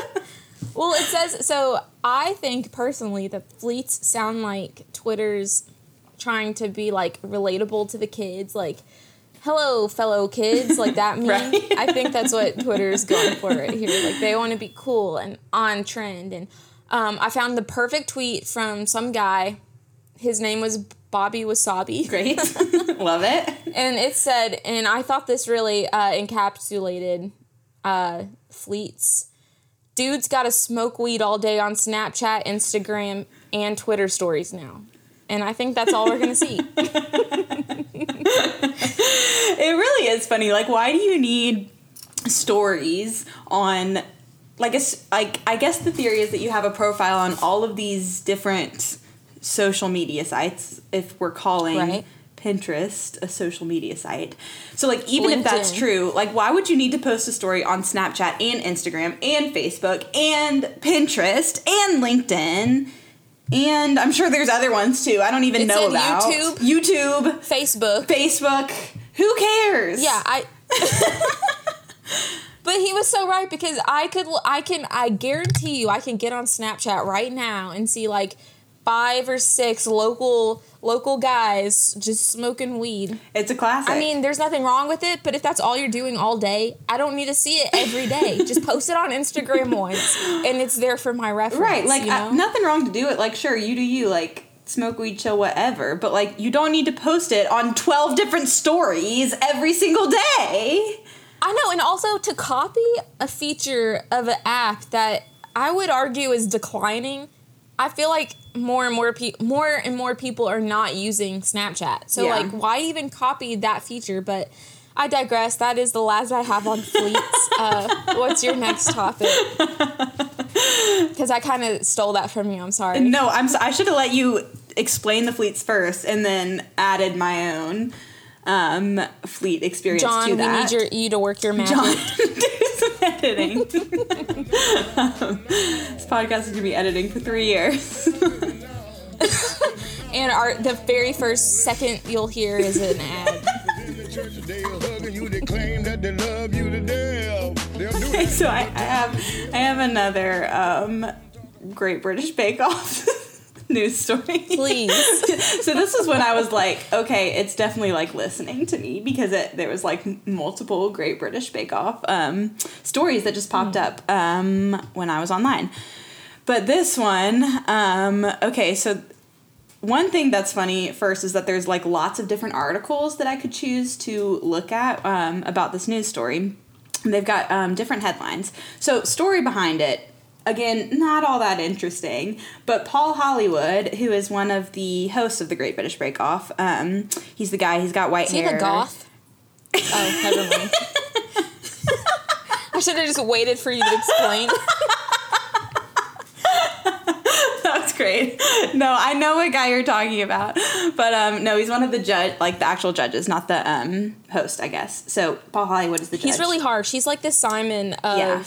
Well, 0.84 0.94
it 0.96 1.06
says 1.06 1.46
so. 1.46 1.80
I 2.04 2.34
think 2.34 2.74
personally 2.74 3.30
that 3.30 3.50
fleets 3.54 4.06
sound 4.06 4.42
like 4.42 4.92
Twitter's 4.92 5.64
trying 6.18 6.54
to 6.56 6.68
be 6.68 6.92
like 6.92 7.22
relatable 7.22 7.90
to 7.92 7.98
the 7.98 8.06
kids, 8.06 8.54
like 8.54 8.80
"Hello, 9.44 9.88
fellow 9.88 10.28
kids," 10.28 10.78
like 10.78 10.96
that 10.96 11.18
meme. 11.20 11.28
Right. 11.30 11.74
I 11.78 11.94
think 11.94 12.12
that's 12.12 12.34
what 12.34 12.60
Twitter's 12.60 13.06
going 13.14 13.36
for 13.38 13.52
right 13.52 13.74
here. 13.74 14.04
Like 14.04 14.20
they 14.20 14.36
want 14.36 14.52
to 14.52 14.60
be 14.60 14.74
cool 14.76 15.16
and 15.16 15.38
on 15.54 15.86
trend. 15.86 16.34
And 16.34 16.48
um, 16.90 17.18
I 17.22 17.30
found 17.30 17.58
the 17.58 17.64
perfect 17.64 18.10
tweet 18.10 18.46
from 18.46 18.86
some 18.86 19.14
guy. 19.14 19.62
His 20.20 20.42
name 20.42 20.60
was 20.60 20.80
Bobby 21.12 21.44
Wasabi. 21.44 22.10
Great. 22.10 22.38
Love 23.00 23.24
it. 23.24 23.50
And 23.74 23.96
it 23.96 24.16
said, 24.16 24.60
and 24.66 24.86
I 24.86 25.02
thought 25.02 25.28
this 25.28 25.48
really 25.48 25.88
uh, 25.88 26.12
encapsulated 26.12 27.32
uh, 27.86 28.24
fleets. 28.50 29.30
Dude's 29.96 30.28
got 30.28 30.44
to 30.44 30.52
smoke 30.52 30.98
weed 30.98 31.22
all 31.22 31.38
day 31.38 31.60
on 31.60 31.74
Snapchat, 31.74 32.46
Instagram, 32.46 33.26
and 33.52 33.78
Twitter 33.78 34.08
stories 34.08 34.52
now. 34.54 34.82
And 35.30 35.44
I 35.44 35.54
think 35.54 35.76
that's 35.76 35.94
all 35.94 36.06
we're 36.10 36.18
going 36.20 36.30
to 36.30 36.36
see. 36.36 36.60
It 39.56 39.72
really 39.78 40.10
is 40.10 40.26
funny. 40.28 40.52
Like, 40.52 40.68
why 40.68 40.92
do 40.92 40.98
you 40.98 41.20
need 41.20 41.70
stories 42.28 43.26
on, 43.48 44.00
like, 44.58 44.74
a 44.74 44.82
like 45.12 45.40
I 45.48 45.56
guess 45.58 45.80
the 45.80 45.92
theory 45.92 46.20
is 46.22 46.32
that 46.32 46.40
you 46.40 46.50
have 46.50 46.66
a 46.66 46.72
profile 46.72 47.20
on 47.20 47.36
all 47.42 47.64
of 47.64 47.76
these 47.76 48.20
different 48.22 48.98
social 49.42 49.90
media 49.90 50.26
sites. 50.26 50.82
If 50.92 51.20
we're 51.20 51.32
calling 51.32 51.78
Right. 51.78 52.06
Pinterest 52.44 53.22
a 53.22 53.28
social 53.28 53.66
media 53.66 53.96
site, 53.96 54.36
so 54.76 54.88
like 54.88 55.08
even 55.08 55.32
if 55.32 55.44
that's 55.44 55.72
true, 55.72 56.12
like 56.14 56.34
why 56.34 56.52
would 56.52 56.70
you 56.70 56.76
need 56.76 56.92
to 56.92 57.00
post 57.00 57.28
a 57.28 57.32
story 57.32 57.64
on 57.64 57.84
Snapchat 57.84 58.42
and 58.42 58.62
Instagram 58.64 59.18
and 59.24 59.56
Facebook 59.56 60.06
and 60.14 60.64
Pinterest 60.82 61.62
and 61.68 62.04
LinkedIn? 62.04 62.90
And 63.52 64.00
I'm 64.00 64.12
sure 64.12 64.30
there's 64.30 64.50
other 64.50 64.72
ones 64.72 65.06
too. 65.06 65.22
I 65.22 65.32
don't 65.32 65.44
even 65.44 65.62
It 65.62 65.68
know 65.68 65.88
about 65.88 66.24
YouTube. 66.24 66.58
YouTube, 66.58 67.40
Facebook. 67.40 68.08
Facebook. 68.08 68.72
Who 69.16 69.36
cares? 69.36 70.04
Yeah, 70.04 70.22
I. 70.26 70.46
but 72.64 72.76
he 72.76 72.94
was 72.94 73.08
so 73.08 73.28
right 73.28 73.50
because 73.50 73.80
I 73.88 74.08
could, 74.08 74.26
I 74.44 74.62
can, 74.62 74.88
I 74.90 75.10
guarantee 75.10 75.80
you, 75.80 75.90
I 75.90 76.00
can 76.00 76.18
get 76.18 76.34
on 76.34 76.46
Snapchat 76.46 77.06
right 77.06 77.32
now 77.32 77.70
and 77.70 77.90
see 77.90 78.08
like 78.08 78.38
five 78.86 79.30
or 79.30 79.38
six 79.38 79.88
local 79.88 80.62
local 80.82 81.18
guys 81.18 81.94
just 81.94 82.28
smoking 82.28 82.80
weed. 82.80 83.20
It's 83.34 83.50
a 83.50 83.56
classic. 83.56 83.90
I 83.90 83.98
mean, 83.98 84.22
there's 84.22 84.40
nothing 84.40 84.64
wrong 84.64 84.88
with 84.88 85.04
it, 85.04 85.22
but 85.24 85.36
if 85.36 85.42
that's 85.42 85.60
all 85.60 85.78
you're 85.78 85.90
doing 85.90 86.18
all 86.18 86.38
day, 86.38 86.78
I 86.90 86.98
don't 86.98 87.16
need 87.16 87.28
to 87.28 87.34
see 87.34 87.56
it 87.56 87.70
every 87.74 88.08
day. 88.08 88.38
Just 88.46 88.66
post 88.66 88.90
it 88.90 88.98
on 88.98 89.12
Instagram 89.12 89.76
once, 89.76 90.18
and 90.46 90.58
it's 90.58 90.76
there 90.76 90.98
for 90.98 91.14
my 91.14 91.32
reference. 91.32 91.62
right? 91.62 91.86
Like 91.86 92.04
you 92.04 92.10
know? 92.10 92.32
nothing 92.32 92.64
wrong 92.64 92.86
to 92.86 92.92
do 92.92 93.08
it. 93.08 93.18
Like 93.18 93.36
sure, 93.36 93.56
you 93.56 93.76
do 93.76 93.82
you. 93.82 94.10
Like 94.10 94.46
smoke 94.66 95.00
weed, 95.00 95.20
chill, 95.20 95.38
whatever. 95.38 95.96
But 95.96 96.12
like 96.12 96.40
you 96.40 96.52
don't 96.52 96.72
need 96.72 96.86
to 96.86 96.92
post 96.92 97.32
it 97.32 97.50
on 97.50 97.74
twelve 97.76 98.16
different 98.16 98.50
stories 98.50 99.34
every 99.42 99.74
single 99.74 100.08
day. 100.10 101.00
I 101.46 101.52
know, 101.52 101.72
and 101.72 101.82
also 101.82 102.18
to 102.18 102.34
copy 102.34 102.80
a 103.20 103.28
feature 103.28 104.06
of 104.12 104.28
an 104.30 104.38
app 104.46 104.86
that 104.92 105.24
I 105.56 105.72
would 105.72 105.90
argue 105.90 106.32
is 106.32 106.48
declining. 106.48 107.30
I 107.80 107.90
feel 107.90 108.10
like 108.10 108.36
more 108.56 108.86
and 108.86 108.96
more 108.96 109.14
pe- 109.14 109.34
more 109.42 109.82
and 109.84 109.96
more 109.98 110.16
people 110.16 110.48
are 110.48 110.62
not 110.62 110.96
using 110.96 111.42
Snapchat. 111.42 112.10
So 112.10 112.24
Yeah. 112.24 112.36
like, 112.36 112.52
why 112.52 112.80
even 112.80 113.10
copy 113.10 113.56
that 113.56 113.84
feature? 113.84 114.22
But 114.22 114.52
I 114.96 115.08
digress. 115.08 115.56
That 115.56 115.78
is 115.80 115.92
the 115.92 116.02
last 116.02 116.32
I 116.32 116.42
have 116.42 116.68
on 116.68 116.82
fleets. 116.82 117.50
uh, 117.60 117.88
what's 118.16 118.44
your 118.44 118.56
next 118.56 118.92
topic? 118.94 119.30
Because 121.10 121.32
I 121.32 121.40
kind 121.40 121.64
of 121.64 121.86
stole 121.86 122.14
that 122.14 122.30
from 122.32 122.52
you. 122.52 122.62
I'm 122.62 122.72
sorry. 122.72 123.00
No, 123.00 123.28
I'm. 123.28 123.48
So, 123.48 123.58
I 123.60 123.72
should 123.72 123.88
have 123.88 123.96
let 123.96 124.14
you 124.14 124.46
explain 124.78 125.26
the 125.26 125.34
fleets 125.34 125.64
first, 125.64 126.06
and 126.06 126.24
then 126.24 126.66
added 126.78 127.16
my 127.16 127.56
own 127.58 127.92
um, 128.46 129.00
fleet 129.26 129.64
experience 129.64 130.04
John, 130.04 130.30
we 130.30 130.36
need 130.36 130.72
your 130.72 130.86
you 130.92 131.10
to 131.10 131.20
work 131.20 131.44
your 131.44 131.54
magic. 131.54 131.76
John, 131.76 131.86
editing. 133.04 133.60
um, 133.60 133.66
this 135.48 136.06
podcast 136.06 136.42
is 136.48 136.50
gonna 136.52 136.64
be 136.64 136.76
editing 136.76 137.10
for 137.10 137.20
three 137.20 137.46
years. 137.46 138.08
And 140.14 140.32
our 140.32 140.54
the 140.62 140.74
very 140.86 141.12
first 141.12 141.64
second 141.64 142.02
you'll 142.08 142.28
hear 142.28 142.58
is 142.58 142.80
an 142.80 143.00
ad. 143.02 143.44
In 143.88 143.98
the 143.98 144.08
church, 144.08 144.34
they'll 144.46 144.80
hug 144.80 145.12
you. 145.14 145.28
They 145.28 145.42
claim 145.42 145.82
that 145.84 146.04
they 146.04 146.12
love 146.12 146.54
you 146.54 146.70
to 146.70 146.80
death. 146.82 147.74
They'll 147.78 147.92
do 147.92 148.08
Okay, 148.10 148.28
so 148.28 148.46
I, 148.46 148.60
I 148.76 148.80
have 148.82 149.16
I 149.54 149.58
have 149.58 149.80
another 149.80 150.54
um, 150.54 151.06
Great 151.74 152.04
British 152.04 152.30
Bake 152.32 152.60
Off 152.62 153.08
news 153.74 153.98
story. 153.98 154.40
Please. 154.40 154.94
so 155.64 155.74
this 155.74 155.94
is 155.94 156.08
when 156.08 156.22
I 156.22 156.34
was 156.34 156.52
like, 156.52 156.86
okay, 156.94 157.34
it's 157.34 157.56
definitely 157.56 157.92
like 157.92 158.14
listening 158.14 158.66
to 158.68 158.78
me 158.78 159.00
because 159.00 159.32
it, 159.32 159.58
there 159.58 159.70
was 159.70 159.84
like 159.84 160.26
multiple 160.28 160.90
Great 160.90 161.20
British 161.20 161.50
Bake 161.50 161.74
Off 161.74 162.04
um, 162.08 162.56
stories 162.84 163.24
that 163.24 163.34
just 163.34 163.50
popped 163.50 163.76
up 163.76 164.02
um, 164.10 164.74
when 164.94 165.10
I 165.10 165.20
was 165.20 165.32
online. 165.32 165.70
But 166.46 166.68
this 166.68 166.98
one, 166.98 167.44
um, 167.68 168.26
okay, 168.42 168.76
so 168.76 169.02
one 169.84 170.10
thing 170.10 170.32
that's 170.32 170.54
funny 170.54 170.92
first 170.92 171.24
is 171.24 171.34
that 171.34 171.46
there's 171.46 171.68
like 171.68 171.86
lots 171.86 172.20
of 172.20 172.28
different 172.28 172.56
articles 172.56 173.18
that 173.18 173.28
I 173.28 173.36
could 173.36 173.52
choose 173.52 173.98
to 173.98 174.40
look 174.42 174.72
at 174.72 175.06
um, 175.06 175.44
about 175.44 175.74
this 175.74 175.88
news 175.88 176.08
story. 176.08 176.56
They've 177.04 177.26
got 177.26 177.52
um, 177.52 177.76
different 177.76 178.02
headlines. 178.02 178.54
So, 178.80 179.04
story 179.04 179.42
behind 179.42 179.82
it, 179.82 180.10
again, 180.46 180.90
not 181.00 181.24
all 181.24 181.40
that 181.40 181.60
interesting, 181.60 182.40
but 182.66 182.86
Paul 182.86 183.14
Hollywood, 183.14 183.96
who 183.96 184.12
is 184.12 184.30
one 184.30 184.52
of 184.52 184.72
the 184.74 185.08
hosts 185.10 185.42
of 185.42 185.50
the 185.50 185.56
Great 185.56 185.76
British 185.76 185.98
Bake 185.98 186.20
Off, 186.20 186.52
um, 186.58 187.10
he's 187.36 187.52
the 187.52 187.58
guy, 187.58 187.80
he's 187.80 187.92
got 187.92 188.12
white 188.12 188.28
Is 188.28 188.32
he 188.34 188.40
hair. 188.40 188.54
the 188.54 188.60
goth? 188.60 189.10
Oh, 189.76 190.20
never 190.24 190.50
mind. 190.56 190.70
I 192.76 192.80
should 192.80 192.96
have 192.96 193.06
just 193.08 193.24
waited 193.26 193.58
for 193.58 193.72
you 193.72 193.82
to 193.84 193.96
explain. 193.96 194.50
That's 197.64 197.94
great. 197.94 198.40
No, 198.74 198.96
I 198.98 199.14
know 199.14 199.36
what 199.38 199.52
guy 199.52 199.70
you're 199.70 199.84
talking 199.84 200.22
about, 200.22 200.58
but 200.96 201.14
um, 201.14 201.44
no, 201.44 201.58
he's 201.58 201.70
one 201.70 201.82
of 201.84 201.92
the 201.92 202.00
judge, 202.00 202.40
like 202.40 202.60
the 202.60 202.66
actual 202.66 202.94
judges, 202.94 203.28
not 203.28 203.48
the 203.48 203.68
um 203.70 204.16
host, 204.32 204.62
I 204.62 204.68
guess. 204.68 205.04
So 205.12 205.36
Paul 205.52 205.66
Hollywood 205.66 206.02
is 206.02 206.10
the 206.10 206.18
judge. 206.18 206.26
He's 206.26 206.40
really 206.40 206.60
harsh. 206.60 206.92
He's 206.92 207.08
like 207.08 207.22
the 207.22 207.32
Simon 207.32 207.94
of 207.94 208.18
Yeah. 208.18 208.44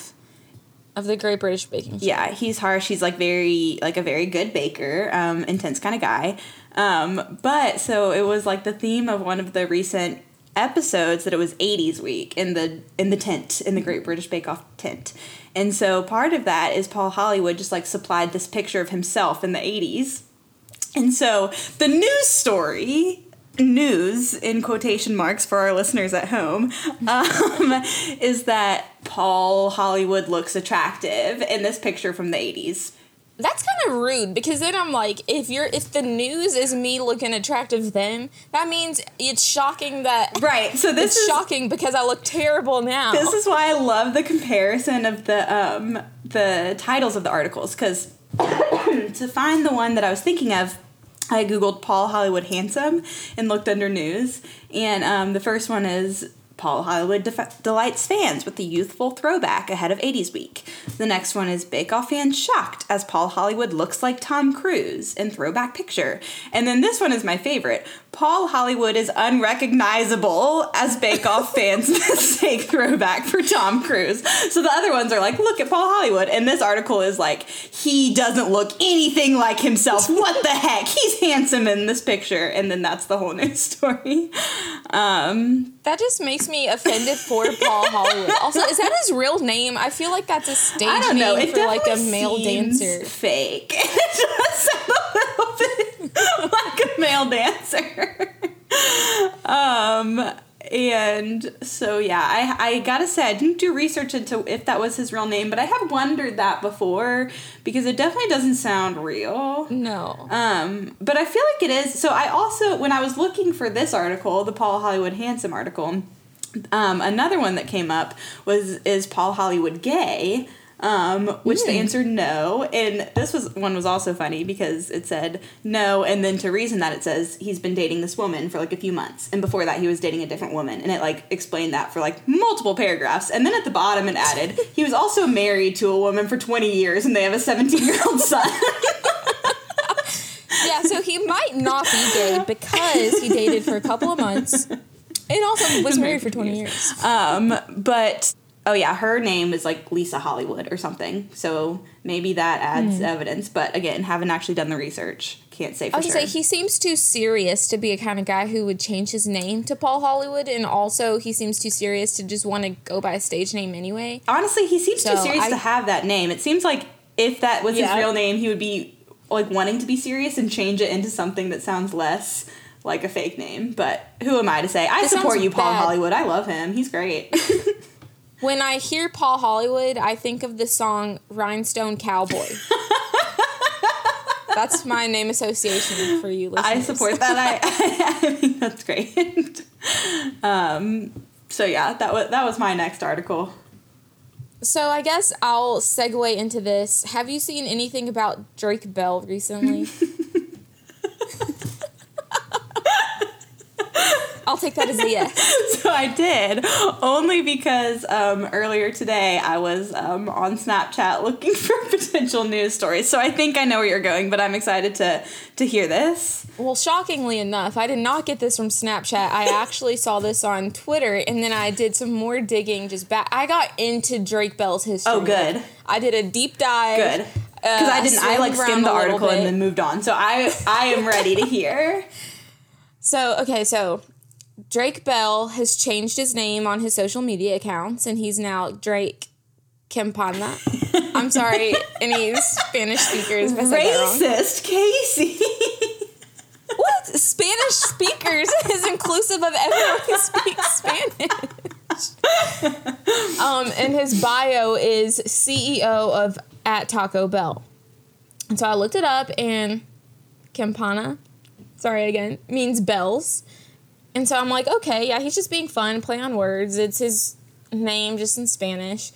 Of 0.97 1.05
the 1.05 1.16
Great 1.16 1.38
British 1.38 1.66
Baking 1.66 2.01
Show. 2.01 2.07
yeah, 2.07 2.32
he's 2.32 2.59
harsh. 2.59 2.88
He's 2.88 3.03
like 3.03 3.18
very 3.18 3.78
like 3.82 3.97
a 3.97 4.03
very 4.03 4.26
good 4.26 4.53
baker, 4.53 5.11
um, 5.12 5.44
intense 5.44 5.78
kind 5.78 5.94
of 5.94 6.01
guy. 6.01 6.38
Um, 6.74 7.38
but 7.42 7.80
so 7.80 8.11
it 8.11 8.22
was 8.22 8.47
like 8.47 8.64
the 8.64 8.72
theme 8.72 9.09
of 9.09 9.20
one 9.20 9.38
of 9.38 9.53
the 9.53 9.66
recent 9.66 10.22
episodes 10.57 11.24
that 11.24 11.34
it 11.34 11.36
was 11.36 11.55
80s 11.55 12.01
week 12.01 12.36
in 12.36 12.55
the 12.55 12.80
in 12.99 13.11
the 13.11 13.16
tent 13.16 13.61
in 13.61 13.74
the 13.74 13.80
Great 13.82 14.05
British 14.05 14.26
Bake 14.26 14.49
Off 14.49 14.64
tent. 14.78 15.12
And 15.55 15.74
so 15.74 16.03
part 16.03 16.32
of 16.32 16.44
that 16.47 16.72
is 16.72 16.88
Paul 16.88 17.11
Hollywood 17.11 17.59
just 17.59 17.72
like 17.72 17.86
supplied 17.86 18.32
this 18.32 18.47
picture 18.47 18.80
of 18.80 18.88
himself 18.88 19.44
in 19.44 19.53
the 19.53 19.59
80s. 19.59 20.22
And 20.94 21.12
so 21.12 21.53
the 21.78 21.88
news 21.88 22.26
story 22.26 23.25
news 23.59 24.34
in 24.34 24.62
quotation 24.62 25.16
marks 25.16 25.46
for 25.46 25.59
our 25.59 25.72
listeners 25.72 26.12
at 26.12 26.28
home 26.28 26.72
um, 27.07 27.26
is 28.20 28.44
that 28.44 28.86
Paul 29.04 29.70
Hollywood 29.70 30.28
looks 30.28 30.57
attractive 30.57 31.42
in 31.42 31.62
this 31.62 31.78
picture 31.78 32.12
from 32.12 32.30
the 32.30 32.38
80s. 32.38 32.92
That's 33.38 33.62
kind 33.62 33.92
of 33.92 34.02
rude 34.02 34.32
because 34.32 34.61
then 34.61 34.74
I'm 34.74 34.92
like, 34.92 35.20
if 35.28 35.50
you're 35.50 35.66
if 35.66 35.92
the 35.92 36.00
news 36.00 36.54
is 36.54 36.72
me 36.74 37.00
looking 37.00 37.34
attractive 37.34 37.92
then, 37.92 38.30
that 38.52 38.66
means 38.66 39.02
it's 39.18 39.42
shocking 39.42 40.04
that 40.04 40.38
Right. 40.40 40.74
So 40.76 40.90
this 40.92 41.12
it's 41.12 41.16
is 41.18 41.26
shocking 41.28 41.68
because 41.68 41.94
I 41.94 42.02
look 42.02 42.24
terrible 42.24 42.80
now. 42.80 43.12
this 43.12 43.34
is 43.34 43.46
why 43.46 43.68
I 43.68 43.74
love 43.74 44.14
the 44.14 44.22
comparison 44.22 45.04
of 45.04 45.26
the 45.26 45.54
um 45.54 45.98
the 46.24 46.74
titles 46.78 47.14
of 47.14 47.24
the 47.24 47.30
articles 47.30 47.74
cuz 47.74 48.14
to 48.38 49.28
find 49.28 49.66
the 49.66 49.74
one 49.74 49.96
that 49.96 50.04
I 50.04 50.11
was 50.11 50.22
thinking 50.22 50.54
of 50.54 50.78
I 51.30 51.44
googled 51.44 51.82
Paul 51.82 52.08
Hollywood 52.08 52.44
handsome 52.44 53.02
and 53.36 53.48
looked 53.48 53.68
under 53.68 53.88
news 53.88 54.42
and 54.72 55.04
um, 55.04 55.32
the 55.32 55.40
first 55.40 55.68
one 55.68 55.86
is 55.86 56.30
Paul 56.56 56.84
Hollywood 56.84 57.22
def- 57.22 57.62
delights 57.62 58.06
fans 58.06 58.44
with 58.44 58.56
the 58.56 58.64
youthful 58.64 59.10
throwback 59.10 59.68
ahead 59.68 59.90
of 59.90 59.98
80s 59.98 60.32
week. 60.32 60.64
The 60.96 61.06
next 61.06 61.34
one 61.34 61.48
is 61.48 61.64
Bake 61.64 61.92
Off 61.92 62.10
fans 62.10 62.38
shocked 62.38 62.86
as 62.88 63.04
Paul 63.04 63.28
Hollywood 63.28 63.72
looks 63.72 64.02
like 64.02 64.20
Tom 64.20 64.54
Cruise 64.54 65.12
in 65.14 65.30
throwback 65.30 65.74
picture. 65.74 66.20
And 66.52 66.66
then 66.66 66.80
this 66.80 67.00
one 67.00 67.12
is 67.12 67.24
my 67.24 67.36
favorite. 67.36 67.86
Paul 68.16 68.46
Hollywood 68.48 68.96
is 68.96 69.10
unrecognizable 69.14 70.70
as 70.72 70.96
Bake 70.96 71.26
Off 71.26 71.54
fans 71.54 71.88
mistake 71.90 72.62
throwback 72.62 73.26
for 73.26 73.42
Tom 73.42 73.82
Cruise. 73.82 74.26
So 74.50 74.62
the 74.62 74.72
other 74.72 74.90
ones 74.90 75.12
are 75.12 75.20
like, 75.20 75.38
look 75.38 75.60
at 75.60 75.68
Paul 75.68 75.86
Hollywood. 75.86 76.30
And 76.30 76.48
this 76.48 76.62
article 76.62 77.02
is 77.02 77.18
like, 77.18 77.42
he 77.42 78.14
doesn't 78.14 78.50
look 78.50 78.72
anything 78.80 79.36
like 79.36 79.60
himself. 79.60 80.08
What 80.16 80.42
the 80.42 80.48
heck? 80.48 80.88
He's 80.88 81.20
handsome 81.20 81.68
in 81.68 81.84
this 81.84 82.00
picture. 82.00 82.46
And 82.48 82.70
then 82.70 82.80
that's 82.80 83.04
the 83.04 83.18
whole 83.18 83.34
news 83.34 83.60
story. 83.76 84.30
Um, 84.90 85.74
that 85.82 85.98
just 85.98 86.22
makes 86.22 86.48
me 86.48 86.68
offended 86.68 87.18
for 87.18 87.44
Paul 87.44 87.90
Hollywood. 87.90 88.30
Also, 88.40 88.60
is 88.60 88.78
that 88.78 88.90
his 89.02 89.12
real 89.12 89.38
name? 89.40 89.76
I 89.76 89.90
feel 89.90 90.10
like 90.10 90.26
that's 90.26 90.48
a 90.48 90.54
stage 90.54 90.88
I 90.88 91.00
don't 91.00 91.18
know. 91.18 91.36
name 91.36 91.48
It 91.48 91.54
for 91.54 91.66
like 91.66 91.86
a 91.86 91.96
male 92.10 92.38
dancer. 92.42 93.04
Fake. 93.04 93.72
It 93.76 94.38
does 94.38 94.58
sound 94.58 94.88
a 94.88 95.18
little 95.18 95.56
bit 95.58 96.52
like 96.52 96.96
a 96.96 97.00
male 97.00 97.28
dancer. 97.28 98.05
um, 99.44 100.32
and 100.70 101.54
so 101.62 101.98
yeah, 101.98 102.20
I 102.20 102.57
I 102.59 102.78
gotta 102.80 103.07
say 103.07 103.22
I 103.22 103.34
didn't 103.34 103.59
do 103.59 103.72
research 103.72 104.14
into 104.14 104.44
if 104.52 104.64
that 104.64 104.80
was 104.80 104.96
his 104.96 105.12
real 105.12 105.26
name, 105.26 105.50
but 105.50 105.59
I 105.59 105.64
have 105.64 105.90
wondered 105.90 106.36
that 106.36 106.61
before 106.61 107.30
because 107.64 107.86
it 107.86 107.96
definitely 107.96 108.28
doesn't 108.28 108.57
sound 108.57 108.96
real. 108.96 109.66
No. 109.70 110.26
Um, 110.30 110.96
but 111.00 111.16
I 111.16 111.24
feel 111.24 111.42
like 111.54 111.70
it 111.70 111.70
is. 111.70 111.98
So 111.98 112.09
I 112.09 112.28
also, 112.28 112.76
when 112.76 112.92
I 112.92 113.00
was 113.00 113.16
looking 113.16 113.52
for 113.52 113.70
this 113.70 113.94
article, 113.94 114.44
the 114.44 114.52
Paul 114.52 114.80
Hollywood 114.80 115.14
Handsome 115.14 115.52
article, 115.52 116.02
um, 116.72 117.00
another 117.00 117.38
one 117.38 117.54
that 117.54 117.68
came 117.68 117.90
up 117.90 118.14
was 118.44 118.78
is 118.78 119.07
Paul 119.07 119.34
Hollywood 119.34 119.82
gay? 119.82 120.48
Um, 120.78 121.28
which 121.42 121.64
the 121.64 121.72
answer 121.72 122.04
no, 122.04 122.64
and 122.64 123.10
this 123.14 123.32
was 123.32 123.54
one 123.54 123.74
was 123.74 123.86
also 123.86 124.12
funny 124.12 124.44
because 124.44 124.90
it 124.90 125.06
said 125.06 125.40
no, 125.64 126.04
and 126.04 126.22
then 126.22 126.36
to 126.38 126.50
reason 126.50 126.80
that 126.80 126.92
it 126.92 127.02
says 127.02 127.36
he's 127.40 127.58
been 127.58 127.74
dating 127.74 128.02
this 128.02 128.18
woman 128.18 128.50
for 128.50 128.58
like 128.58 128.74
a 128.74 128.76
few 128.76 128.92
months, 128.92 129.30
and 129.32 129.40
before 129.40 129.64
that 129.64 129.80
he 129.80 129.88
was 129.88 130.00
dating 130.00 130.22
a 130.22 130.26
different 130.26 130.52
woman, 130.52 130.82
and 130.82 130.92
it 130.92 131.00
like 131.00 131.24
explained 131.30 131.72
that 131.72 131.94
for 131.94 132.00
like 132.00 132.28
multiple 132.28 132.74
paragraphs, 132.74 133.30
and 133.30 133.46
then 133.46 133.54
at 133.54 133.64
the 133.64 133.70
bottom 133.70 134.06
it 134.06 134.16
added 134.16 134.58
he 134.74 134.84
was 134.84 134.92
also 134.92 135.26
married 135.26 135.76
to 135.76 135.88
a 135.88 135.98
woman 135.98 136.28
for 136.28 136.36
twenty 136.36 136.76
years, 136.76 137.06
and 137.06 137.16
they 137.16 137.22
have 137.22 137.32
a 137.32 137.40
seventeen 137.40 137.86
year 137.86 137.98
old 138.06 138.20
son. 138.20 138.46
Yeah, 140.64 140.82
so 140.82 141.00
he 141.00 141.18
might 141.18 141.54
not 141.54 141.84
be 141.84 142.10
gay 142.12 142.44
because 142.46 143.20
he 143.20 143.28
dated 143.28 143.62
for 143.62 143.76
a 143.76 143.80
couple 143.80 144.10
of 144.10 144.18
months 144.18 144.66
and 144.66 145.44
also 145.44 145.82
was 145.82 145.98
married 145.98 146.22
for 146.22 146.30
20 146.30 146.56
years. 146.56 146.92
Um, 147.04 147.54
but 147.68 148.34
oh 148.66 148.72
yeah, 148.72 148.94
her 148.96 149.20
name 149.20 149.54
is 149.54 149.64
like 149.64 149.90
Lisa 149.92 150.18
Hollywood 150.18 150.70
or 150.72 150.76
something. 150.76 151.28
So 151.32 151.82
maybe 152.04 152.32
that 152.34 152.60
adds 152.60 152.98
hmm. 152.98 153.04
evidence. 153.04 153.48
But 153.48 153.74
again, 153.74 154.02
haven't 154.02 154.30
actually 154.30 154.56
done 154.56 154.68
the 154.68 154.76
research. 154.76 155.38
Can't 155.50 155.76
say 155.76 155.88
for 155.88 155.96
I 155.96 155.98
was 156.00 156.06
sure. 156.06 156.14
say 156.20 156.26
he 156.26 156.42
seems 156.42 156.78
too 156.78 156.96
serious 156.96 157.68
to 157.68 157.78
be 157.78 157.92
a 157.92 157.96
kind 157.96 158.18
of 158.18 158.26
guy 158.26 158.48
who 158.48 158.66
would 158.66 158.80
change 158.80 159.12
his 159.12 159.26
name 159.26 159.64
to 159.64 159.76
Paul 159.76 160.00
Hollywood, 160.00 160.48
and 160.48 160.66
also 160.66 161.18
he 161.18 161.32
seems 161.32 161.58
too 161.58 161.70
serious 161.70 162.14
to 162.16 162.24
just 162.24 162.44
want 162.44 162.64
to 162.64 162.70
go 162.84 163.00
by 163.00 163.14
a 163.14 163.20
stage 163.20 163.54
name 163.54 163.74
anyway. 163.74 164.20
Honestly, 164.28 164.66
he 164.66 164.78
seems 164.78 165.04
too 165.04 165.16
serious 165.16 165.44
I- 165.44 165.50
to 165.50 165.56
have 165.56 165.86
that 165.86 166.04
name. 166.04 166.30
It 166.30 166.40
seems 166.40 166.64
like 166.64 166.84
if 167.16 167.40
that 167.40 167.62
was 167.62 167.78
Yeah. 167.78 167.94
his 167.94 168.04
real 168.04 168.12
name, 168.12 168.36
he 168.36 168.48
would 168.48 168.58
be 168.58 168.98
like 169.30 169.50
wanting 169.50 169.78
to 169.78 169.86
be 169.86 169.96
serious 169.96 170.38
and 170.38 170.50
change 170.50 170.80
it 170.80 170.90
into 170.90 171.08
something 171.08 171.48
that 171.50 171.62
sounds 171.62 171.94
less 171.94 172.44
like 172.84 173.02
a 173.02 173.08
fake 173.08 173.38
name. 173.38 173.72
But 173.72 174.06
who 174.22 174.38
am 174.38 174.48
I 174.48 174.62
to 174.62 174.68
say? 174.68 174.86
I 174.86 175.06
support 175.06 175.40
you, 175.40 175.50
Paul 175.50 175.72
bad. 175.72 175.82
Hollywood. 175.82 176.12
I 176.12 176.24
love 176.24 176.46
him. 176.46 176.74
He's 176.74 176.90
great. 176.90 177.34
When 178.41 178.61
I 178.61 178.78
hear 178.78 179.09
Paul 179.09 179.39
Hollywood, 179.39 179.97
I 179.97 180.14
think 180.14 180.43
of 180.43 180.59
the 180.59 180.66
song 180.66 181.20
Rhinestone 181.28 181.97
Cowboy. 181.97 182.47
That's 184.55 184.84
my 184.87 185.07
name 185.07 185.28
association 185.28 186.20
for 186.20 186.30
you 186.30 186.51
listeners. 186.51 186.66
I 186.66 186.80
support 186.80 187.20
that. 187.20 187.37
I, 187.37 187.61
I 188.28 188.34
think 188.37 188.59
that's 188.59 188.84
great. 188.84 189.64
um, 190.43 191.12
so 191.51 191.64
yeah, 191.64 191.93
that 191.95 192.12
was 192.12 192.30
that 192.30 192.45
was 192.45 192.59
my 192.59 192.74
next 192.74 193.03
article. 193.03 193.53
So 194.62 194.89
I 194.89 195.03
guess 195.03 195.32
I'll 195.43 195.80
segue 195.80 196.34
into 196.34 196.61
this. 196.61 197.05
Have 197.05 197.28
you 197.28 197.39
seen 197.39 197.66
anything 197.66 198.09
about 198.09 198.57
Drake 198.57 198.93
Bell 198.93 199.20
recently? 199.20 199.84
I'll 204.47 204.57
take 204.57 204.74
that 204.74 204.88
as 204.88 204.99
a 204.99 205.09
yes. 205.11 205.55
So 205.82 205.90
I 205.90 206.12
did, 206.12 206.64
only 207.03 207.42
because 207.42 208.05
um, 208.09 208.47
earlier 208.53 208.90
today 208.92 209.38
I 209.38 209.59
was 209.59 209.92
um, 209.94 210.28
on 210.28 210.57
Snapchat 210.57 211.22
looking 211.22 211.55
for 211.66 211.74
potential 211.90 212.44
news 212.44 212.74
stories. 212.74 213.09
So 213.09 213.18
I 213.18 213.30
think 213.30 213.57
I 213.59 213.64
know 213.64 213.78
where 213.78 213.86
you're 213.86 214.01
going, 214.01 214.30
but 214.30 214.40
I'm 214.40 214.55
excited 214.55 214.94
to 214.97 215.22
to 215.57 215.66
hear 215.66 215.86
this. 215.86 216.47
Well, 216.59 216.74
shockingly 216.74 217.38
enough, 217.38 217.76
I 217.76 217.86
did 217.86 217.99
not 217.99 218.26
get 218.26 218.40
this 218.40 218.57
from 218.57 218.68
Snapchat. 218.68 219.30
I 219.30 219.44
actually 219.62 219.97
saw 219.97 220.20
this 220.20 220.42
on 220.44 220.70
Twitter, 220.70 221.16
and 221.26 221.42
then 221.42 221.53
I 221.53 221.70
did 221.70 221.94
some 221.94 222.12
more 222.12 222.40
digging. 222.40 222.88
Just 222.88 223.09
back, 223.09 223.28
I 223.32 223.47
got 223.47 223.70
into 223.78 224.18
Drake 224.18 224.57
Bell's 224.57 224.84
history. 224.84 225.12
Oh, 225.12 225.20
good. 225.20 225.62
I 225.86 225.99
did 225.99 226.14
a 226.14 226.22
deep 226.28 226.59
dive. 226.59 226.99
Good, 226.99 227.26
because 227.57 227.88
Uh, 227.88 227.92
I 227.92 228.01
didn't. 228.03 228.18
I 228.22 228.36
like 228.38 228.55
skimmed 228.55 228.84
the 228.84 228.88
around 228.90 229.11
a 229.11 229.12
little 229.12 229.28
article 229.28 229.30
and 229.30 229.47
then 229.47 229.59
moved 229.59 229.80
on. 229.80 230.03
So 230.03 230.12
I 230.14 230.53
I 230.66 230.86
am 230.86 231.07
ready 231.07 231.36
to 231.36 231.44
hear. 231.47 232.05
So, 232.99 233.36
okay, 233.42 233.62
so 233.62 234.03
Drake 234.70 235.04
Bell 235.04 235.48
has 235.48 235.76
changed 235.76 236.16
his 236.16 236.34
name 236.34 236.66
on 236.66 236.80
his 236.80 236.94
social 236.94 237.22
media 237.22 237.57
accounts 237.57 238.07
and 238.07 238.18
he's 238.18 238.38
now 238.38 238.70
Drake 238.70 239.28
Campana. 239.88 240.57
I'm 241.14 241.30
sorry, 241.30 241.74
any 242.00 242.34
Spanish 242.36 243.00
speakers 243.00 243.52
if 243.52 243.59
I 243.59 243.64
said 243.64 243.70
that 243.70 243.96
wrong. 244.00 244.18
Racist 244.20 244.64
Casey. 244.64 245.38
What? 246.74 247.07
Spanish 247.07 247.74
speakers 247.74 248.48
is 248.72 248.86
inclusive 248.86 249.42
of 249.42 249.52
everyone 249.57 250.00
who 250.04 250.18
speaks 250.18 250.76
Spanish. 250.76 251.30
um, 253.40 253.72
and 253.78 253.94
his 253.94 254.20
bio 254.20 254.74
is 254.74 255.22
CEO 255.26 255.82
of 255.82 256.38
at 256.66 256.88
Taco 256.88 257.28
Bell. 257.28 257.62
And 258.48 258.59
so 258.59 258.66
I 258.66 258.74
looked 258.74 258.94
it 258.94 259.04
up 259.04 259.30
and 259.38 259.82
Campana, 260.52 261.18
sorry 261.76 262.07
again, 262.09 262.38
means 262.48 262.80
bells. 262.80 263.44
And 264.16 264.26
so 264.26 264.38
I'm 264.38 264.48
like, 264.48 264.66
okay, 264.66 265.06
yeah, 265.06 265.20
he's 265.20 265.34
just 265.34 265.50
being 265.50 265.68
fun, 265.68 266.00
play 266.00 266.18
on 266.18 266.36
words. 266.36 266.78
It's 266.78 267.00
his 267.00 267.36
name 267.70 268.16
just 268.16 268.38
in 268.38 268.46
Spanish. 268.46 269.12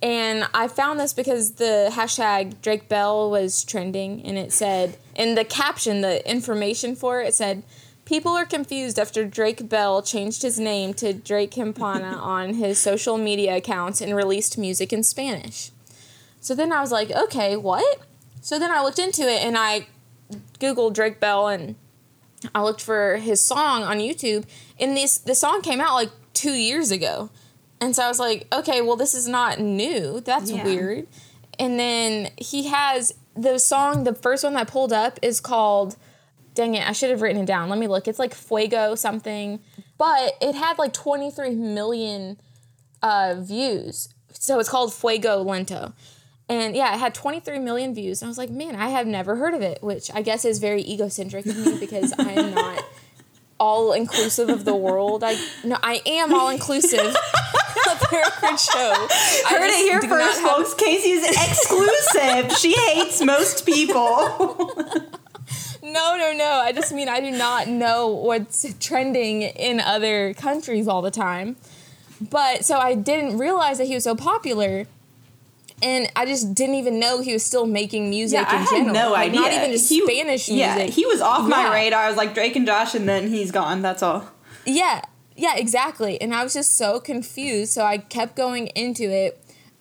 And 0.00 0.46
I 0.54 0.68
found 0.68 1.00
this 1.00 1.12
because 1.12 1.54
the 1.54 1.90
hashtag 1.92 2.62
Drake 2.62 2.88
Bell 2.88 3.28
was 3.28 3.64
trending 3.64 4.24
and 4.24 4.38
it 4.38 4.52
said, 4.52 4.98
in 5.16 5.34
the 5.34 5.42
caption, 5.44 6.00
the 6.00 6.24
information 6.30 6.94
for 6.94 7.20
it, 7.20 7.26
it 7.26 7.34
said, 7.34 7.64
People 8.04 8.34
are 8.34 8.46
confused 8.46 9.00
after 9.00 9.24
Drake 9.24 9.68
Bell 9.68 10.00
changed 10.00 10.42
his 10.42 10.60
name 10.60 10.94
to 10.94 11.12
Drake 11.12 11.50
Campana 11.50 12.16
on 12.22 12.54
his 12.54 12.78
social 12.78 13.18
media 13.18 13.56
accounts 13.56 14.00
and 14.00 14.14
released 14.14 14.56
music 14.56 14.92
in 14.92 15.02
Spanish. 15.02 15.72
So 16.40 16.54
then 16.54 16.72
I 16.72 16.80
was 16.80 16.92
like, 16.92 17.10
okay, 17.10 17.56
what? 17.56 17.98
So 18.42 18.60
then 18.60 18.70
I 18.70 18.80
looked 18.80 19.00
into 19.00 19.22
it 19.22 19.44
and 19.44 19.58
I 19.58 19.88
Googled 20.60 20.92
Drake 20.92 21.18
Bell 21.18 21.48
and 21.48 21.74
I 22.54 22.62
looked 22.62 22.80
for 22.80 23.16
his 23.16 23.40
song 23.40 23.82
on 23.82 23.98
YouTube, 23.98 24.44
and 24.78 24.96
this 24.96 25.18
the 25.18 25.34
song 25.34 25.62
came 25.62 25.80
out 25.80 25.94
like 25.94 26.10
two 26.34 26.52
years 26.52 26.90
ago, 26.90 27.30
and 27.80 27.94
so 27.96 28.02
I 28.04 28.08
was 28.08 28.18
like, 28.18 28.46
okay, 28.52 28.80
well 28.82 28.96
this 28.96 29.14
is 29.14 29.26
not 29.28 29.58
new. 29.60 30.20
That's 30.20 30.50
Yeah. 30.50 30.64
weird. 30.64 31.06
And 31.58 31.78
then 31.78 32.30
he 32.36 32.64
has 32.68 33.14
the 33.34 33.58
song. 33.58 34.04
The 34.04 34.14
first 34.14 34.44
one 34.44 34.54
that 34.54 34.68
pulled 34.68 34.92
up 34.92 35.18
is 35.22 35.40
called. 35.40 35.96
Dang 36.54 36.74
it! 36.74 36.88
I 36.88 36.92
should 36.92 37.10
have 37.10 37.20
written 37.20 37.42
it 37.42 37.46
down. 37.46 37.68
Let 37.68 37.78
me 37.78 37.86
look. 37.86 38.08
It's 38.08 38.18
like 38.18 38.32
Fuego 38.34 38.94
something, 38.94 39.60
but 39.98 40.32
it 40.40 40.54
had 40.54 40.78
like 40.78 40.94
23 40.94 41.50
million 41.54 42.38
uh, 43.02 43.34
views. 43.38 44.08
So 44.32 44.58
it's 44.58 44.68
called 44.70 44.92
Fuego 44.94 45.42
Lento. 45.42 45.92
And 46.48 46.76
yeah, 46.76 46.94
it 46.94 46.98
had 46.98 47.12
23 47.14 47.58
million 47.58 47.94
views. 47.94 48.22
And 48.22 48.28
I 48.28 48.30
was 48.30 48.38
like, 48.38 48.50
man, 48.50 48.76
I 48.76 48.88
have 48.90 49.06
never 49.06 49.34
heard 49.36 49.52
of 49.54 49.62
it, 49.62 49.82
which 49.82 50.10
I 50.14 50.22
guess 50.22 50.44
is 50.44 50.58
very 50.60 50.82
egocentric 50.82 51.44
of 51.46 51.56
me 51.56 51.78
because 51.80 52.12
I 52.18 52.30
am 52.32 52.54
not 52.54 52.84
all 53.58 53.92
inclusive 53.92 54.48
of 54.48 54.64
the 54.64 54.74
world. 54.76 55.24
I 55.24 55.36
no, 55.64 55.76
I 55.82 56.02
am 56.06 56.32
all 56.34 56.48
inclusive 56.50 57.00
of 57.06 57.98
the 58.00 58.08
record 58.12 58.60
show. 58.60 58.92
I 59.08 59.46
Heard 59.48 59.70
it 59.70 59.76
here 59.90 60.00
first, 60.02 60.40
have- 60.40 60.50
folks. 60.50 60.74
Casey's 60.74 61.24
exclusive. 61.28 62.52
she 62.58 62.72
hates 62.74 63.20
most 63.22 63.66
people. 63.66 64.04
No, 65.82 66.16
no, 66.16 66.32
no. 66.32 66.60
I 66.64 66.72
just 66.72 66.92
mean 66.92 67.08
I 67.08 67.20
do 67.20 67.30
not 67.30 67.68
know 67.68 68.08
what's 68.08 68.66
trending 68.80 69.42
in 69.42 69.80
other 69.80 70.34
countries 70.34 70.86
all 70.88 71.00
the 71.00 71.10
time. 71.12 71.56
But 72.20 72.64
so 72.64 72.78
I 72.78 72.94
didn't 72.94 73.38
realize 73.38 73.78
that 73.78 73.86
he 73.86 73.94
was 73.94 74.04
so 74.04 74.14
popular. 74.16 74.86
And 75.82 76.10
I 76.16 76.24
just 76.24 76.54
didn't 76.54 76.76
even 76.76 76.98
know 76.98 77.20
he 77.20 77.32
was 77.34 77.44
still 77.44 77.66
making 77.66 78.08
music 78.08 78.38
Yeah, 78.40 78.46
I 78.48 78.52
in 78.56 78.60
had 78.62 78.70
general. 78.70 78.94
no 78.94 79.10
Like, 79.12 79.28
idea. 79.28 79.40
Not 79.40 79.52
even 79.52 79.70
just 79.72 79.88
He- 79.88 80.02
Spanish 80.02 80.48
music. 80.48 80.58
Yeah, 80.58 80.84
he 80.86 81.04
was 81.06 81.20
off 81.20 81.46
my 81.48 81.64
Yeah. 81.64 81.72
radar. 81.74 82.02
I 82.04 82.08
was 82.08 82.16
like 82.16 82.32
Drake 82.34 82.56
and 82.56 82.66
Josh, 82.66 82.94
and 82.94 83.08
then 83.08 83.28
he's 83.28 83.50
gone. 83.50 83.82
That's 83.82 84.02
all. 84.02 84.30
Yeah, 84.64 85.02
yeah, 85.36 85.54
exactly. 85.56 86.18
And 86.20 86.34
I 86.34 86.42
was 86.44 86.54
just 86.54 86.76
so 86.78 86.98
confused. 86.98 87.72
So 87.72 87.84
I 87.84 87.98
kept 87.98 88.36
going 88.36 88.68
into 88.68 89.10
it. 89.10 89.38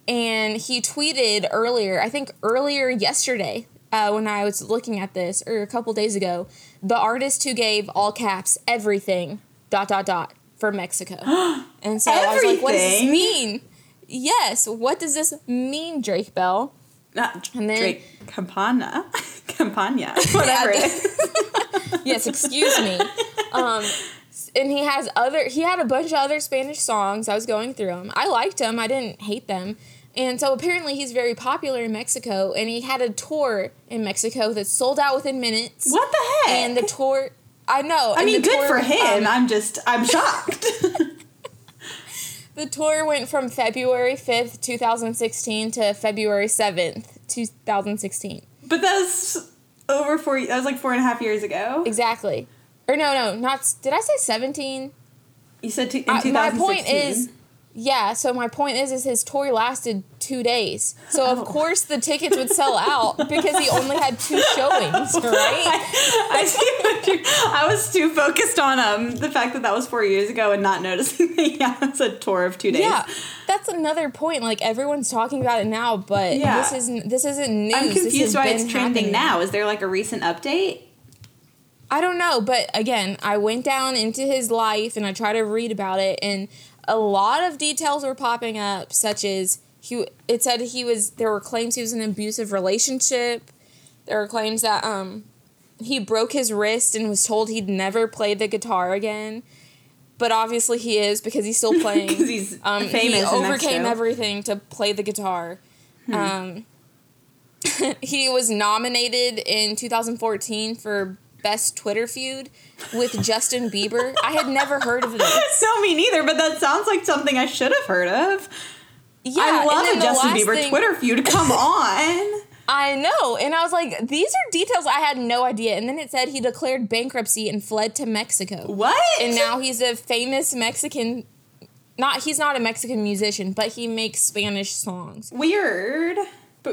And 0.07 0.57
he 0.57 0.81
tweeted 0.81 1.47
earlier, 1.49 1.99
I 2.01 2.09
think 2.09 2.31
earlier 2.43 2.89
yesterday, 2.89 3.65
uh, 3.91 4.11
when 4.11 4.27
I 4.27 4.43
was 4.43 4.61
looking 4.61 4.99
at 4.99 5.13
this, 5.15 5.41
or 5.47 5.61
a 5.63 5.67
couple 5.67 5.93
days 5.93 6.15
ago, 6.15 6.45
the 6.83 6.97
artist 6.97 7.43
who 7.43 7.53
gave 7.53 7.89
all 7.95 8.11
caps 8.11 8.57
everything, 8.67 9.39
dot, 9.71 9.87
dot, 9.87 10.05
dot, 10.05 10.33
for 10.57 10.71
Mexico. 10.71 11.15
and 11.81 12.01
so 12.01 12.11
I 12.11 12.35
was 12.35 12.43
like, 12.43 12.61
what 12.61 12.73
does 12.73 12.81
this 12.81 13.03
mean? 13.03 13.61
Yes, 14.07 14.67
what 14.67 14.99
does 14.99 15.13
this 15.15 15.33
mean, 15.47 16.01
Drake 16.01 16.33
Bell? 16.35 16.73
Not 17.13 17.49
And 17.55 17.69
then- 17.69 17.77
Drake 17.79 18.27
Campana. 18.27 19.05
Campana. 19.47 20.13
Whatever 20.31 20.71
yes, 22.03 22.27
excuse 22.27 22.77
me. 22.79 22.99
Um, 23.53 23.83
and 24.55 24.69
he 24.71 24.83
has 24.83 25.07
other. 25.15 25.47
He 25.47 25.61
had 25.61 25.79
a 25.79 25.85
bunch 25.85 26.07
of 26.07 26.13
other 26.13 26.39
Spanish 26.39 26.79
songs. 26.79 27.29
I 27.29 27.35
was 27.35 27.45
going 27.45 27.73
through 27.73 27.87
them. 27.87 28.11
I 28.15 28.27
liked 28.27 28.57
them. 28.57 28.79
I 28.79 28.87
didn't 28.87 29.21
hate 29.21 29.47
them. 29.47 29.77
And 30.17 30.39
so 30.39 30.53
apparently 30.53 30.95
he's 30.95 31.11
very 31.11 31.35
popular 31.35 31.83
in 31.83 31.91
Mexico. 31.91 32.53
And 32.53 32.67
he 32.69 32.81
had 32.81 33.01
a 33.01 33.09
tour 33.09 33.71
in 33.89 34.03
Mexico 34.03 34.51
that 34.53 34.65
sold 34.67 34.97
out 34.99 35.15
within 35.15 35.39
minutes. 35.39 35.91
What 35.91 36.11
the 36.11 36.17
heck? 36.49 36.55
And 36.57 36.77
the 36.77 36.81
tour. 36.83 37.29
I 37.67 37.81
know. 37.81 38.13
I 38.15 38.25
mean, 38.25 38.41
good 38.41 38.51
tour, 38.59 38.67
for 38.67 38.79
him. 38.79 39.23
um, 39.23 39.27
I'm 39.27 39.47
just, 39.47 39.79
I'm 39.87 40.05
shocked. 40.05 40.65
The 42.55 42.65
tour 42.65 43.05
went 43.05 43.27
from 43.29 43.49
February 43.49 44.15
fifth, 44.15 44.61
two 44.61 44.77
thousand 44.77 45.13
sixteen, 45.15 45.71
to 45.71 45.93
February 45.93 46.47
seventh, 46.47 47.19
two 47.27 47.45
thousand 47.45 47.99
sixteen. 47.99 48.45
but 48.67 48.81
that's 48.81 49.51
over 49.89 50.17
four. 50.17 50.43
That 50.45 50.55
was 50.55 50.65
like 50.65 50.77
four 50.79 50.91
and 50.93 50.99
a 51.01 51.03
half 51.03 51.21
years 51.21 51.43
ago. 51.43 51.83
Exactly. 51.85 52.47
Or 52.87 52.95
no, 52.95 53.13
no, 53.13 53.35
not. 53.35 53.65
Did 53.81 53.93
I 53.93 53.99
say 53.99 54.13
seventeen? 54.17 54.91
You 55.61 55.69
said 55.71 55.89
two, 55.91 55.99
in 55.99 56.03
Uh, 56.09 56.21
2016. 56.21 56.33
my 56.33 56.49
point 56.51 56.87
is 56.87 57.29
yeah 57.77 58.13
so 58.13 58.31
my 58.33 58.47
point 58.47 58.77
is 58.77 58.89
is 58.89 59.03
his 59.03 59.21
tour 59.21 59.51
lasted 59.51 60.01
two 60.19 60.41
days 60.41 60.95
so 61.09 61.25
of 61.29 61.39
Oh. 61.39 61.43
course 61.43 61.81
the 61.81 61.99
tickets 61.99 62.37
would 62.37 62.49
sell 62.49 62.77
out 62.77 63.17
because 63.29 63.57
he 63.59 63.69
only 63.69 63.97
had 63.97 64.17
two 64.17 64.41
showings 64.55 65.13
right 65.21 65.83
I 66.31 66.45
see 66.47 66.71
what 66.81 67.05
you. 67.07 67.21
I 67.25 67.67
was 67.67 67.91
too 67.91 68.09
focused 68.15 68.59
on 68.59 68.79
um 68.79 69.17
the 69.17 69.29
fact 69.29 69.51
that 69.53 69.63
that 69.63 69.73
was 69.73 69.87
four 69.87 70.05
years 70.05 70.29
ago 70.29 70.53
and 70.53 70.63
not 70.63 70.81
noticing 70.81 71.35
that 71.35 71.51
yeah, 71.59 71.77
it's 71.81 71.99
a 71.99 72.15
tour 72.17 72.45
of 72.45 72.57
two 72.57 72.71
days. 72.71 72.79
yeah 72.81 73.05
that's 73.45 73.67
another 73.67 74.09
point 74.09 74.41
like 74.41 74.61
everyone's 74.61 75.11
talking 75.11 75.41
about 75.41 75.59
it 75.59 75.67
now 75.67 75.97
but 75.97 76.37
Yeah. 76.37 76.61
this 76.61 76.71
isn't 76.71 77.09
this 77.09 77.25
isn't 77.25 77.67
news 77.67 77.73
I'm 77.75 77.91
confused 77.93 78.35
why 78.35 78.47
it's 78.47 78.63
trending 78.71 79.05
happening. 79.05 79.11
now. 79.11 79.41
Is 79.41 79.51
there 79.51 79.65
like 79.65 79.81
a 79.81 79.87
recent 79.87 80.23
update? 80.23 80.81
I 81.91 82.01
don't 82.01 82.17
know, 82.17 82.41
but 82.41 82.67
again, 82.73 83.15
I 83.21 83.37
went 83.37 83.63
down 83.63 83.95
into 83.95 84.21
his 84.23 84.49
life 84.49 84.97
and 84.97 85.05
I 85.05 85.13
tried 85.13 85.33
to 85.33 85.41
read 85.43 85.71
about 85.71 85.99
it, 85.99 86.17
and 86.23 86.47
a 86.87 86.97
lot 86.97 87.43
of 87.43 87.57
details 87.57 88.03
were 88.03 88.15
popping 88.15 88.57
up, 88.57 88.93
such 88.93 89.23
as 89.25 89.59
he. 89.81 90.05
It 90.27 90.43
said 90.43 90.61
he 90.61 90.83
was. 90.85 91.11
There 91.11 91.31
were 91.31 91.41
claims 91.41 91.75
he 91.75 91.81
was 91.81 91.93
in 91.93 92.01
an 92.01 92.09
abusive 92.11 92.51
relationship. 92.51 93.43
There 94.05 94.17
were 94.19 94.27
claims 94.27 94.61
that 94.61 94.83
um, 94.83 95.23
he 95.81 95.99
broke 95.99 96.33
his 96.33 96.53
wrist 96.53 96.95
and 96.95 97.09
was 97.09 97.23
told 97.23 97.49
he'd 97.49 97.67
never 97.69 98.07
play 98.07 98.33
the 98.33 98.47
guitar 98.47 98.93
again. 98.93 99.43
But 100.17 100.31
obviously 100.31 100.77
he 100.77 100.97
is 100.99 101.21
because 101.21 101.43
he's 101.43 101.57
still 101.57 101.79
playing. 101.81 102.07
'Cause 102.09 102.27
he's 102.29 102.59
um, 102.63 102.87
famous 102.87 103.29
He 103.29 103.35
overcame 103.35 103.81
Hmm. 103.81 103.87
everything 103.87 104.43
to 104.43 104.55
play 104.57 104.93
the 104.93 105.03
guitar. 105.03 105.59
Um, 106.13 106.65
he 108.01 108.29
was 108.29 108.49
nominated 108.49 109.39
in 109.45 109.75
2014 109.75 110.75
for 110.75 111.17
best 111.45 111.77
Twitter 111.77 112.07
feud 112.07 112.49
with 112.93 113.23
Justin 113.23 113.69
Bieber. 113.69 114.15
I 114.23 114.31
had 114.31 114.47
never 114.47 114.79
heard 114.79 115.03
of 115.03 115.11
this. 115.11 115.21
No, 115.61 115.81
me 115.81 115.93
neither. 115.95 116.23
But 116.23 116.37
that 116.37 116.59
sounds 116.59 116.87
like 116.87 117.05
something 117.05 117.37
I 117.37 117.45
should 117.45 117.71
have 117.71 117.85
heard 117.85 118.07
of. 118.07 118.49
Yeah, 119.23 119.41
I 119.43 119.65
love 119.65 119.97
a 119.97 120.01
Justin 120.01 120.31
Bieber 120.31 120.55
thing- 120.55 120.69
Twitter 120.69 120.95
feud. 120.95 121.25
Come 121.25 121.51
on. 121.51 122.41
I 122.67 122.95
know, 122.95 123.37
and 123.37 123.53
I 123.53 123.61
was 123.61 123.71
like, 123.71 124.07
these 124.07 124.27
are 124.31 124.51
details 124.51 124.87
I 124.87 124.99
had 124.99 125.19
no 125.19 125.43
idea. 125.43 125.75
And 125.77 125.87
then 125.87 125.99
it 125.99 126.09
said 126.09 126.29
he 126.29 126.39
declared 126.41 126.89
bankruptcy 126.89 127.47
and 127.47 127.63
fled 127.63 127.93
to 127.95 128.07
Mexico. 128.07 128.65
What? 128.65 128.99
And 129.21 129.35
now 129.35 129.59
he's 129.59 129.81
a 129.81 129.95
famous 129.95 130.55
Mexican. 130.55 131.25
Not 131.99 132.23
he's 132.23 132.39
not 132.39 132.55
a 132.55 132.59
Mexican 132.59 133.03
musician, 133.03 133.51
but 133.53 133.67
he 133.73 133.87
makes 133.87 134.19
Spanish 134.19 134.71
songs. 134.71 135.31
weird, 135.31 136.17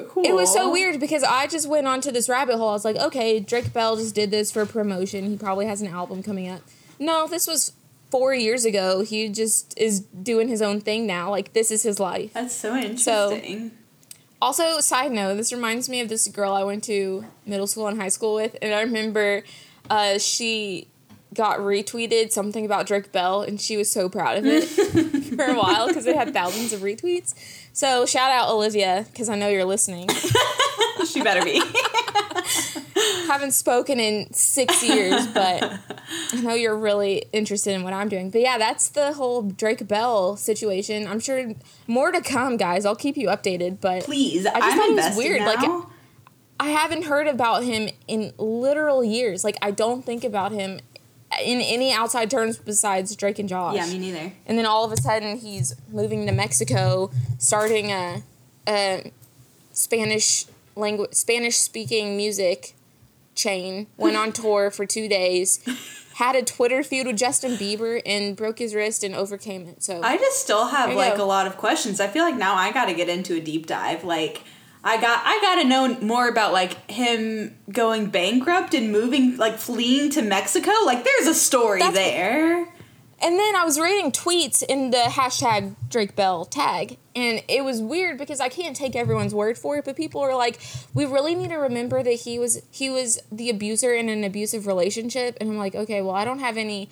cool. 0.09 0.25
It 0.25 0.35
was 0.35 0.53
so 0.53 0.71
weird 0.71 1.01
because 1.01 1.23
I 1.23 1.47
just 1.47 1.69
went 1.69 1.87
onto 1.87 2.11
this 2.11 2.29
rabbit 2.29 2.57
hole. 2.57 2.69
I 2.71 2.73
was 2.73 2.85
like, 2.85 2.97
okay, 2.97 3.41
Drake 3.41 3.73
Bell 3.73 3.97
just 3.97 4.15
did 4.15 4.31
this 4.31 4.51
for 4.51 4.67
promotion. 4.67 5.31
He 5.31 5.37
probably 5.37 5.67
has 5.67 5.81
an 5.81 5.89
album 5.89 6.23
coming 6.23 6.49
up. 6.49 6.63
No, 6.99 7.27
this 7.27 7.47
was 7.47 7.73
four 8.11 8.35
years 8.35 8.65
ago. 8.65 9.01
He 9.03 9.29
just 9.29 9.73
is 9.79 10.01
doing 10.01 10.49
his 10.49 10.61
own 10.63 10.81
thing 10.81 11.07
now. 11.07 11.31
Like 11.31 11.53
this 11.53 11.71
is 11.71 11.83
his 11.83 11.99
life. 11.99 12.33
That's 12.35 12.55
so 12.55 12.77
interesting. 12.77 13.71
So, 13.71 13.77
Also, 14.41 14.81
side 14.81 15.13
note, 15.13 15.37
this 15.37 15.53
reminds 15.53 15.89
me 15.89 16.01
of 16.01 16.09
this 16.09 16.27
girl 16.29 16.53
I 16.53 16.65
went 16.65 16.85
to 16.85 17.25
middle 17.47 17.67
school 17.67 17.87
and 17.87 18.01
high 18.01 18.09
school 18.09 18.35
with, 18.35 18.57
and 18.61 18.75
I 18.75 18.83
remember 18.83 19.45
uh, 19.89 20.19
she 20.19 20.89
got 21.35 21.59
retweeted 21.61 22.31
something 22.31 22.67
about 22.67 22.87
Drake 22.87 23.11
Bell, 23.13 23.43
and 23.43 23.61
she 23.61 23.77
was 23.77 23.91
so 23.91 24.09
proud 24.09 24.37
of 24.39 24.45
it 24.47 24.65
for 25.37 25.45
a 25.45 25.55
while 25.55 25.87
because 25.89 26.07
it 26.07 26.15
had 26.17 26.35
thousands 26.35 26.73
of 26.73 26.81
retweets. 26.81 27.35
So 27.73 28.07
shout 28.07 28.31
out 28.31 28.51
Olivia 28.51 29.07
because 29.11 29.29
I 29.29 29.37
know 29.37 29.49
you're 29.49 29.65
listening. 29.65 30.09
she 31.07 31.23
better 31.23 31.45
be. 31.45 31.63
haven't 33.33 33.53
spoken 33.53 33.99
in 33.99 34.33
six 34.33 34.83
years, 34.83 35.27
but 35.29 35.63
I 36.33 36.41
know 36.43 36.55
you're 36.55 36.77
really 36.77 37.25
interested 37.33 37.75
in 37.75 37.83
what 37.83 37.93
I'm 37.93 38.09
doing. 38.09 38.31
But 38.31 38.43
yeah, 38.43 38.59
that's 38.59 38.89
the 38.89 39.15
whole 39.15 39.43
Drake 39.43 39.87
Bell 39.89 40.37
situation. 40.37 41.07
I'm 41.07 41.19
sure 41.21 41.55
more 41.87 42.13
to 42.13 42.21
come, 42.21 42.57
guys. 42.57 42.85
I'll 42.85 42.97
keep 42.97 43.17
you 43.17 43.29
updated. 43.29 43.81
But 43.81 44.05
Please, 44.05 44.47
I 44.47 44.61
just 44.61 44.63
I'm 44.63 44.79
thought 44.79 44.91
it 44.91 44.97
was 44.97 45.17
weird. 45.17 45.41
Like, 45.43 45.63
now. 45.63 45.91
I 46.61 46.69
haven't 46.69 47.05
heard 47.05 47.27
about 47.27 47.65
him 47.65 47.89
in 48.07 48.33
literal 48.39 49.03
years. 49.03 49.45
Like 49.45 49.57
I 49.63 49.71
don't 49.71 50.05
think 50.05 50.25
about 50.25 50.53
him 50.53 50.81
in 51.41 51.61
any 51.61 51.93
outside 51.93 52.31
terms 52.31 52.59
besides 52.59 53.15
Drake 53.17 53.39
and 53.39 53.49
Josh. 53.49 53.77
yeah, 53.77 53.87
me 53.87 53.99
neither. 53.99 54.33
And 54.47 54.59
then 54.59 54.67
all 54.67 54.85
of 54.85 54.93
a 54.93 54.97
sudden 54.97 55.37
he's 55.37 55.75
moving 55.91 56.27
to 56.27 56.33
Mexico, 56.33 57.11
starting 57.39 57.91
a, 57.91 58.23
a 58.67 59.13
Spanish 59.73 60.47
language, 60.77 61.15
Spanish 61.15 61.57
speaking 61.57 62.17
music 62.17 62.75
chain. 63.35 63.87
Went 63.97 64.17
on 64.17 64.33
tour 64.33 64.71
for 64.71 64.87
two 64.87 65.09
days, 65.09 65.61
had 66.15 66.37
a 66.37 66.43
Twitter 66.43 66.83
feud 66.83 67.07
with 67.07 67.17
Justin 67.17 67.53
Bieber, 67.53 68.01
and 68.05 68.37
broke 68.37 68.59
his 68.59 68.75
wrist 68.75 69.03
and 69.05 69.15
overcame 69.15 69.67
it. 69.67 69.83
So 69.83 70.01
I 70.03 70.17
just 70.17 70.43
still 70.43 70.69
have 70.69 70.95
like 70.95 71.17
go. 71.17 71.25
a 71.25 71.27
lot 71.27 71.47
of 71.47 71.57
questions. 71.57 72.01
I 72.01 72.09
feel 72.09 72.25
like 72.25 72.37
now 72.37 72.55
I 72.55 72.73
got 72.73 72.87
to 72.87 72.95
get 72.95 73.09
into 73.09 73.35
a 73.35 73.41
deep 73.41 73.67
dive. 73.67 74.05
Like, 74.05 74.43
I 74.85 75.01
got 75.01 75.23
I 75.25 75.41
got 75.41 75.63
to 75.63 75.65
know 75.69 76.01
more 76.01 76.29
about 76.29 76.53
like 76.53 76.91
him 76.91 77.57
going 77.71 78.07
bankrupt 78.11 78.75
and 78.75 78.91
moving 78.91 79.37
like 79.37 79.59
fleeing 79.59 80.11
to 80.11 80.23
Mexico. 80.23 80.73
Like 80.85 81.05
there's 81.05 81.27
a 81.29 81.35
story 81.35 81.79
That's- 81.81 81.95
there. 81.95 82.69
And 83.25 83.39
then 83.39 83.55
I 83.55 83.65
was 83.65 83.79
reading 83.79 84.11
tweets 84.11 84.65
in 84.65 84.91
the 84.91 84.97
hashtag 85.09 85.77
Drake 85.89 86.17
Bell 86.17 86.45
tag, 86.45 86.99
and 87.15 87.41
it 87.47 87.63
was 87.65 87.81
weird 87.81 88.19
because 88.19 88.41
I 88.41 88.49
can't 88.49 88.75
take 88.75 88.97
everyone's 88.97 89.33
word 89.33 89.57
for 89.57 89.77
it, 89.77 89.85
but 89.85 89.95
people 89.97 90.21
are 90.23 90.35
like, 90.35 90.59
"We 90.93 91.05
really 91.05 91.37
need 91.37 91.51
to 91.51 91.55
remember 91.57 92.03
that 92.03 92.11
he 92.11 92.41
was 92.41 92.63
he 92.73 92.91
was 92.91 93.21
the 93.31 93.49
abuser 93.49 93.95
in 93.95 94.09
an 94.09 94.25
abusive 94.25 94.67
relationship," 94.67 95.37
and 95.41 95.49
I'm 95.51 95.57
like, 95.57 95.77
"Okay, 95.77 96.03
well, 96.03 96.17
I 96.17 96.25
don't 96.25 96.41
have 96.41 96.57
any 96.57 96.89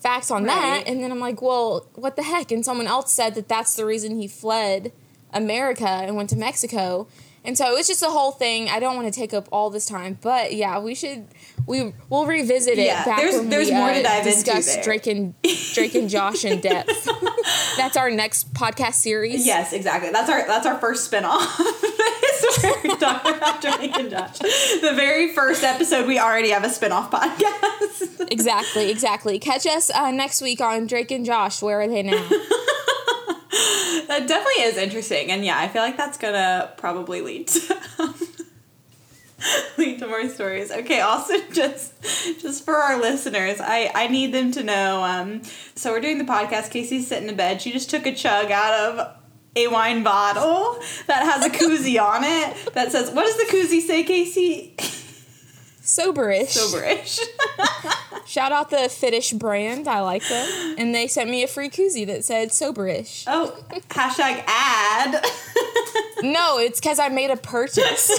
facts 0.00 0.32
on 0.32 0.42
Right. 0.42 0.56
that." 0.84 0.88
And 0.88 1.00
then 1.00 1.12
I'm 1.12 1.20
like, 1.20 1.40
"Well, 1.40 1.86
what 1.94 2.16
the 2.16 2.24
heck?" 2.24 2.50
And 2.50 2.64
someone 2.64 2.88
else 2.88 3.12
said 3.12 3.36
that 3.36 3.46
that's 3.48 3.76
the 3.76 3.86
reason 3.86 4.18
he 4.20 4.26
fled 4.26 4.90
America 5.32 5.86
and 5.88 6.16
went 6.16 6.30
to 6.30 6.36
Mexico. 6.36 7.06
And 7.48 7.56
so 7.56 7.76
it's 7.78 7.88
just 7.88 8.02
a 8.02 8.10
whole 8.10 8.30
thing. 8.30 8.68
I 8.68 8.78
don't 8.78 8.94
want 8.94 9.12
to 9.12 9.18
take 9.20 9.32
up 9.32 9.48
all 9.50 9.70
this 9.70 9.86
time, 9.86 10.18
but 10.20 10.52
yeah, 10.54 10.78
we 10.78 10.94
should 10.94 11.26
we 11.66 11.94
we'll 12.10 12.26
revisit 12.26 12.78
it 12.78 12.84
Yeah, 12.86 13.04
back 13.06 13.16
there's- 13.18 13.36
when 13.36 13.48
there's 13.48 13.68
we 13.70 13.74
more 13.74 13.88
uh, 13.88 13.94
to 13.94 14.02
dive 14.02 14.26
into 14.26 14.30
discuss 14.42 14.74
there. 14.74 14.84
Drake 14.84 15.06
and 15.06 15.34
Drake 15.72 15.94
and 15.94 16.10
Josh 16.10 16.44
in 16.44 16.60
depth. 16.60 17.08
That's 17.78 17.96
our 17.96 18.10
next 18.10 18.52
podcast 18.52 18.94
series. 18.94 19.46
Yes, 19.46 19.72
exactly. 19.72 20.10
That's 20.10 20.28
our 20.28 20.46
that's 20.46 20.66
our 20.66 20.76
first 20.78 21.10
spinoff. 21.10 21.48
It's 21.58 22.62
where 22.62 22.74
we 22.84 22.90
about 22.92 23.60
Drake 23.62 23.96
and 23.98 24.10
Josh. 24.10 24.38
The 24.38 24.92
very 24.94 25.32
first 25.32 25.64
episode, 25.64 26.06
we 26.06 26.18
already 26.18 26.50
have 26.50 26.64
a 26.64 26.68
spinoff 26.68 27.10
podcast. 27.10 28.16
Exactly, 28.30 28.90
exactly. 28.90 29.38
Catch 29.38 29.66
us 29.66 29.90
uh, 29.90 30.10
next 30.10 30.42
week 30.42 30.60
on 30.60 30.86
Drake 30.86 31.10
and 31.10 31.24
Josh. 31.24 31.62
Where 31.62 31.80
are 31.80 31.88
they 31.88 32.02
now? 32.02 32.28
that 34.08 34.26
definitely 34.26 34.64
is 34.64 34.76
interesting, 34.76 35.30
and 35.30 35.44
yeah, 35.44 35.58
I 35.58 35.68
feel 35.68 35.82
like 35.82 35.96
that's 35.96 36.18
gonna 36.18 36.72
probably 36.76 37.20
lead 37.20 37.46
to 37.48 37.78
lead 39.78 39.98
to 40.00 40.06
more 40.06 40.28
stories. 40.28 40.70
Okay, 40.70 41.00
also 41.00 41.34
just 41.52 41.92
just 42.40 42.64
for 42.64 42.74
our 42.74 43.00
listeners, 43.00 43.60
I 43.60 43.90
I 43.94 44.08
need 44.08 44.32
them 44.32 44.50
to 44.52 44.62
know. 44.62 45.04
Um, 45.04 45.42
so 45.74 45.92
we're 45.92 46.00
doing 46.00 46.18
the 46.18 46.24
podcast. 46.24 46.70
Casey's 46.70 47.06
sitting 47.06 47.28
in 47.28 47.36
bed. 47.36 47.62
She 47.62 47.70
just 47.70 47.90
took 47.90 48.06
a 48.06 48.14
chug 48.14 48.50
out 48.50 48.74
of 48.74 49.14
a 49.56 49.66
wine 49.68 50.02
bottle 50.02 50.78
that 51.06 51.22
has 51.24 51.44
a 51.44 51.50
koozie 51.50 52.00
on 52.02 52.24
it 52.24 52.74
that 52.74 52.90
says, 52.90 53.10
"What 53.10 53.26
does 53.26 53.36
the 53.36 53.56
koozie 53.56 53.80
say, 53.80 54.04
Casey?" 54.04 54.74
Soberish. 55.88 56.52
Soberish. 56.54 57.18
Shout 58.26 58.52
out 58.52 58.68
the 58.68 58.90
Fitish 58.90 59.32
brand. 59.32 59.88
I 59.88 60.00
like 60.00 60.22
them. 60.28 60.74
And 60.76 60.94
they 60.94 61.08
sent 61.08 61.30
me 61.30 61.42
a 61.42 61.48
free 61.48 61.70
koozie 61.70 62.06
that 62.06 62.26
said 62.26 62.50
Soberish. 62.50 63.24
oh, 63.26 63.56
hashtag 63.88 64.44
ad. 64.46 65.24
No, 66.22 66.58
it's 66.58 66.78
because 66.78 66.98
I 66.98 67.08
made 67.08 67.30
a 67.30 67.36
purchase. 67.36 68.10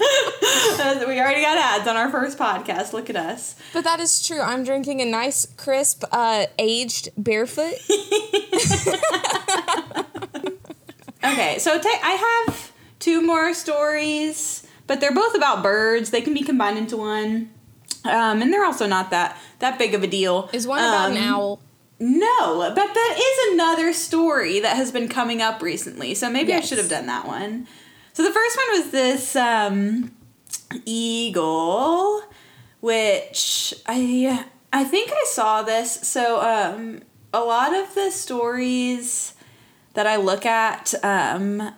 we 0.00 1.18
already 1.18 1.40
got 1.40 1.56
ads 1.56 1.88
on 1.88 1.96
our 1.96 2.10
first 2.10 2.36
podcast. 2.38 2.92
Look 2.92 3.08
at 3.08 3.16
us. 3.16 3.54
but 3.72 3.84
that 3.84 4.00
is 4.00 4.26
true. 4.26 4.42
I'm 4.42 4.64
drinking 4.64 5.00
a 5.00 5.06
nice, 5.06 5.46
crisp, 5.56 6.04
uh, 6.12 6.44
aged 6.58 7.08
barefoot. 7.16 7.72
Okay, 11.22 11.58
so 11.58 11.78
ta- 11.78 12.00
I 12.02 12.44
have 12.46 12.72
two 12.98 13.20
more 13.24 13.52
stories, 13.52 14.66
but 14.90 15.00
they're 15.00 15.14
both 15.14 15.36
about 15.36 15.62
birds. 15.62 16.10
They 16.10 16.20
can 16.20 16.34
be 16.34 16.42
combined 16.42 16.76
into 16.76 16.96
one, 16.96 17.48
um, 18.04 18.42
and 18.42 18.52
they're 18.52 18.64
also 18.64 18.88
not 18.88 19.10
that 19.10 19.38
that 19.60 19.78
big 19.78 19.94
of 19.94 20.02
a 20.02 20.08
deal. 20.08 20.50
Is 20.52 20.66
one 20.66 20.80
about 20.80 21.12
an 21.12 21.16
Um, 21.16 21.22
owl? 21.22 21.60
No, 22.00 22.72
but 22.74 22.92
that 22.92 23.16
is 23.16 23.52
another 23.52 23.92
story 23.92 24.58
that 24.58 24.74
has 24.74 24.90
been 24.90 25.08
coming 25.08 25.40
up 25.40 25.62
recently. 25.62 26.12
So 26.16 26.28
maybe 26.28 26.52
I 26.52 26.58
should 26.58 26.78
have 26.78 26.88
done 26.88 27.06
that 27.06 27.24
one. 27.24 27.68
So 28.14 28.24
the 28.24 28.32
first 28.32 28.56
one 28.56 28.80
was 28.80 28.90
this 28.90 29.36
um, 29.36 30.10
eagle, 30.84 32.24
which 32.80 33.72
I 33.86 34.44
I 34.72 34.82
think 34.82 35.12
I 35.12 35.24
saw 35.28 35.62
this. 35.62 36.00
So 36.02 36.40
um, 36.40 37.02
a 37.32 37.38
lot 37.38 37.72
of 37.72 37.94
the 37.94 38.10
stories 38.10 39.34
that 39.94 40.08
I 40.08 40.16
look 40.16 40.44
at 40.44 40.94
um, 41.04 41.74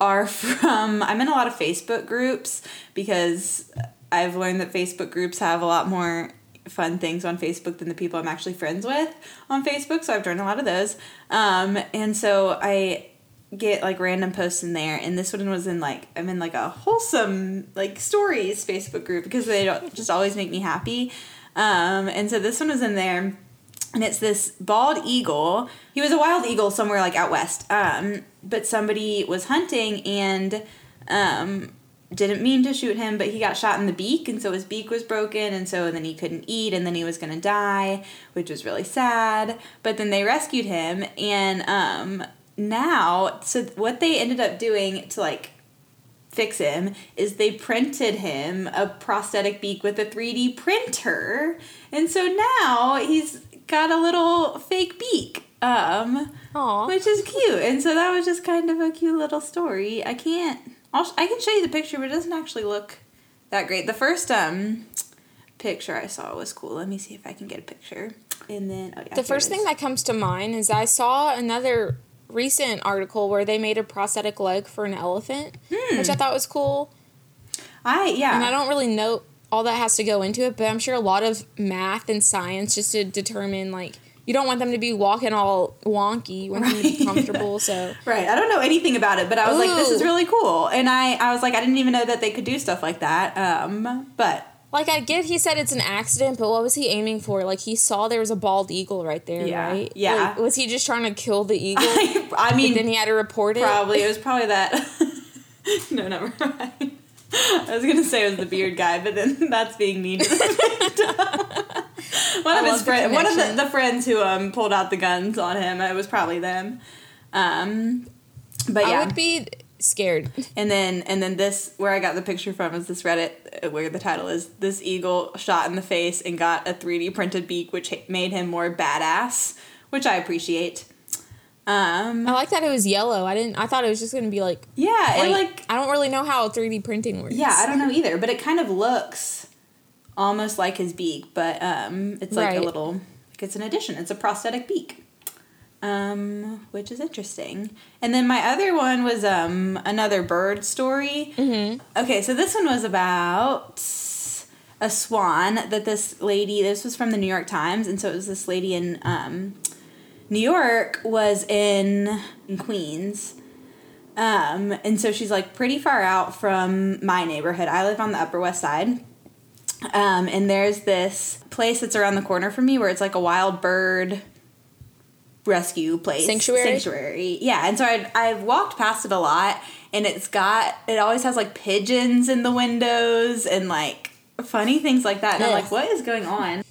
are 0.00 0.26
from 0.26 1.02
I'm 1.02 1.20
in 1.20 1.28
a 1.28 1.32
lot 1.32 1.46
of 1.46 1.54
Facebook 1.54 2.06
groups 2.06 2.62
because 2.94 3.70
I've 4.10 4.36
learned 4.36 4.60
that 4.60 4.72
Facebook 4.72 5.10
groups 5.10 5.38
have 5.38 5.62
a 5.62 5.66
lot 5.66 5.88
more 5.88 6.30
fun 6.66 6.98
things 6.98 7.24
on 7.24 7.38
Facebook 7.38 7.78
than 7.78 7.88
the 7.88 7.94
people 7.94 8.18
I'm 8.18 8.28
actually 8.28 8.52
friends 8.52 8.86
with 8.86 9.14
on 9.48 9.64
Facebook. 9.64 10.04
So 10.04 10.14
I've 10.14 10.24
joined 10.24 10.40
a 10.40 10.44
lot 10.44 10.58
of 10.58 10.64
those. 10.64 10.96
Um, 11.30 11.78
and 11.94 12.16
so 12.16 12.58
I 12.60 13.10
get 13.56 13.82
like 13.82 13.98
random 13.98 14.30
posts 14.30 14.62
in 14.62 14.74
there 14.74 15.00
and 15.02 15.18
this 15.18 15.32
one 15.32 15.48
was 15.48 15.66
in 15.66 15.80
like 15.80 16.06
I'm 16.14 16.28
in 16.28 16.38
like 16.38 16.52
a 16.52 16.68
wholesome 16.68 17.68
like 17.74 17.98
stories 17.98 18.66
Facebook 18.66 19.06
group 19.06 19.24
because 19.24 19.46
they 19.46 19.64
don't 19.64 19.94
just 19.94 20.10
always 20.10 20.36
make 20.36 20.50
me 20.50 20.60
happy. 20.60 21.12
Um, 21.56 22.08
and 22.08 22.30
so 22.30 22.38
this 22.38 22.60
one 22.60 22.68
was 22.68 22.82
in 22.82 22.94
there 22.94 23.36
and 23.94 24.04
it's 24.04 24.18
this 24.18 24.50
bald 24.60 24.98
eagle. 25.04 25.68
He 25.94 26.00
was 26.00 26.12
a 26.12 26.18
wild 26.18 26.46
eagle 26.46 26.70
somewhere 26.70 27.00
like 27.00 27.16
out 27.16 27.30
west. 27.30 27.70
Um, 27.70 28.24
but 28.42 28.66
somebody 28.66 29.24
was 29.24 29.46
hunting 29.46 30.02
and 30.06 30.62
um, 31.08 31.72
didn't 32.14 32.42
mean 32.42 32.62
to 32.64 32.72
shoot 32.72 32.96
him, 32.96 33.18
but 33.18 33.28
he 33.28 33.38
got 33.38 33.56
shot 33.56 33.78
in 33.80 33.86
the 33.86 33.92
beak, 33.92 34.28
and 34.28 34.40
so 34.40 34.52
his 34.52 34.64
beak 34.64 34.90
was 34.90 35.02
broken, 35.02 35.52
and 35.52 35.68
so 35.68 35.90
then 35.90 36.04
he 36.04 36.14
couldn't 36.14 36.44
eat, 36.46 36.72
and 36.72 36.86
then 36.86 36.94
he 36.94 37.04
was 37.04 37.18
gonna 37.18 37.40
die, 37.40 38.04
which 38.32 38.50
was 38.50 38.64
really 38.64 38.84
sad. 38.84 39.58
But 39.82 39.96
then 39.96 40.10
they 40.10 40.24
rescued 40.24 40.66
him, 40.66 41.04
and 41.18 41.62
um, 41.68 42.26
now, 42.56 43.40
so 43.40 43.64
what 43.76 44.00
they 44.00 44.18
ended 44.18 44.40
up 44.40 44.58
doing 44.58 45.08
to 45.10 45.20
like 45.20 45.52
fix 46.30 46.58
him 46.58 46.94
is 47.16 47.36
they 47.36 47.50
printed 47.50 48.16
him 48.16 48.68
a 48.68 48.86
prosthetic 48.86 49.60
beak 49.60 49.82
with 49.82 49.98
a 49.98 50.04
3D 50.04 50.56
printer. 50.56 51.58
And 51.90 52.10
so 52.10 52.26
now 52.26 52.96
he's 52.96 53.40
got 53.68 53.90
a 53.90 54.00
little 54.00 54.58
fake 54.58 54.98
beak. 54.98 55.44
Um 55.60 56.32
Aw. 56.54 56.86
which 56.86 57.06
is 57.06 57.22
cute. 57.22 57.62
And 57.62 57.82
so 57.82 57.94
that 57.94 58.10
was 58.12 58.24
just 58.24 58.44
kind 58.44 58.70
of 58.70 58.78
a 58.80 58.90
cute 58.90 59.18
little 59.18 59.40
story. 59.40 60.04
I 60.04 60.14
can't 60.14 60.60
I'll, 60.92 61.04
sh- 61.04 61.14
I 61.18 61.26
can 61.26 61.40
show 61.40 61.50
you 61.50 61.62
the 61.62 61.72
picture, 61.72 61.98
but 61.98 62.06
it 62.06 62.08
doesn't 62.12 62.32
actually 62.32 62.64
look 62.64 62.98
that 63.50 63.66
great. 63.66 63.86
The 63.86 63.92
first 63.94 64.30
um 64.30 64.86
picture 65.58 65.96
I 65.96 66.06
saw 66.06 66.34
was 66.36 66.52
cool. 66.52 66.74
Let 66.74 66.88
me 66.88 66.98
see 66.98 67.14
if 67.14 67.26
I 67.26 67.32
can 67.32 67.48
get 67.48 67.58
a 67.58 67.62
picture. 67.62 68.12
And 68.48 68.70
then 68.70 68.94
oh 68.96 69.02
yeah. 69.06 69.14
The 69.14 69.24
first 69.24 69.48
thing 69.48 69.64
that 69.64 69.78
comes 69.78 70.02
to 70.04 70.12
mind 70.12 70.54
is 70.54 70.70
I 70.70 70.84
saw 70.84 71.34
another 71.34 71.98
recent 72.28 72.82
article 72.84 73.28
where 73.28 73.44
they 73.44 73.58
made 73.58 73.78
a 73.78 73.82
prosthetic 73.82 74.38
leg 74.38 74.66
for 74.66 74.84
an 74.84 74.94
elephant, 74.94 75.56
which 75.70 76.08
I 76.08 76.14
thought 76.14 76.32
was 76.32 76.46
cool. 76.46 76.92
I 77.84 78.14
yeah. 78.16 78.34
And 78.36 78.44
I 78.44 78.50
don't 78.50 78.68
really 78.68 78.86
know 78.86 79.22
all 79.50 79.62
that 79.64 79.72
has 79.74 79.96
to 79.96 80.04
go 80.04 80.22
into 80.22 80.42
it, 80.42 80.56
but 80.56 80.64
I'm 80.66 80.78
sure 80.78 80.94
a 80.94 81.00
lot 81.00 81.22
of 81.22 81.44
math 81.58 82.08
and 82.08 82.22
science 82.22 82.74
just 82.74 82.92
to 82.92 83.04
determine 83.04 83.72
like 83.72 83.96
you 84.26 84.34
don't 84.34 84.46
want 84.46 84.58
them 84.58 84.72
to 84.72 84.78
be 84.78 84.92
walking 84.92 85.32
all 85.32 85.76
wonky. 85.86 86.44
You 86.44 86.52
want 86.52 86.64
them 86.64 86.74
to 86.76 86.82
be 86.82 86.96
Right. 86.98 87.06
comfortable. 87.14 87.58
So 87.58 87.94
Right. 88.04 88.28
I 88.28 88.34
don't 88.34 88.50
know 88.50 88.60
anything 88.60 88.94
about 88.94 89.18
it, 89.18 89.28
but 89.30 89.38
I 89.38 89.50
was 89.50 89.58
like, 89.58 89.74
this 89.76 89.88
is 89.88 90.02
really 90.02 90.26
cool. 90.26 90.68
And 90.68 90.86
I, 90.88 91.14
I 91.14 91.32
was 91.32 91.42
like, 91.42 91.54
I 91.54 91.60
didn't 91.60 91.78
even 91.78 91.94
know 91.94 92.04
that 92.04 92.20
they 92.20 92.30
could 92.30 92.44
do 92.44 92.58
stuff 92.58 92.82
like 92.82 93.00
that. 93.00 93.36
Um, 93.38 94.12
but 94.18 94.46
like 94.70 94.90
I 94.90 95.00
get 95.00 95.24
he 95.24 95.38
said 95.38 95.56
it's 95.56 95.72
an 95.72 95.80
accident, 95.80 96.38
but 96.38 96.50
what 96.50 96.62
was 96.62 96.74
he 96.74 96.88
aiming 96.88 97.20
for? 97.20 97.42
Like 97.42 97.60
he 97.60 97.74
saw 97.74 98.06
there 98.06 98.20
was 98.20 98.30
a 98.30 98.36
bald 98.36 98.70
eagle 98.70 99.02
right 99.02 99.24
there, 99.24 99.46
Yeah. 99.46 99.66
right? 99.66 99.90
Yeah. 99.96 100.14
Like, 100.14 100.38
was 100.40 100.54
he 100.56 100.66
just 100.66 100.84
trying 100.84 101.04
to 101.04 101.14
kill 101.18 101.44
the 101.44 101.56
eagle? 101.70 101.82
I 102.36 102.52
mean, 102.54 102.72
and 102.72 102.76
then 102.80 102.86
he 102.88 102.96
had 102.96 103.06
to 103.06 103.12
report 103.12 103.56
it. 103.56 103.62
probably 103.62 104.02
it 104.02 104.08
was 104.08 104.18
probably 104.26 104.48
that. 104.48 104.74
no, 105.90 106.06
never 106.06 106.34
mind. 106.38 106.98
I 107.32 107.74
was 107.74 107.84
gonna 107.84 108.04
say 108.04 108.26
it 108.26 108.30
was 108.30 108.38
the 108.38 108.46
beard 108.46 108.76
guy, 108.76 109.02
but 109.02 109.14
then 109.14 109.36
that's 109.50 109.76
being 109.76 110.02
mean. 110.02 110.20
to 110.20 111.84
one 112.42 112.56
I 112.56 112.60
of 112.60 112.66
his 112.66 112.82
friends, 112.82 113.14
one 113.14 113.26
of 113.26 113.36
the, 113.36 113.64
the 113.64 113.70
friends 113.70 114.06
who 114.06 114.22
um 114.22 114.52
pulled 114.52 114.72
out 114.72 114.90
the 114.90 114.96
guns 114.96 115.38
on 115.38 115.56
him, 115.56 115.80
it 115.80 115.94
was 115.94 116.06
probably 116.06 116.38
them. 116.38 116.80
Um, 117.32 118.08
but 118.68 118.86
yeah, 118.86 119.00
I 119.00 119.04
would 119.04 119.14
be 119.14 119.46
scared. 119.78 120.30
And 120.56 120.70
then 120.70 121.02
and 121.02 121.22
then 121.22 121.36
this 121.36 121.74
where 121.76 121.92
I 121.92 121.98
got 121.98 122.14
the 122.14 122.22
picture 122.22 122.52
from 122.52 122.74
is 122.74 122.86
this 122.86 123.02
Reddit 123.02 123.32
uh, 123.64 123.70
where 123.70 123.88
the 123.90 123.98
title 123.98 124.28
is 124.28 124.48
this 124.60 124.82
eagle 124.82 125.32
shot 125.36 125.68
in 125.68 125.76
the 125.76 125.82
face 125.82 126.20
and 126.20 126.38
got 126.38 126.66
a 126.66 126.72
3D 126.72 127.14
printed 127.14 127.46
beak 127.46 127.72
which 127.72 127.94
made 128.08 128.32
him 128.32 128.48
more 128.48 128.74
badass, 128.74 129.58
which 129.90 130.06
I 130.06 130.16
appreciate. 130.16 130.86
Um 131.68 132.26
I 132.26 132.32
like 132.32 132.48
that 132.50 132.64
it 132.64 132.70
was 132.70 132.86
yellow. 132.86 133.26
I 133.26 133.34
didn't. 133.34 133.56
I 133.56 133.66
thought 133.66 133.84
it 133.84 133.90
was 133.90 134.00
just 134.00 134.14
gonna 134.14 134.30
be 134.30 134.40
like. 134.40 134.66
yeah, 134.74 135.22
it 135.22 135.30
like 135.30 135.64
I 135.68 135.74
don't 135.76 135.90
really 135.90 136.08
know 136.08 136.24
how 136.24 136.48
3D 136.48 136.82
printing 136.82 137.22
works. 137.22 137.34
yeah, 137.34 137.54
I 137.58 137.66
don't 137.66 137.78
know 137.78 137.90
either, 137.90 138.16
but 138.16 138.30
it 138.30 138.40
kind 138.40 138.58
of 138.58 138.70
looks 138.70 139.48
almost 140.16 140.58
like 140.58 140.78
his 140.78 140.94
beak, 140.94 141.34
but 141.34 141.62
um 141.62 142.16
it's 142.22 142.34
like 142.34 142.56
a 142.56 142.60
little 142.60 142.92
like 142.94 143.42
it's 143.42 143.54
an 143.54 143.62
addition. 143.62 143.96
It's 143.96 144.10
a 144.10 144.14
prosthetic 144.14 144.66
beak. 144.66 145.04
Um, 145.80 146.66
which 146.72 146.90
is 146.90 146.98
interesting. 146.98 147.70
And 148.02 148.12
then 148.12 148.26
my 148.26 148.40
other 148.40 148.74
one 148.74 149.04
was 149.04 149.22
um 149.22 149.78
another 149.84 150.22
bird 150.22 150.64
story. 150.64 151.34
Mm-hmm. 151.36 151.80
Okay, 151.96 152.22
so 152.22 152.32
this 152.34 152.54
one 152.54 152.66
was 152.66 152.82
about 152.82 153.78
a 154.80 154.88
swan 154.90 155.56
that 155.56 155.84
this 155.84 156.20
lady. 156.20 156.62
This 156.62 156.82
was 156.82 156.96
from 156.96 157.10
the 157.10 157.16
New 157.16 157.26
York 157.26 157.46
Times, 157.46 157.86
and 157.86 158.00
so 158.00 158.10
it 158.10 158.14
was 158.14 158.26
this 158.26 158.48
lady 158.48 158.74
in 158.74 158.98
um, 159.02 159.54
New 160.30 160.38
York 160.40 161.00
was 161.04 161.44
in, 161.44 162.20
Queens, 162.58 163.34
Um, 164.16 164.72
and 164.84 165.00
so 165.00 165.12
she's 165.12 165.30
like 165.30 165.54
pretty 165.54 165.78
far 165.78 166.02
out 166.02 166.34
from 166.34 167.04
my 167.04 167.24
neighborhood. 167.24 167.68
I 167.68 167.84
live 167.84 168.00
on 168.00 168.12
the 168.12 168.18
Upper 168.18 168.40
West 168.40 168.60
Side. 168.60 169.04
Um, 169.94 170.26
and 170.28 170.50
there's 170.50 170.80
this 170.80 171.38
place 171.50 171.80
that's 171.80 171.94
around 171.94 172.16
the 172.16 172.22
corner 172.22 172.50
from 172.50 172.66
me 172.66 172.78
where 172.78 172.88
it's 172.88 173.00
like 173.00 173.14
a 173.14 173.20
wild 173.20 173.60
bird 173.60 174.20
rescue 175.46 175.98
place. 175.98 176.26
Sanctuary? 176.26 176.62
Sanctuary. 176.64 177.38
Yeah. 177.40 177.68
And 177.68 177.78
so 177.78 177.84
I 177.84 178.10
I've 178.14 178.42
walked 178.42 178.76
past 178.76 179.04
it 179.04 179.12
a 179.12 179.18
lot 179.20 179.62
and 179.92 180.04
it's 180.04 180.26
got 180.26 180.74
it 180.88 180.98
always 180.98 181.22
has 181.22 181.36
like 181.36 181.54
pigeons 181.54 182.28
in 182.28 182.42
the 182.42 182.50
windows 182.50 183.46
and 183.46 183.68
like 183.68 184.10
funny 184.42 184.80
things 184.80 185.04
like 185.04 185.20
that. 185.20 185.36
And 185.36 185.44
I'm 185.44 185.52
like, 185.52 185.70
what 185.70 185.88
is 185.88 186.02
going 186.02 186.26
on? 186.26 186.64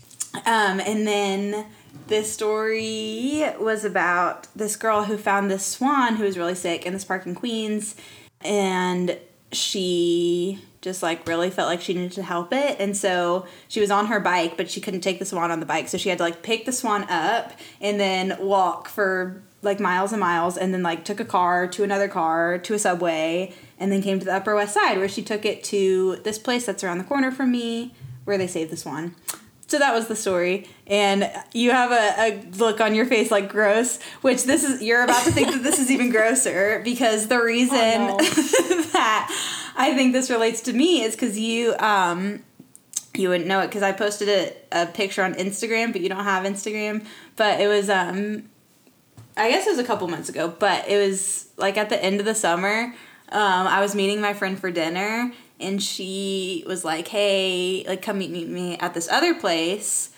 Um, 0.46 0.80
and 0.82 1.08
then 1.08 1.66
this 2.08 2.32
story 2.32 3.44
was 3.60 3.84
about 3.84 4.48
this 4.56 4.76
girl 4.76 5.04
who 5.04 5.18
found 5.18 5.52
this 5.52 5.66
swan 5.66 6.16
who 6.16 6.24
was 6.24 6.38
really 6.38 6.56
sick 6.56 6.86
in 6.86 6.94
this 6.94 7.06
park 7.06 7.26
in 7.26 7.36
Queens, 7.36 7.96
and 8.42 9.18
she 9.52 10.60
just 10.82 11.02
like 11.02 11.28
really 11.28 11.50
felt 11.50 11.68
like 11.68 11.82
she 11.82 11.94
needed 11.94 12.12
to 12.12 12.22
help 12.22 12.54
it 12.54 12.80
and 12.80 12.96
so 12.96 13.46
she 13.68 13.80
was 13.80 13.90
on 13.90 14.08
her 14.08 14.20
bike 14.20 14.56
but 14.58 14.70
she 14.70 14.80
couldn't 14.80 15.02
take 15.02 15.20
the 15.20 15.26
swan 15.26 15.52
on 15.52 15.60
the 15.60 15.66
bike 15.66 15.88
so 15.88 15.98
she 15.98 16.10
had 16.10 16.18
to 16.18 16.24
like 16.24 16.44
pick 16.44 16.66
the 16.66 16.72
swan 16.72 17.04
up 17.10 17.52
and 17.82 18.00
then 18.00 18.38
walk 18.40 18.88
for 18.88 19.42
like 19.62 19.80
miles 19.80 20.12
and 20.12 20.20
miles 20.20 20.56
and 20.56 20.74
then 20.74 20.84
like 20.84 21.04
took 21.04 21.20
a 21.20 21.26
car 21.26 21.68
to 21.68 21.84
another 21.84 22.08
car 22.08 22.58
to 22.58 22.74
a 22.74 22.80
subway 22.80 23.52
and 23.80 23.92
then 23.92 24.02
came 24.02 24.20
to 24.20 24.26
the 24.26 24.34
upper 24.34 24.54
west 24.54 24.74
side 24.74 24.98
where 24.98 25.10
she 25.10 25.22
took 25.22 25.46
it 25.46 25.64
to 25.64 26.18
this 26.24 26.38
place 26.38 26.66
that's 26.66 26.84
around 26.84 27.00
the 27.00 27.04
corner 27.04 27.32
from 27.32 27.52
me 27.52 27.94
where 28.26 28.38
they 28.38 28.48
saved 28.48 28.72
the 28.72 28.78
swan 28.78 29.16
so 29.68 29.78
that 29.80 29.94
was 29.94 30.08
the 30.08 30.16
story 30.16 30.68
and 30.88 31.30
you 31.54 31.72
have 31.72 31.92
a, 31.92 32.22
a 32.22 32.58
look 32.58 32.80
on 32.82 32.96
your 32.96 33.06
face 33.06 33.30
like 33.32 33.50
gross 33.50 34.02
which 34.22 34.44
this 34.44 34.64
is 34.64 34.82
you're 34.82 35.04
about 35.04 35.24
to 35.26 35.32
think 35.32 35.52
that 35.52 35.64
this 35.64 35.80
is 35.80 35.92
even 35.92 36.10
grosser 36.10 36.82
because 36.84 37.28
the 37.28 37.42
reason 37.42 37.76
Oh, 37.78 38.18
that 38.94 39.74
i 39.78 39.96
think 39.96 40.14
this 40.14 40.30
relates 40.30 40.62
to 40.62 40.74
me 40.74 41.04
is 41.04 41.16
because 41.16 41.38
you 41.38 41.76
um 41.78 42.44
you 43.16 43.30
wouldn't 43.30 43.48
know 43.48 43.60
it 43.60 43.68
because 43.68 43.84
i 43.84 43.92
posted 43.92 44.30
a, 44.30 44.84
a 44.84 44.86
picture 44.88 45.24
on 45.24 45.34
instagram 45.36 45.92
but 45.92 46.02
you 46.02 46.10
don't 46.10 46.24
have 46.24 46.46
instagram 46.46 47.06
but 47.36 47.60
it 47.60 47.68
was 47.68 47.90
um 47.90 48.44
I 49.40 49.52
guess 49.52 49.68
it 49.68 49.70
was 49.70 49.78
a 49.78 49.84
couple 49.84 50.08
months 50.08 50.30
ago, 50.30 50.48
but 50.58 50.90
it 50.90 50.98
was 50.98 51.48
like 51.58 51.78
at 51.78 51.90
the 51.90 52.04
end 52.04 52.20
of 52.20 52.26
the 52.26 52.34
summer. 52.34 52.96
Um, 53.30 53.68
I 53.68 53.82
was 53.82 53.94
meeting 53.94 54.20
my 54.20 54.34
friend 54.34 54.58
for 54.60 54.72
dinner, 54.72 55.32
and 55.60 55.82
she 55.82 56.64
was 56.68 56.84
like, 56.86 57.08
"Hey, 57.08 57.84
like, 57.88 58.02
come 58.02 58.20
meet 58.20 58.32
me, 58.32 58.46
me 58.46 58.78
at 58.78 58.94
this 58.94 59.08
other 59.10 59.34
place." 59.34 60.10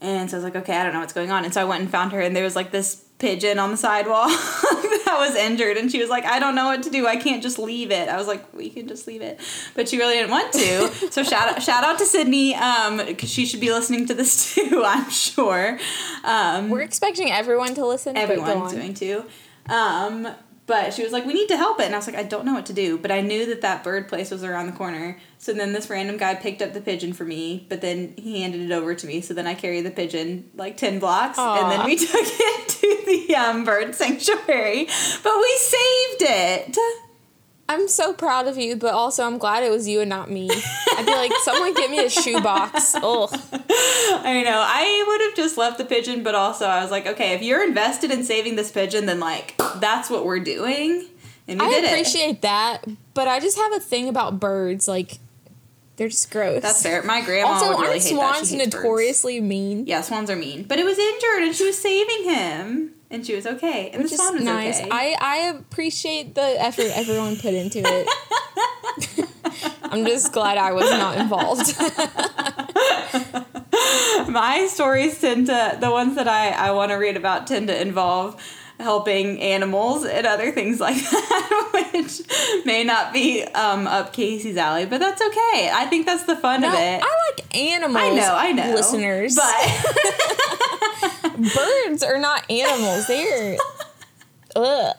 And 0.00 0.30
so 0.30 0.36
I 0.36 0.38
was 0.38 0.44
like, 0.44 0.56
"Okay, 0.56 0.76
I 0.76 0.84
don't 0.84 0.92
know 0.92 1.00
what's 1.00 1.12
going 1.12 1.30
on." 1.30 1.44
And 1.44 1.52
so 1.52 1.60
I 1.60 1.64
went 1.64 1.82
and 1.82 1.90
found 1.90 2.12
her, 2.12 2.20
and 2.20 2.34
there 2.36 2.44
was 2.44 2.54
like 2.56 2.70
this 2.70 3.04
pigeon 3.18 3.58
on 3.58 3.72
the 3.72 3.76
sidewalk 3.76 4.28
that 5.08 5.16
was 5.18 5.34
injured, 5.34 5.76
and 5.76 5.90
she 5.90 6.00
was 6.00 6.08
like, 6.08 6.24
"I 6.24 6.38
don't 6.38 6.54
know 6.54 6.66
what 6.66 6.82
to 6.84 6.90
do. 6.90 7.06
I 7.06 7.16
can't 7.16 7.42
just 7.42 7.58
leave 7.58 7.90
it." 7.90 8.08
I 8.08 8.16
was 8.16 8.26
like, 8.26 8.54
"We 8.54 8.70
can 8.70 8.86
just 8.86 9.06
leave 9.06 9.22
it," 9.22 9.40
but 9.74 9.88
she 9.88 9.98
really 9.98 10.14
didn't 10.14 10.30
want 10.30 10.52
to. 10.52 10.88
so 11.10 11.22
shout 11.22 11.48
out, 11.48 11.62
shout 11.62 11.82
out 11.82 11.98
to 11.98 12.06
Sydney, 12.06 12.54
um, 12.54 12.98
because 12.98 13.30
she 13.30 13.46
should 13.46 13.60
be 13.60 13.72
listening 13.72 14.06
to 14.06 14.14
this 14.14 14.54
too. 14.54 14.82
I'm 14.84 15.10
sure. 15.10 15.78
Um, 16.24 16.70
We're 16.70 16.82
expecting 16.82 17.30
everyone 17.30 17.74
to 17.74 17.86
listen. 17.86 18.16
everyone's 18.16 18.72
on. 18.72 18.74
doing 18.74 18.94
too. 18.94 19.24
Um, 19.68 20.28
but 20.68 20.94
she 20.94 21.02
was 21.02 21.10
like, 21.10 21.26
"We 21.26 21.34
need 21.34 21.48
to 21.48 21.56
help 21.56 21.80
it," 21.80 21.86
and 21.86 21.94
I 21.94 21.98
was 21.98 22.06
like, 22.06 22.14
"I 22.14 22.22
don't 22.22 22.44
know 22.44 22.52
what 22.52 22.66
to 22.66 22.72
do." 22.72 22.98
But 22.98 23.10
I 23.10 23.20
knew 23.22 23.46
that 23.46 23.62
that 23.62 23.82
bird 23.82 24.06
place 24.06 24.30
was 24.30 24.44
around 24.44 24.66
the 24.66 24.72
corner. 24.72 25.18
So 25.38 25.52
then 25.52 25.72
this 25.72 25.90
random 25.90 26.16
guy 26.18 26.34
picked 26.36 26.62
up 26.62 26.74
the 26.74 26.80
pigeon 26.80 27.12
for 27.12 27.24
me, 27.24 27.66
but 27.68 27.80
then 27.80 28.14
he 28.16 28.42
handed 28.42 28.60
it 28.60 28.72
over 28.72 28.94
to 28.94 29.06
me. 29.06 29.20
So 29.20 29.34
then 29.34 29.46
I 29.48 29.54
carried 29.54 29.84
the 29.84 29.90
pigeon 29.90 30.50
like 30.54 30.76
ten 30.76 31.00
blocks, 31.00 31.38
and 31.38 31.72
then 31.72 31.84
we 31.84 31.96
took 32.06 32.10
it 32.12 32.68
to 32.68 33.02
the 33.06 33.34
um, 33.34 33.64
bird 33.64 33.94
sanctuary. 33.94 34.86
But 35.24 35.32
we 35.36 35.58
saved 35.58 36.22
it. 36.22 36.76
I'm 37.70 37.86
so 37.88 38.12
proud 38.14 38.46
of 38.46 38.56
you, 38.56 38.76
but 38.76 38.94
also 38.94 39.24
I'm 39.24 39.36
glad 39.38 39.62
it 39.62 39.70
was 39.70 39.86
you 39.86 40.00
and 40.00 40.08
not 40.08 40.30
me. 40.30 40.48
I'd 40.50 41.04
be 41.04 41.12
like, 41.12 41.32
someone 41.42 41.74
get 41.74 41.90
me 41.90 41.98
a 42.04 42.08
shoebox. 42.08 42.94
Ugh. 43.02 43.28
I 43.30 44.42
know. 44.44 44.64
I 44.66 45.04
would 45.06 45.20
have 45.20 45.34
just 45.36 45.58
left 45.58 45.76
the 45.78 45.84
pigeon, 45.84 46.22
but 46.22 46.34
also 46.34 46.64
I 46.66 46.80
was 46.82 46.90
like, 46.90 47.06
okay, 47.06 47.34
if 47.34 47.42
you're 47.42 47.62
invested 47.66 48.10
in 48.10 48.24
saving 48.24 48.56
this 48.56 48.72
pigeon, 48.72 49.04
then 49.06 49.20
like 49.20 49.54
that's 49.76 50.08
what 50.08 50.24
we're 50.24 50.40
doing, 50.40 51.04
and 51.46 51.60
we 51.60 51.66
I 51.66 51.70
did 51.70 51.84
it. 51.84 51.90
appreciate 51.90 52.40
that, 52.42 52.84
but 53.14 53.28
I 53.28 53.38
just 53.38 53.58
have 53.58 53.72
a 53.74 53.80
thing 53.80 54.08
about 54.08 54.40
birds. 54.40 54.88
Like, 54.88 55.18
they're 55.98 56.08
just 56.08 56.30
gross. 56.30 56.62
That's 56.62 56.82
fair. 56.82 57.02
My 57.02 57.20
grandma 57.20 57.48
Also, 57.52 57.68
would 57.76 57.82
really 57.82 57.98
hate 57.98 58.14
that. 58.14 58.34
swans 58.34 58.48
She 58.48 58.56
hates 58.56 58.64
birds. 58.70 58.74
notoriously 58.82 59.40
mean? 59.42 59.86
Yeah, 59.86 60.00
swans 60.00 60.30
are 60.30 60.36
mean. 60.36 60.62
But 60.62 60.78
it 60.78 60.86
was 60.86 60.98
injured 60.98 61.42
and 61.42 61.54
she 61.54 61.66
was 61.66 61.76
saving 61.78 62.24
him. 62.24 62.94
And 63.10 63.26
she 63.26 63.34
was 63.34 63.46
okay. 63.46 63.90
And 63.90 64.02
Which 64.02 64.12
the 64.12 64.18
swan 64.18 64.34
was 64.34 64.44
nice. 64.44 64.80
okay. 64.80 64.88
I, 64.90 65.16
I 65.20 65.36
appreciate 65.58 66.34
the 66.34 66.42
effort 66.62 66.86
everyone 66.94 67.36
put 67.36 67.52
into 67.54 67.82
it. 67.84 68.08
I'm 69.84 70.04
just 70.06 70.32
glad 70.32 70.56
I 70.58 70.72
was 70.72 70.90
not 70.90 71.18
involved. 71.18 71.74
My 74.28 74.66
stories 74.70 75.18
tend 75.20 75.46
to, 75.46 75.76
the 75.80 75.90
ones 75.90 76.16
that 76.16 76.28
I, 76.28 76.50
I 76.50 76.70
want 76.72 76.90
to 76.90 76.96
read 76.96 77.16
about, 77.16 77.46
tend 77.46 77.68
to 77.68 77.80
involve 77.80 78.36
helping 78.80 79.40
animals 79.40 80.04
and 80.04 80.26
other 80.26 80.52
things 80.52 80.78
like 80.80 80.96
that, 81.10 81.88
which 81.92 82.20
may 82.64 82.84
not 82.84 83.12
be 83.12 83.42
um, 83.42 83.86
up 83.86 84.12
Casey's 84.12 84.56
alley, 84.56 84.86
but 84.86 84.98
that's 84.98 85.20
okay. 85.20 85.70
I 85.72 85.86
think 85.90 86.06
that's 86.06 86.24
the 86.24 86.36
fun 86.36 86.60
No, 86.60 86.68
of 86.68 86.74
it. 86.74 87.02
I 87.02 87.30
like 87.30 87.56
animals. 87.56 88.04
I 88.04 88.10
know, 88.14 88.34
I 88.36 88.52
know. 88.52 88.74
Listeners. 88.74 89.34
But 89.36 89.54
birds 91.54 92.02
are 92.02 92.18
not 92.18 92.48
animals. 92.50 93.06
They're. 93.08 93.56
Ugh. 94.56 94.94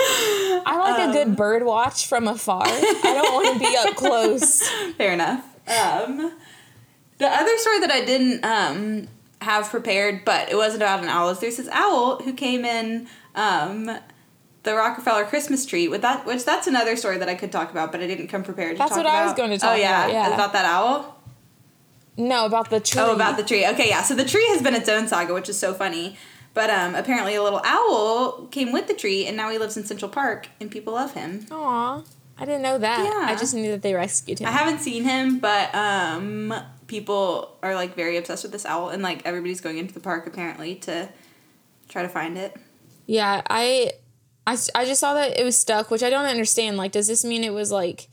I 0.00 0.76
like 0.78 0.98
a 1.00 1.04
Um. 1.06 1.12
good 1.12 1.36
bird 1.36 1.64
watch 1.64 2.06
from 2.06 2.28
afar. 2.28 2.62
I 2.64 2.70
don't 3.02 3.32
want 3.34 3.54
to 3.54 3.58
be 3.68 3.76
up 3.76 3.96
close. 3.96 4.62
Fair 4.96 5.12
enough. 5.12 5.44
Um, 5.68 6.32
the 7.18 7.26
other 7.26 7.58
story 7.58 7.80
that 7.80 7.90
I 7.90 8.04
didn't 8.04 8.44
um, 8.44 9.08
have 9.40 9.68
prepared, 9.70 10.24
but 10.24 10.50
it 10.50 10.56
wasn't 10.56 10.82
about 10.82 11.02
an 11.02 11.08
owl, 11.08 11.34
there's 11.34 11.56
this 11.56 11.68
owl 11.70 12.20
who 12.22 12.32
came 12.32 12.64
in 12.64 13.08
um, 13.34 13.98
the 14.64 14.74
Rockefeller 14.74 15.24
Christmas 15.24 15.64
tree 15.64 15.88
with 15.88 16.02
that, 16.02 16.26
which 16.26 16.44
that's 16.44 16.66
another 16.66 16.96
story 16.96 17.18
that 17.18 17.28
I 17.28 17.34
could 17.34 17.52
talk 17.52 17.70
about, 17.70 17.92
but 17.92 18.00
I 18.00 18.06
didn't 18.06 18.28
come 18.28 18.42
prepared. 18.42 18.72
To 18.72 18.78
That's 18.78 18.90
talk 18.90 18.98
what 18.98 19.06
I 19.06 19.24
was 19.24 19.34
going 19.34 19.50
to 19.50 19.58
talk 19.58 19.70
about. 19.70 19.78
oh, 19.78 19.80
yeah, 19.80 20.04
about, 20.04 20.12
yeah. 20.12 20.34
about 20.34 20.52
that 20.52 20.64
owl. 20.64 21.14
No, 22.16 22.46
about 22.46 22.68
the 22.68 22.80
tree. 22.80 23.00
Oh, 23.00 23.14
about 23.14 23.36
the 23.36 23.44
tree. 23.44 23.64
Okay, 23.64 23.88
yeah. 23.88 24.02
So 24.02 24.14
the 24.14 24.24
tree 24.24 24.46
has 24.48 24.60
been 24.60 24.74
its 24.74 24.88
own 24.88 25.06
saga, 25.06 25.32
which 25.32 25.48
is 25.48 25.58
so 25.58 25.72
funny. 25.72 26.16
But 26.52 26.68
um, 26.70 26.96
apparently, 26.96 27.36
a 27.36 27.42
little 27.42 27.60
owl 27.64 28.48
came 28.50 28.72
with 28.72 28.88
the 28.88 28.94
tree, 28.94 29.26
and 29.26 29.36
now 29.36 29.50
he 29.50 29.58
lives 29.58 29.76
in 29.76 29.84
Central 29.84 30.10
Park, 30.10 30.48
and 30.60 30.68
people 30.68 30.94
love 30.94 31.14
him. 31.14 31.46
Aw, 31.52 32.02
I 32.36 32.44
didn't 32.44 32.62
know 32.62 32.78
that. 32.78 33.04
Yeah. 33.04 33.32
I 33.32 33.36
just 33.36 33.54
knew 33.54 33.70
that 33.70 33.82
they 33.82 33.94
rescued 33.94 34.40
him. 34.40 34.48
I 34.48 34.50
haven't 34.50 34.80
seen 34.80 35.04
him, 35.04 35.38
but 35.38 35.72
um, 35.74 36.52
people 36.88 37.56
are 37.62 37.74
like 37.76 37.94
very 37.94 38.16
obsessed 38.16 38.42
with 38.42 38.52
this 38.52 38.66
owl, 38.66 38.88
and 38.88 39.02
like 39.02 39.24
everybody's 39.24 39.60
going 39.60 39.78
into 39.78 39.94
the 39.94 40.00
park 40.00 40.26
apparently 40.26 40.74
to 40.74 41.08
try 41.88 42.02
to 42.02 42.08
find 42.08 42.36
it. 42.36 42.56
Yeah, 43.06 43.42
I 43.48 43.92
I, 44.46 44.56
I 44.74 44.84
just 44.84 44.98
saw 45.00 45.14
that 45.14 45.38
it 45.38 45.44
was 45.44 45.58
stuck, 45.58 45.90
which 45.90 46.02
I 46.02 46.10
don't 46.10 46.24
understand. 46.24 46.76
Like, 46.76 46.90
does 46.92 47.06
this 47.06 47.24
mean 47.24 47.44
it 47.44 47.52
was 47.52 47.70
like 47.70 48.08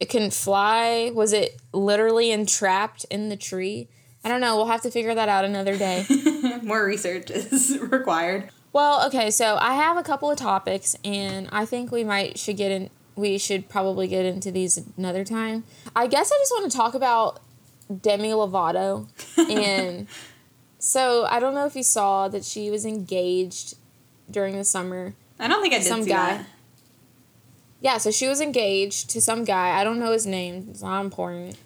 it 0.00 0.06
couldn't 0.06 0.32
fly? 0.32 1.10
Was 1.12 1.32
it 1.32 1.60
literally 1.72 2.30
entrapped 2.30 3.04
in 3.10 3.30
the 3.30 3.36
tree? 3.36 3.88
I 4.22 4.28
don't 4.28 4.40
know. 4.40 4.56
We'll 4.56 4.66
have 4.66 4.82
to 4.82 4.90
figure 4.90 5.14
that 5.14 5.28
out 5.28 5.44
another 5.44 5.76
day. 5.78 6.04
More 6.62 6.84
research 6.84 7.30
is 7.30 7.78
required. 7.80 8.50
well, 8.72 9.06
okay, 9.06 9.30
so 9.30 9.56
I 9.60 9.74
have 9.74 9.96
a 9.96 10.02
couple 10.02 10.30
of 10.30 10.36
topics, 10.36 10.94
and 11.04 11.48
I 11.50 11.64
think 11.64 11.90
we 11.90 12.04
might 12.04 12.38
should 12.38 12.56
get 12.56 12.70
in. 12.70 12.90
We 13.16 13.38
should 13.38 13.68
probably 13.68 14.06
get 14.06 14.24
into 14.24 14.52
these 14.52 14.78
another 14.96 15.24
time. 15.24 15.64
I 15.96 16.06
guess 16.06 16.30
I 16.30 16.36
just 16.38 16.52
want 16.52 16.70
to 16.70 16.76
talk 16.76 16.94
about 16.94 17.40
Demi 18.02 18.30
Lovato, 18.30 19.08
and 19.50 20.06
so 20.78 21.24
I 21.26 21.40
don't 21.40 21.54
know 21.54 21.66
if 21.66 21.74
you 21.74 21.82
saw 21.82 22.28
that 22.28 22.44
she 22.44 22.70
was 22.70 22.84
engaged 22.84 23.74
during 24.30 24.56
the 24.56 24.64
summer. 24.64 25.14
I 25.38 25.48
don't 25.48 25.62
think 25.62 25.74
I 25.74 25.78
did 25.78 25.86
Some 25.86 26.02
see 26.02 26.10
guy. 26.10 26.38
that. 26.38 26.46
Yeah, 27.80 27.98
so 27.98 28.10
she 28.10 28.26
was 28.26 28.40
engaged 28.40 29.10
to 29.10 29.20
some 29.20 29.44
guy. 29.44 29.78
I 29.80 29.84
don't 29.84 29.98
know 30.00 30.10
his 30.12 30.26
name. 30.26 30.66
It's 30.70 30.82
not 30.82 31.00
important. 31.04 31.56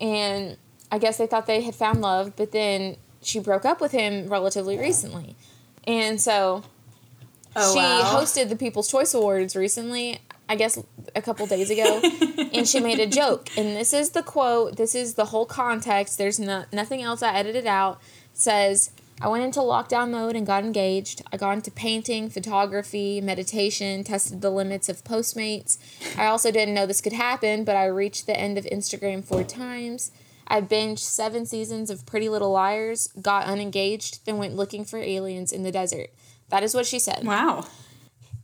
And 0.00 0.56
I 0.90 0.98
guess 0.98 1.16
they 1.18 1.26
thought 1.26 1.46
they 1.46 1.62
had 1.62 1.74
found 1.74 2.00
love, 2.00 2.34
but 2.36 2.50
then 2.52 2.96
she 3.22 3.38
broke 3.38 3.64
up 3.64 3.80
with 3.80 3.92
him 3.92 4.26
relatively 4.28 4.76
recently. 4.76 5.36
And 5.86 6.20
so 6.20 6.64
Oh 7.54 7.72
she 7.72 7.78
wow. 7.78 8.02
hosted 8.20 8.48
the 8.48 8.56
People's 8.56 8.88
Choice 8.90 9.14
Awards 9.14 9.54
recently, 9.56 10.18
I 10.48 10.56
guess 10.56 10.78
a 11.14 11.22
couple 11.22 11.46
days 11.46 11.70
ago, 11.70 12.00
and 12.52 12.68
she 12.68 12.80
made 12.80 13.00
a 13.00 13.06
joke. 13.06 13.48
And 13.56 13.76
this 13.76 13.92
is 13.92 14.10
the 14.10 14.22
quote, 14.22 14.76
this 14.76 14.94
is 14.94 15.14
the 15.14 15.26
whole 15.26 15.46
context. 15.46 16.18
There's 16.18 16.38
no, 16.38 16.64
nothing 16.72 17.02
else 17.02 17.22
I 17.22 17.34
edited 17.34 17.66
out. 17.66 18.00
It 18.32 18.38
says, 18.38 18.90
I 19.20 19.28
went 19.28 19.44
into 19.44 19.60
lockdown 19.60 20.10
mode 20.10 20.36
and 20.36 20.46
got 20.46 20.62
engaged. 20.62 21.22
I 21.32 21.36
got 21.36 21.52
into 21.52 21.70
painting, 21.70 22.28
photography, 22.28 23.20
meditation, 23.20 24.04
tested 24.04 24.42
the 24.42 24.50
limits 24.50 24.88
of 24.88 25.02
Postmates. 25.04 25.78
I 26.18 26.26
also 26.26 26.50
didn't 26.50 26.74
know 26.74 26.86
this 26.86 27.00
could 27.00 27.14
happen, 27.14 27.64
but 27.64 27.76
I 27.76 27.86
reached 27.86 28.26
the 28.26 28.38
end 28.38 28.58
of 28.58 28.64
Instagram 28.66 29.24
four 29.24 29.42
times. 29.42 30.12
I 30.46 30.60
binged 30.60 31.00
seven 31.00 31.46
seasons 31.46 31.90
of 31.90 32.06
Pretty 32.06 32.28
Little 32.28 32.52
Liars, 32.52 33.08
got 33.20 33.46
unengaged, 33.46 34.24
then 34.26 34.36
went 34.36 34.54
looking 34.54 34.84
for 34.84 34.98
aliens 34.98 35.50
in 35.50 35.62
the 35.62 35.72
desert. 35.72 36.10
That 36.50 36.62
is 36.62 36.74
what 36.74 36.86
she 36.86 36.98
said. 36.98 37.24
wow. 37.24 37.66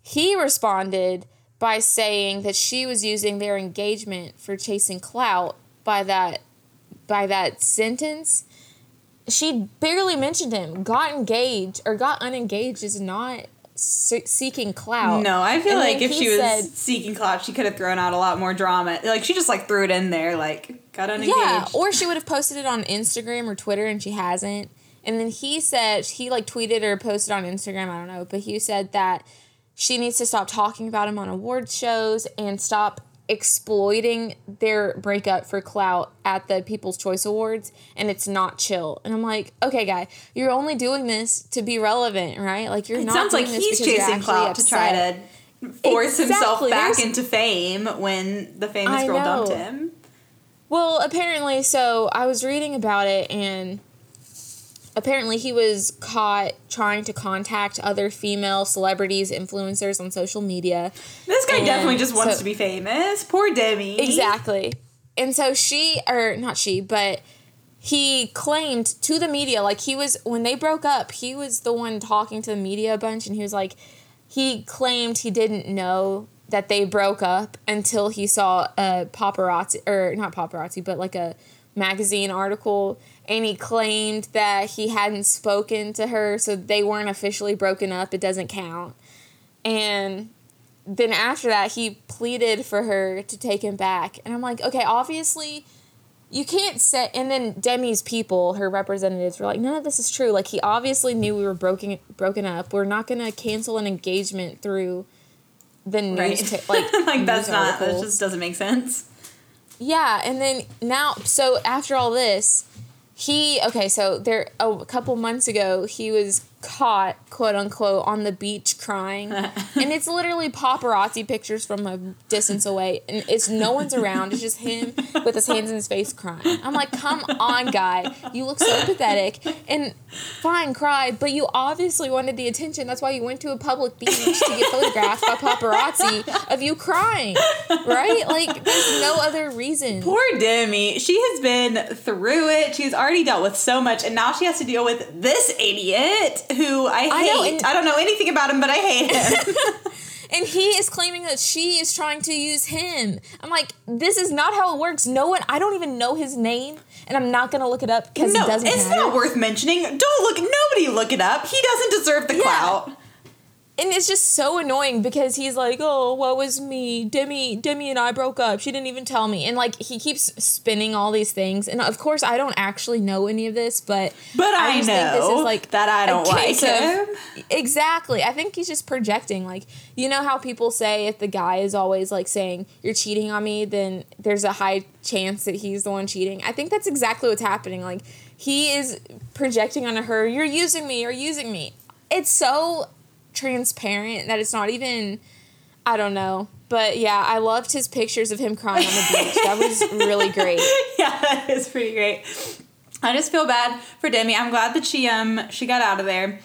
he 0.03 0.35
responded 0.35 1.27
by 1.63 1.79
saying 1.79 2.43
that 2.43 2.57
she 2.57 2.87
was 2.87 3.05
using 3.05 3.39
their 3.39 3.57
engagement 3.57 4.37
for 4.37 4.57
chasing 4.57 4.99
clout 4.99 5.55
by 5.85 6.03
that 6.03 6.41
by 7.07 7.25
that 7.25 7.63
sentence 7.63 8.45
she 9.29 9.69
barely 9.79 10.17
mentioned 10.17 10.53
him 10.53 10.83
got 10.83 11.13
engaged 11.13 11.81
or 11.87 11.95
got 11.95 12.21
unengaged 12.21 12.83
is 12.83 13.01
not 13.01 13.47
seeking 13.77 14.73
clout 14.73 15.23
No, 15.23 15.41
I 15.41 15.61
feel 15.61 15.73
And 15.73 15.81
like 15.81 16.03
if 16.03 16.13
she 16.13 16.29
was 16.29 16.39
said- 16.41 16.65
seeking 16.65 17.15
clout, 17.15 17.45
she 17.45 17.53
could 17.53 17.65
have 17.65 17.77
thrown 17.77 17.97
out 17.99 18.13
a 18.13 18.17
lot 18.17 18.39
more 18.41 18.53
drama. 18.53 18.99
Like 19.05 19.23
she 19.25 19.33
just 19.33 19.49
like 19.49 19.67
threw 19.69 19.85
it 19.85 19.91
in 19.91 20.11
there, 20.11 20.37
like 20.37 20.93
got 20.93 21.11
unengaged. 21.11 21.37
Yeah, 21.37 21.65
or 21.73 21.93
she 21.93 22.07
would 22.07 22.17
have 22.17 22.27
posted 22.27 22.57
it 22.59 22.67
on 22.67 22.83
Instagram 22.85 23.47
or 23.47 23.55
Twitter 23.55 23.87
and 23.87 24.03
she 24.03 24.11
hasn't. 24.11 24.69
And 25.05 25.19
then 25.19 25.29
he 25.31 25.61
said 25.61 26.05
he 26.07 26.29
like 26.29 26.47
tweeted 26.47 26.83
or 26.83 26.97
posted 26.97 27.33
on 27.33 27.45
Instagram, 27.45 27.89
I 27.89 27.99
don't 27.99 28.09
know, 28.09 28.27
but 28.29 28.41
he 28.41 28.59
said 28.59 28.93
that 28.93 29.25
she 29.83 29.99
needs 29.99 30.17
to 30.17 30.25
stop 30.25 30.47
talking 30.47 30.87
about 30.87 31.09
him 31.09 31.19
on 31.19 31.29
award 31.29 31.69
shows 31.69 32.25
and 32.39 32.61
stop 32.61 33.01
exploiting 33.29 34.37
their 34.47 34.97
breakup 34.99 35.45
for 35.45 35.61
clout 35.61 36.13
at 36.25 36.47
the 36.47 36.63
People's 36.63 36.97
Choice 36.97 37.25
Awards 37.25 37.73
and 37.97 38.09
it's 38.09 38.29
not 38.29 38.59
chill. 38.59 39.01
And 39.05 39.13
I'm 39.13 39.23
like, 39.23 39.53
okay, 39.61 39.85
guy, 39.85 40.07
you're 40.37 40.53
only 40.53 40.77
doing 40.77 41.09
this 41.09 41.43
to 41.51 41.63
be 41.63 41.81
relevant, 41.81 42.39
right? 42.39 42.69
Like 42.69 42.89
you're 42.89 43.01
it 43.01 43.07
not 43.07 43.15
sounds 43.15 43.33
like 43.33 43.49
he's 43.49 43.81
chasing 43.81 44.21
clout 44.21 44.55
to 44.55 44.65
try 44.65 44.93
to 45.61 45.73
force 45.73 46.17
himself 46.17 46.61
back 46.61 46.95
there's- 46.95 47.05
into 47.05 47.25
fame 47.25 47.87
when 47.87 48.57
the 48.61 48.69
famous 48.69 49.03
I 49.03 49.07
girl 49.09 49.17
dumped 49.25 49.53
him. 49.53 49.91
Well, 50.69 51.01
apparently, 51.01 51.65
so 51.65 52.09
I 52.13 52.27
was 52.27 52.45
reading 52.45 52.75
about 52.77 53.07
it, 53.09 53.31
and 53.31 53.81
apparently 54.97 55.39
he 55.39 55.53
was 55.53 55.91
caught 56.01 56.53
trying 56.69 57.05
to 57.05 57.13
contact 57.13 57.79
other 57.81 58.11
female 58.11 58.65
celebrities, 58.65 59.31
influencers 59.31 60.01
on 60.01 60.11
social 60.11 60.41
media. 60.43 60.93
This 61.27 61.47
guy 61.47 61.59
And 61.59 61.67
definitely 61.67 61.99
just 61.99 62.15
wants 62.15 62.35
so- 62.35 62.39
to 62.39 62.45
be 62.45 62.55
famous. 62.55 63.25
Poor 63.25 63.53
Demi. 63.55 64.01
Exactly. 64.01 64.73
And 65.17 65.35
so 65.35 65.53
she, 65.55 66.01
or 66.09 66.37
not 66.37 66.57
she, 66.57 66.81
but 66.81 67.21
he 67.79 68.29
claimed 68.29 68.87
to 69.03 69.19
the 69.19 69.29
media, 69.29 69.63
like 69.63 69.81
he 69.81 69.95
was, 69.97 70.17
when 70.25 70.43
they 70.43 70.55
broke 70.55 70.85
up, 70.85 71.13
he 71.13 71.35
was 71.35 71.61
the 71.61 71.73
one 71.73 71.99
talking 72.01 72.41
to 72.43 72.51
the 72.51 72.57
media 72.57 72.95
a 72.95 72.99
bunch, 72.99 73.27
and 73.27 73.35
he 73.37 73.43
was 73.43 73.53
like, 73.53 73.75
he 74.29 74.63
claimed 74.63 75.19
he 75.19 75.31
didn't 75.31 75.69
know 75.69 76.29
that 76.49 76.69
they 76.69 76.85
broke 76.85 77.23
up 77.23 77.59
until 77.67 78.09
he 78.09 78.27
saw 78.27 78.69
a 78.79 79.07
paparazzi, 79.13 79.87
or 79.87 80.15
not 80.17 80.33
paparazzi, 80.35 80.83
but 80.85 80.97
like 80.97 81.15
a 81.15 81.35
magazine 81.75 82.31
article, 82.31 82.99
and 83.29 83.45
he 83.45 83.55
claimed 83.55 84.29
that 84.33 84.71
he 84.71 84.89
hadn't 84.89 85.25
spoken 85.25 85.93
to 85.95 86.09
her, 86.09 86.39
so 86.39 86.57
they 86.57 86.83
weren't 86.83 87.09
officially 87.09 87.55
broken 87.55 87.93
up. 87.93 88.13
It 88.13 88.21
doesn't 88.21 88.49
count. 88.49 88.95
And 89.65 90.31
then 90.87 91.13
after 91.13 91.49
that, 91.49 91.73
he 91.73 91.99
pleaded 92.09 92.65
for 92.67 92.83
her 92.83 93.23
to 93.23 93.39
take 93.39 93.63
him 93.63 93.77
back. 93.77 94.19
And 94.25 94.35
I'm 94.35 94.41
like, 94.41 94.61
okay, 94.61 94.83
obviously, 94.85 95.65
you 96.31 96.45
can't 96.45 96.81
say. 96.81 97.11
And 97.15 97.31
then 97.31 97.55
Demi's 97.55 98.03
people, 98.03 98.55
her 98.55 98.69
representatives, 98.69 99.39
were 99.39 99.47
like, 99.47 99.61
none 99.61 99.77
of 99.77 99.85
this 99.85 99.99
is 99.99 100.11
true. 100.11 100.33
Like, 100.33 100.49
he 100.49 100.61
obviously 100.61 101.15
knew 101.15 101.37
we 101.37 101.45
were 101.45 101.55
broken 101.55 101.99
broken 102.17 102.45
up. 102.45 102.73
We're 102.73 102.85
not 102.85 103.07
gonna 103.07 103.31
cancel 103.31 103.79
an 103.79 103.87
engagement 103.87 104.61
through 104.63 105.07
the 105.87 106.03
news. 106.03 106.19
Right. 106.53 106.63
ta- 106.67 106.73
like, 106.73 106.93
like 107.07 107.27
that's 107.27 107.49
not 107.49 107.79
that 107.79 108.01
just 108.01 108.19
doesn't 108.19 108.41
make 108.41 108.57
sense. 108.57 109.09
Yeah, 109.83 110.21
and 110.25 110.41
then 110.41 110.63
now, 110.81 111.15
so 111.25 111.59
after 111.65 111.97
all 111.97 112.13
this, 112.13 112.65
he 113.17 113.61
okay. 113.67 113.89
So 113.89 114.17
there, 114.17 114.51
a 114.61 114.85
couple 114.87 115.17
months 115.17 115.49
ago, 115.49 115.87
he 115.87 116.13
was 116.13 116.45
caught, 116.63 117.17
quote 117.31 117.55
unquote, 117.55 118.07
on 118.07 118.25
the 118.25 118.33
beach 118.33 118.79
crying, 118.79 119.33
and 119.33 119.53
it's 119.77 120.07
literally 120.07 120.49
paparazzi 120.49 121.27
pictures 121.27 121.67
from 121.67 121.87
a 121.87 121.99
distance 122.29 122.65
away, 122.65 123.03
and 123.09 123.25
it's 123.29 123.49
no 123.49 123.73
one's 123.73 123.93
around. 123.93 124.33
It's 124.33 124.41
just 124.41 124.59
him 124.59 124.95
with 125.25 125.35
his 125.35 125.47
hands 125.47 125.69
in 125.69 125.77
his 125.77 125.89
face 125.89 126.13
crying. 126.13 126.41
I'm 126.63 126.73
like, 126.73 126.93
come 126.93 127.25
on, 127.39 127.67
guy, 127.67 128.15
you 128.33 128.45
look 128.45 128.59
so 128.59 128.85
pathetic. 128.85 129.45
And 129.69 129.95
fine, 130.41 130.75
cry, 130.75 131.11
but 131.11 131.33
you 131.33 131.49
obviously 131.53 132.11
wanted 132.11 132.37
the 132.37 132.49
attention. 132.49 132.87
That's 132.87 133.03
why 133.03 133.11
you 133.11 133.23
went 133.23 133.41
to 133.43 133.53
a 133.53 133.59
public 133.59 133.99
beach 133.99 134.11
to 134.11 134.57
get 134.57 134.71
photographed 134.71 135.23
by 135.23 135.35
paparazzi 135.37 136.53
of 136.53 136.63
you 136.63 136.75
crying, 136.75 137.37
right? 137.87 138.25
Like, 138.27 138.65
there's 138.65 139.01
no 139.01 139.17
other 139.21 139.51
reason. 139.51 140.03
Poor 140.03 140.23
Demi. 140.39 140.99
She 140.99 141.21
has 141.21 141.41
been 141.41 141.97
through 141.97 142.49
it. 142.49 142.75
She's 142.75 142.95
already 142.95 143.25
dealt 143.25 143.43
with 143.43 143.57
so 143.57 143.81
much, 143.81 144.05
and 144.05 144.15
now 144.15 144.33
she 144.33 144.45
has 144.45 144.59
to 144.59 144.65
deal 144.65 144.85
with 144.85 145.21
this 145.21 145.51
idiot 145.59 146.45
who 146.55 146.87
I 146.87 147.01
hate. 147.03 147.13
I 147.13 147.21
I, 147.21 147.27
know, 147.27 147.45
and- 147.45 147.61
don't 147.61 147.85
know 147.85 147.97
anything 147.99 148.29
about 148.29 148.51
him, 148.51 148.61
but 148.61 148.71
I 148.71 148.75
hate 148.77 149.11
him. 149.15 149.55
And 150.35 150.47
he 150.47 150.69
is 150.79 150.89
claiming 150.89 151.25
that 151.25 151.39
she 151.39 151.79
is 151.79 151.93
trying 151.95 152.23
to 152.23 152.33
use 152.33 152.65
him. 152.65 153.21
I'm 153.43 153.51
like, 153.51 153.69
this 153.87 154.17
is 154.17 154.33
not 154.33 154.55
how 154.55 154.75
it 154.75 154.81
works. 154.81 155.07
No 155.07 155.29
one, 155.29 155.43
I 155.47 155.59
don't 155.59 155.75
even 155.75 155.99
know 155.99 156.15
his 156.15 156.39
name, 156.39 156.77
and 157.07 157.19
I'm 157.19 157.31
not 157.31 157.51
gonna 157.51 157.69
look 157.69 157.83
it 157.83 157.91
up 157.91 158.15
because 158.15 158.33
no, 158.33 158.45
it 158.45 158.47
doesn't 158.47 158.67
it's 158.67 158.89
matter. 158.89 158.99
not 159.03 159.15
worth 159.15 159.37
mentioning. 159.37 159.83
Don't 159.83 160.23
look. 160.23 160.39
Nobody 160.39 160.89
look 160.89 161.13
it 161.13 161.21
up. 161.21 161.45
He 161.47 161.59
doesn't 161.63 161.91
deserve 161.99 162.29
the 162.29 162.37
Yeah. 162.37 162.43
clout. 162.45 162.93
And 163.79 163.91
it's 163.91 164.07
just 164.07 164.33
so 164.33 164.59
annoying 164.59 165.01
because 165.01 165.37
he's 165.37 165.57
like, 165.57 165.79
"Oh, 165.81 166.13
what 166.15 166.37
was 166.37 166.61
me? 166.61 167.05
Demi, 167.07 167.57
Demi 167.57 167.89
and 167.89 167.99
I 167.99 168.13
broke 168.13 168.39
up. 168.39 168.61
She 168.61 168.71
didn't 168.71 168.87
even 168.87 169.05
tell 169.07 169.29
me." 169.29 169.45
And 169.47 169.57
like 169.57 169.77
he 169.77 169.99
keeps 169.99 170.25
spinning 170.45 170.95
all 170.95 171.11
these 171.11 171.33
things, 171.33 171.69
and 171.69 171.81
of 171.81 171.97
course, 171.99 172.23
I 172.23 172.37
don't 172.37 172.55
actually 172.57 173.01
know 173.01 173.27
any 173.29 173.47
of 173.47 173.55
this, 173.55 173.81
but 173.81 174.13
But 174.37 174.53
I, 174.55 174.77
just 174.77 174.89
know 174.89 175.43
that 175.71 175.89
I 175.89 176.07
don't 176.07 176.27
like 176.27 176.45
case 176.45 176.63
of- 176.63 176.69
him. 176.69 177.07
Exactly. 177.51 178.23
I 178.23 178.33
think 178.33 178.55
he's 178.57 178.69
just 178.69 178.87
projecting. 178.87 179.47
Like, 179.47 179.65
you 179.97 180.09
know 180.09 180.23
how 180.23 180.37
people 180.37 180.71
say 180.71 181.07
if 181.07 181.19
the 181.19 181.27
guy 181.27 181.57
is 181.57 181.75
always 181.75 182.13
like 182.13 182.29
saying, 182.29 182.67
You're 182.83 182.95
cheating 182.95 183.31
on 183.31 183.43
me, 183.43 183.65
then 183.65 184.05
there's 184.19 184.45
a 184.45 184.53
high 184.53 184.85
chance 185.03 185.45
that 185.47 185.57
he's 185.57 185.85
the 185.85 185.91
one 185.91 186.07
cheating. 186.07 186.43
I 186.45 186.53
think 186.53 186.71
that's 186.71 186.87
exactly 186.87 187.29
what's 187.31 187.41
happening. 187.43 187.81
Like, 187.83 188.03
he 188.37 188.75
is 188.75 189.01
projecting 189.35 189.87
onto 189.87 190.03
her, 190.03 190.27
You're 190.27 190.45
using 190.45 190.87
me, 190.87 191.01
you're 191.01 191.11
using 191.11 191.51
me. 191.51 191.73
It's 192.11 192.29
so 192.31 192.89
transparent 193.33 194.29
that 194.29 194.39
it's 194.39 194.53
not 194.53 194.71
even, 194.71 195.21
I 195.87 195.97
don't 195.97 196.15
know. 196.15 196.49
But 196.69 196.99
yeah, 196.99 197.23
I 197.27 197.39
loved 197.39 197.73
his 197.73 197.87
pictures 197.87 198.31
of 198.31 198.39
him 198.39 198.57
crying 198.57 198.87
on 198.87 198.93
the 198.95 199.19
beach. 199.19 199.35
That 199.45 199.59
was 199.59 199.83
really 199.93 200.31
great. 200.31 200.61
yeah, 200.99 201.19
that 201.21 201.51
is 201.51 201.69
pretty 201.69 201.93
great. 201.93 202.25
I 203.03 203.15
just 203.15 203.31
feel 203.31 203.47
bad 203.47 203.79
for 204.01 204.09
Demi. 204.09 204.35
I'm 204.35 204.51
glad 204.51 204.75
that 204.75 204.87
she 204.87 205.07
um 205.09 205.51
she 205.51 205.67
got 205.67 205.83
out 205.83 206.01
of 206.01 206.07
there. 206.07 206.41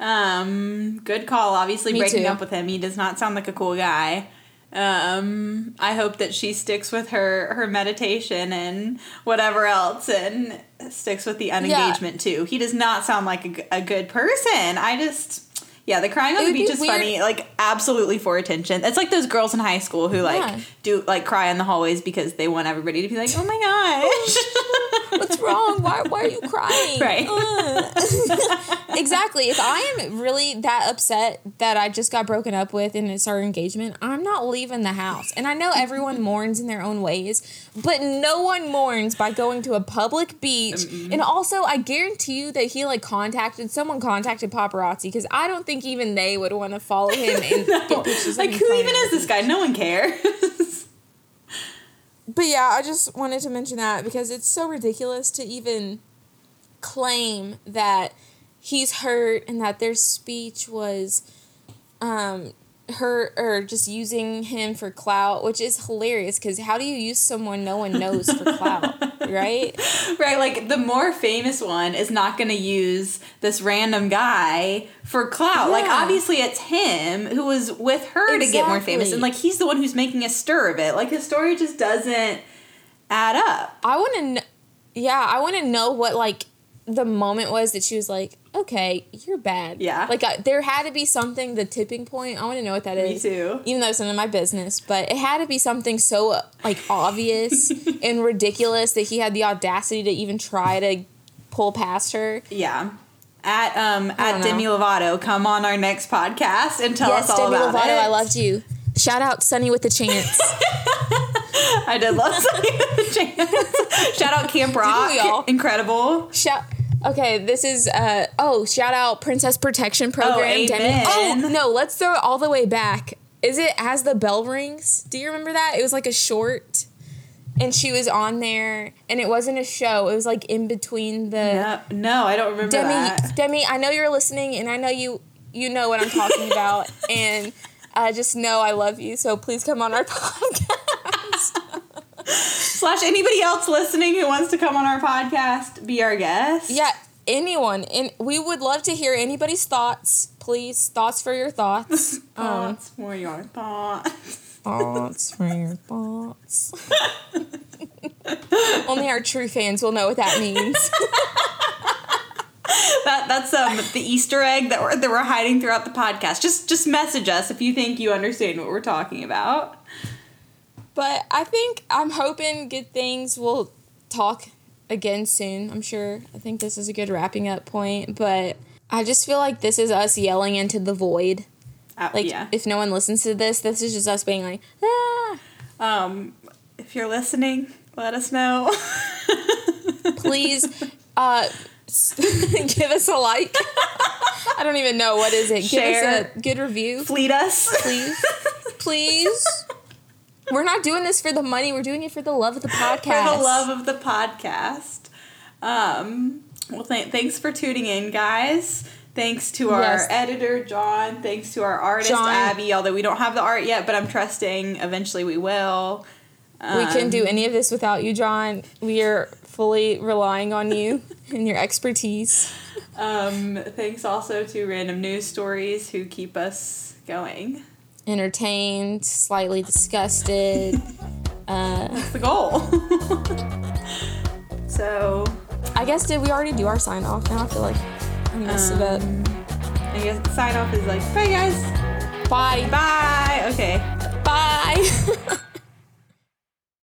Um, 0.00 1.00
good 1.04 1.26
call. 1.26 1.54
Obviously, 1.54 1.92
Me 1.92 2.00
breaking 2.00 2.22
too. 2.24 2.28
up 2.28 2.40
with 2.40 2.50
him. 2.50 2.68
He 2.68 2.78
does 2.78 2.96
not 2.96 3.18
sound 3.18 3.34
like 3.34 3.48
a 3.48 3.52
cool 3.52 3.76
guy. 3.76 4.28
Um, 4.72 5.74
I 5.78 5.94
hope 5.94 6.18
that 6.18 6.34
she 6.34 6.52
sticks 6.52 6.92
with 6.92 7.10
her 7.10 7.54
her 7.54 7.66
meditation 7.66 8.52
and 8.52 9.00
whatever 9.24 9.66
else, 9.66 10.08
and 10.08 10.60
sticks 10.90 11.26
with 11.26 11.38
the 11.38 11.50
unengagement 11.50 12.20
too. 12.20 12.44
He 12.44 12.58
does 12.58 12.72
not 12.74 13.04
sound 13.04 13.26
like 13.26 13.66
a 13.70 13.80
good 13.80 14.08
person. 14.08 14.78
I 14.78 14.96
just. 14.98 15.49
Yeah, 15.86 16.00
the 16.00 16.08
crying 16.08 16.36
on 16.36 16.42
It 16.42 16.44
the 16.46 16.50
would 16.52 16.54
be 16.58 16.60
beach 16.62 16.70
is 16.70 16.80
weird- 16.80 16.92
funny, 16.92 17.20
like 17.20 17.46
absolutely 17.58 18.18
for 18.18 18.38
attention. 18.38 18.84
It's 18.84 18.96
like 18.96 19.10
those 19.10 19.26
girls 19.26 19.54
in 19.54 19.60
high 19.60 19.78
school 19.80 20.08
who 20.08 20.20
like 20.22 20.36
Yeah. 20.40 20.60
do 20.82 21.04
like 21.06 21.24
cry 21.24 21.48
in 21.50 21.58
the 21.58 21.64
hallways 21.64 22.00
because 22.00 22.34
they 22.34 22.46
want 22.48 22.68
everybody 22.68 23.02
to 23.02 23.08
be 23.08 23.16
like, 23.16 23.30
"Oh 23.36 23.44
my 23.44 23.58
gosh." 23.60 25.18
What's 25.20 25.40
wrong? 25.40 25.82
Why, 25.82 26.02
why 26.08 26.20
are 26.20 26.28
you 26.28 26.40
crying? 26.42 27.00
Right. 27.00 27.26
Exactly. 28.92 29.44
If 29.48 29.58
I 29.60 29.78
am 30.00 30.20
really 30.20 30.54
that 30.60 30.88
upset 30.90 31.40
that 31.58 31.76
I 31.76 31.88
just 31.88 32.10
got 32.12 32.26
broken 32.26 32.54
up 32.54 32.72
with 32.72 32.94
and 32.96 33.08
it's 33.08 33.26
our 33.28 33.40
engagement, 33.40 33.96
I'm 34.02 34.22
not 34.22 34.46
leaving 34.48 34.82
the 34.82 34.92
house. 34.92 35.32
And 35.36 35.46
I 35.46 35.54
know 35.54 35.70
everyone 35.74 36.20
mourns 36.20 36.58
in 36.60 36.66
their 36.66 36.82
own 36.82 37.00
ways, 37.00 37.42
but 37.74 38.00
no 38.02 38.42
one 38.42 38.70
mourns 38.70 39.14
by 39.14 39.30
going 39.30 39.62
to 39.62 39.74
a 39.74 39.80
public 39.80 40.40
beach. 40.40 40.84
And 41.10 41.20
also, 41.22 41.62
I 41.62 41.76
guarantee 41.78 42.40
you 42.40 42.52
that 42.52 42.64
he 42.64 42.84
like 42.84 43.00
contacted 43.00 43.70
someone 43.70 44.00
contacted 44.00 44.50
paparazzi 44.50 45.04
because 45.04 45.26
I 45.30 45.46
don't 45.48 45.64
think 45.64 45.69
even 45.70 46.14
they 46.14 46.36
would 46.36 46.52
want 46.52 46.74
to 46.74 46.80
follow 46.80 47.10
him 47.10 47.42
and 47.42 47.66
get 47.88 47.88
pictures 48.04 48.38
like 48.38 48.50
who 48.50 48.72
even 48.72 48.94
is 48.94 49.10
this 49.10 49.26
guy? 49.26 49.40
No 49.40 49.58
one 49.58 49.74
cares. 49.74 50.20
But 52.34 52.46
yeah, 52.46 52.70
I 52.72 52.82
just 52.82 53.16
wanted 53.16 53.40
to 53.40 53.50
mention 53.50 53.76
that 53.78 54.04
because 54.04 54.30
it's 54.30 54.46
so 54.46 54.68
ridiculous 54.68 55.30
to 55.32 55.42
even 55.42 55.98
claim 56.80 57.56
that 57.66 58.14
he's 58.60 59.00
hurt 59.00 59.44
and 59.48 59.60
that 59.60 59.78
their 59.78 59.94
speech 59.94 60.68
was 60.68 61.22
um 62.00 62.52
her 62.92 63.32
or 63.36 63.62
just 63.62 63.88
using 63.88 64.42
him 64.42 64.74
for 64.74 64.90
clout, 64.90 65.44
which 65.44 65.60
is 65.60 65.86
hilarious 65.86 66.38
because 66.38 66.58
how 66.58 66.78
do 66.78 66.84
you 66.84 66.96
use 66.96 67.18
someone 67.18 67.64
no 67.64 67.76
one 67.76 67.92
knows 67.92 68.30
for 68.30 68.44
clout, 68.44 69.00
right? 69.28 69.78
right, 70.18 70.38
like 70.38 70.68
the 70.68 70.76
more 70.76 71.12
famous 71.12 71.60
one 71.60 71.94
is 71.94 72.10
not 72.10 72.36
going 72.36 72.48
to 72.48 72.54
use 72.56 73.20
this 73.40 73.60
random 73.60 74.08
guy 74.08 74.86
for 75.04 75.28
clout. 75.28 75.70
Like 75.70 75.88
obviously 75.88 76.36
it's 76.36 76.58
him 76.58 77.26
who 77.26 77.46
was 77.46 77.72
with 77.72 78.06
her 78.08 78.38
to 78.38 78.50
get 78.50 78.66
more 78.68 78.80
famous 78.80 79.12
and 79.12 79.22
like 79.22 79.34
he's 79.34 79.58
the 79.58 79.66
one 79.66 79.76
who's 79.76 79.94
making 79.94 80.24
a 80.24 80.28
stir 80.28 80.70
of 80.70 80.78
it. 80.78 80.94
Like 80.94 81.10
his 81.10 81.24
story 81.24 81.56
just 81.56 81.78
doesn't 81.78 82.40
add 83.08 83.36
up. 83.36 83.76
I 83.84 83.96
want 83.96 84.14
to, 84.14 84.20
kn- 84.20 84.44
yeah, 84.94 85.26
I 85.28 85.40
want 85.40 85.56
to 85.56 85.64
know 85.64 85.92
what 85.92 86.14
like 86.14 86.44
the 86.94 87.04
moment 87.04 87.50
was 87.50 87.72
that 87.72 87.82
she 87.82 87.96
was 87.96 88.08
like, 88.08 88.32
"Okay, 88.54 89.06
you're 89.12 89.38
bad." 89.38 89.80
Yeah. 89.80 90.06
Like 90.08 90.44
there 90.44 90.62
had 90.62 90.84
to 90.84 90.92
be 90.92 91.04
something, 91.04 91.54
the 91.54 91.64
tipping 91.64 92.04
point. 92.06 92.40
I 92.40 92.44
want 92.44 92.58
to 92.58 92.64
know 92.64 92.72
what 92.72 92.84
that 92.84 92.96
Me 92.96 93.14
is. 93.14 93.22
too. 93.22 93.60
Even 93.64 93.80
though 93.80 93.88
it's 93.88 94.00
none 94.00 94.10
of 94.10 94.16
my 94.16 94.26
business, 94.26 94.80
but 94.80 95.10
it 95.10 95.16
had 95.16 95.38
to 95.38 95.46
be 95.46 95.58
something 95.58 95.98
so 95.98 96.32
uh, 96.32 96.42
like 96.64 96.78
obvious 96.88 97.70
and 98.02 98.22
ridiculous 98.24 98.92
that 98.92 99.02
he 99.02 99.18
had 99.18 99.34
the 99.34 99.44
audacity 99.44 100.02
to 100.02 100.10
even 100.10 100.38
try 100.38 100.80
to 100.80 101.04
pull 101.50 101.72
past 101.72 102.12
her. 102.12 102.42
Yeah. 102.50 102.90
At 103.42 103.74
um 103.76 104.10
at 104.18 104.42
Demi 104.42 104.64
Lovato, 104.64 105.18
come 105.20 105.46
on 105.46 105.64
our 105.64 105.76
next 105.78 106.10
podcast 106.10 106.84
and 106.84 106.94
tell 106.96 107.08
yes, 107.08 107.24
us 107.24 107.38
all 107.38 107.50
Demi 107.50 107.56
about 107.56 107.74
Lovato, 107.74 107.86
it. 107.86 107.98
I 108.04 108.06
loved 108.08 108.36
you. 108.36 108.62
Shout 108.96 109.22
out 109.22 109.42
Sonny 109.42 109.70
with 109.70 109.80
the 109.82 109.88
Chance. 109.88 110.38
I 111.86 111.96
did 111.98 112.14
love 112.14 112.34
Sonny 112.34 112.70
with 112.70 112.96
the 112.96 113.14
Chance. 113.14 114.16
Shout 114.18 114.34
out 114.34 114.48
Camp 114.50 114.74
Rock. 114.76 115.48
Incredible. 115.48 116.30
Shout. 116.32 116.64
Okay, 117.04 117.38
this 117.38 117.64
is 117.64 117.88
uh 117.88 118.26
oh, 118.38 118.64
shout 118.64 118.92
out 118.92 119.20
Princess 119.20 119.56
Protection 119.56 120.12
Program. 120.12 120.38
Oh, 120.70 120.74
amen. 120.74 121.04
Oh 121.44 121.48
no, 121.50 121.68
let's 121.68 121.96
throw 121.96 122.12
it 122.14 122.20
all 122.22 122.38
the 122.38 122.50
way 122.50 122.66
back. 122.66 123.14
Is 123.42 123.56
it 123.56 123.72
as 123.78 124.02
the 124.02 124.14
bell 124.14 124.44
rings? 124.44 125.02
Do 125.04 125.18
you 125.18 125.28
remember 125.28 125.52
that? 125.52 125.76
It 125.78 125.82
was 125.82 125.94
like 125.94 126.06
a 126.06 126.12
short, 126.12 126.84
and 127.58 127.74
she 127.74 127.90
was 127.90 128.06
on 128.06 128.40
there, 128.40 128.92
and 129.08 129.18
it 129.18 129.28
wasn't 129.28 129.58
a 129.58 129.64
show. 129.64 130.08
It 130.08 130.14
was 130.14 130.26
like 130.26 130.44
in 130.46 130.68
between 130.68 131.30
the 131.30 131.54
No, 131.54 131.80
no, 131.90 132.24
I 132.26 132.36
don't 132.36 132.50
remember 132.52 132.70
Demi. 132.72 132.88
that. 132.90 133.32
Demi, 133.34 133.64
I 133.66 133.78
know 133.78 133.88
you're 133.88 134.10
listening, 134.10 134.56
and 134.56 134.68
I 134.68 134.76
know 134.76 134.90
you 134.90 135.22
you 135.54 135.70
know 135.70 135.88
what 135.88 136.00
I'm 136.02 136.10
talking 136.10 136.52
about, 136.52 136.90
and 137.10 137.52
uh, 137.94 138.12
just 138.12 138.36
know 138.36 138.60
I 138.60 138.72
love 138.72 139.00
you. 139.00 139.16
So 139.16 139.38
please 139.38 139.64
come 139.64 139.80
on 139.80 139.94
our 139.94 140.04
podcast. 140.04 140.76
Slash 142.30 143.02
anybody 143.02 143.42
else 143.42 143.68
listening 143.68 144.14
who 144.14 144.26
wants 144.26 144.50
to 144.50 144.58
come 144.58 144.76
on 144.76 144.86
our 144.86 145.00
podcast, 145.00 145.84
be 145.86 146.02
our 146.02 146.16
guest. 146.16 146.70
Yeah, 146.70 146.90
anyone. 147.26 147.84
And 147.84 148.12
we 148.18 148.38
would 148.38 148.60
love 148.60 148.82
to 148.84 148.92
hear 148.92 149.14
anybody's 149.14 149.64
thoughts. 149.64 150.28
Please, 150.38 150.88
thoughts 150.88 151.20
for 151.22 151.34
your 151.34 151.50
thoughts. 151.50 152.16
Um, 152.36 152.76
Thoughts 152.76 152.88
for 152.90 153.14
your 153.14 153.42
thoughts. 153.44 154.10
thoughts 154.62 155.30
for 155.34 155.46
your 155.46 155.74
thoughts. 155.74 156.72
Only 158.88 159.08
our 159.08 159.20
true 159.20 159.48
fans 159.48 159.82
will 159.82 159.92
know 159.92 160.08
what 160.08 160.16
that 160.16 160.38
means. 160.40 160.90
That 163.04 163.26
that's 163.28 163.52
um 163.54 163.76
the 163.92 164.00
Easter 164.00 164.42
egg 164.42 164.68
that 164.68 164.80
we're 164.80 164.94
that 164.94 165.10
we're 165.10 165.24
hiding 165.24 165.60
throughout 165.60 165.84
the 165.84 165.90
podcast. 165.90 166.40
Just 166.40 166.68
just 166.68 166.86
message 166.86 167.28
us 167.28 167.50
if 167.50 167.60
you 167.60 167.72
think 167.72 167.98
you 167.98 168.12
understand 168.12 168.58
what 168.60 168.68
we're 168.68 168.80
talking 168.80 169.24
about. 169.24 169.79
But 170.94 171.24
I 171.30 171.44
think 171.44 171.84
I'm 171.90 172.10
hoping 172.10 172.68
good 172.68 172.92
things 172.92 173.38
will 173.38 173.72
talk 174.08 174.48
again 174.88 175.26
soon. 175.26 175.70
I'm 175.70 175.82
sure. 175.82 176.20
I 176.34 176.38
think 176.38 176.60
this 176.60 176.76
is 176.76 176.88
a 176.88 176.92
good 176.92 177.08
wrapping 177.08 177.48
up 177.48 177.64
point. 177.64 178.16
But 178.16 178.56
I 178.90 179.04
just 179.04 179.24
feel 179.26 179.38
like 179.38 179.60
this 179.60 179.78
is 179.78 179.90
us 179.90 180.18
yelling 180.18 180.56
into 180.56 180.78
the 180.80 180.94
void. 180.94 181.44
Uh, 181.96 182.10
Like, 182.14 182.26
yeah. 182.26 182.48
if 182.52 182.66
no 182.66 182.76
one 182.76 182.90
listens 182.90 183.22
to 183.24 183.34
this, 183.34 183.60
this 183.60 183.82
is 183.82 183.92
just 183.94 184.08
us 184.08 184.24
being 184.24 184.42
like, 184.42 184.60
ah. 184.82 185.38
Um, 185.78 186.34
if 186.76 186.94
you're 186.94 187.08
listening, 187.08 187.72
let 187.96 188.14
us 188.14 188.32
know. 188.32 188.70
please 190.16 190.66
uh 191.16 191.46
give 191.86 192.90
us 192.90 193.08
a 193.08 193.14
like 193.16 193.54
i 194.58 194.62
don't 194.62 194.76
even 194.76 194.96
know 194.96 195.16
what 195.16 195.32
is 195.32 195.50
it 195.50 195.60
give 195.62 195.70
Share. 195.70 196.20
us 196.24 196.26
a 196.36 196.40
good 196.40 196.58
review 196.58 197.04
Fleet 197.04 197.30
us. 197.30 197.68
please 197.82 198.24
please 198.78 199.64
we're 200.50 200.64
not 200.64 200.82
doing 200.82 201.04
this 201.04 201.20
for 201.20 201.32
the 201.32 201.42
money 201.42 201.72
we're 201.72 201.82
doing 201.82 202.02
it 202.02 202.12
for 202.12 202.22
the 202.22 202.32
love 202.32 202.56
of 202.56 202.62
the 202.62 202.68
podcast 202.68 203.24
for 203.30 203.36
the 203.38 203.42
love 203.42 203.68
of 203.78 203.86
the 203.86 203.94
podcast. 203.94 205.08
Um, 205.62 206.44
well, 206.70 206.84
th- 206.84 207.08
thanks 207.08 207.38
for 207.38 207.52
tuning 207.52 207.86
in, 207.86 208.10
guys. 208.10 208.84
Thanks 209.14 209.50
to 209.52 209.70
our 209.70 209.82
Yes. 209.82 210.06
editor, 210.08 210.64
John. 210.64 211.20
Thanks 211.22 211.52
to 211.54 211.62
our 211.62 211.78
artist, 211.78 212.10
John. 212.10 212.28
Abby. 212.32 212.72
Although 212.72 212.94
we 212.94 213.02
don't 213.02 213.16
have 213.18 213.34
the 213.34 213.42
art 213.42 213.64
yet, 213.64 213.84
but 213.84 213.94
I'm 213.94 214.06
trusting 214.08 214.76
eventually 214.76 215.24
we 215.24 215.36
will. 215.36 216.06
we 216.62 216.86
couldn't 216.86 217.04
Um, 217.06 217.10
do 217.10 217.24
any 217.24 217.44
of 217.46 217.52
this 217.52 217.70
without 217.70 218.04
you 218.04 218.12
john 218.12 218.62
we 218.82 219.00
are 219.00 219.30
fully 219.44 219.98
relying 219.98 220.52
on 220.52 220.70
you 220.70 221.00
and 221.34 221.48
your 221.48 221.56
expertise 221.56 222.52
Um, 222.98 223.58
thanks 223.76 224.04
also 224.04 224.44
to 224.44 224.66
Random 224.66 225.00
News 225.00 225.24
Stories 225.26 225.88
who 225.90 226.04
keep 226.04 226.36
us 226.36 226.94
going. 227.06 227.62
Entertained 228.10 229.04
slightly 229.04 229.62
disgusted 229.62 230.74
uh 231.48 231.88
That's 231.88 232.10
the 232.10 232.18
goal. 232.18 232.60
so, 234.68 235.24
i 235.76 235.84
guess 235.84 236.06
did 236.06 236.20
we 236.20 236.30
already 236.30 236.52
do 236.52 236.66
our 236.66 236.78
sign 236.78 237.04
off 237.04 237.28
now 237.30 237.44
i 237.44 237.46
feel 237.46 237.62
like 237.62 237.76
i 238.32 238.36
messed 238.36 238.72
it 238.74 238.82
up 238.82 239.02
I 239.92 239.98
guess 240.04 240.20
the 240.20 240.30
sign 240.34 240.54
off 240.54 240.72
is 240.72 240.86
like, 240.86 241.00
bye 241.14 241.26
guys. 241.26 242.28
bye 242.30 242.68
Bye. 242.70 243.48
Okay. 243.52 243.78
bye 244.24 245.36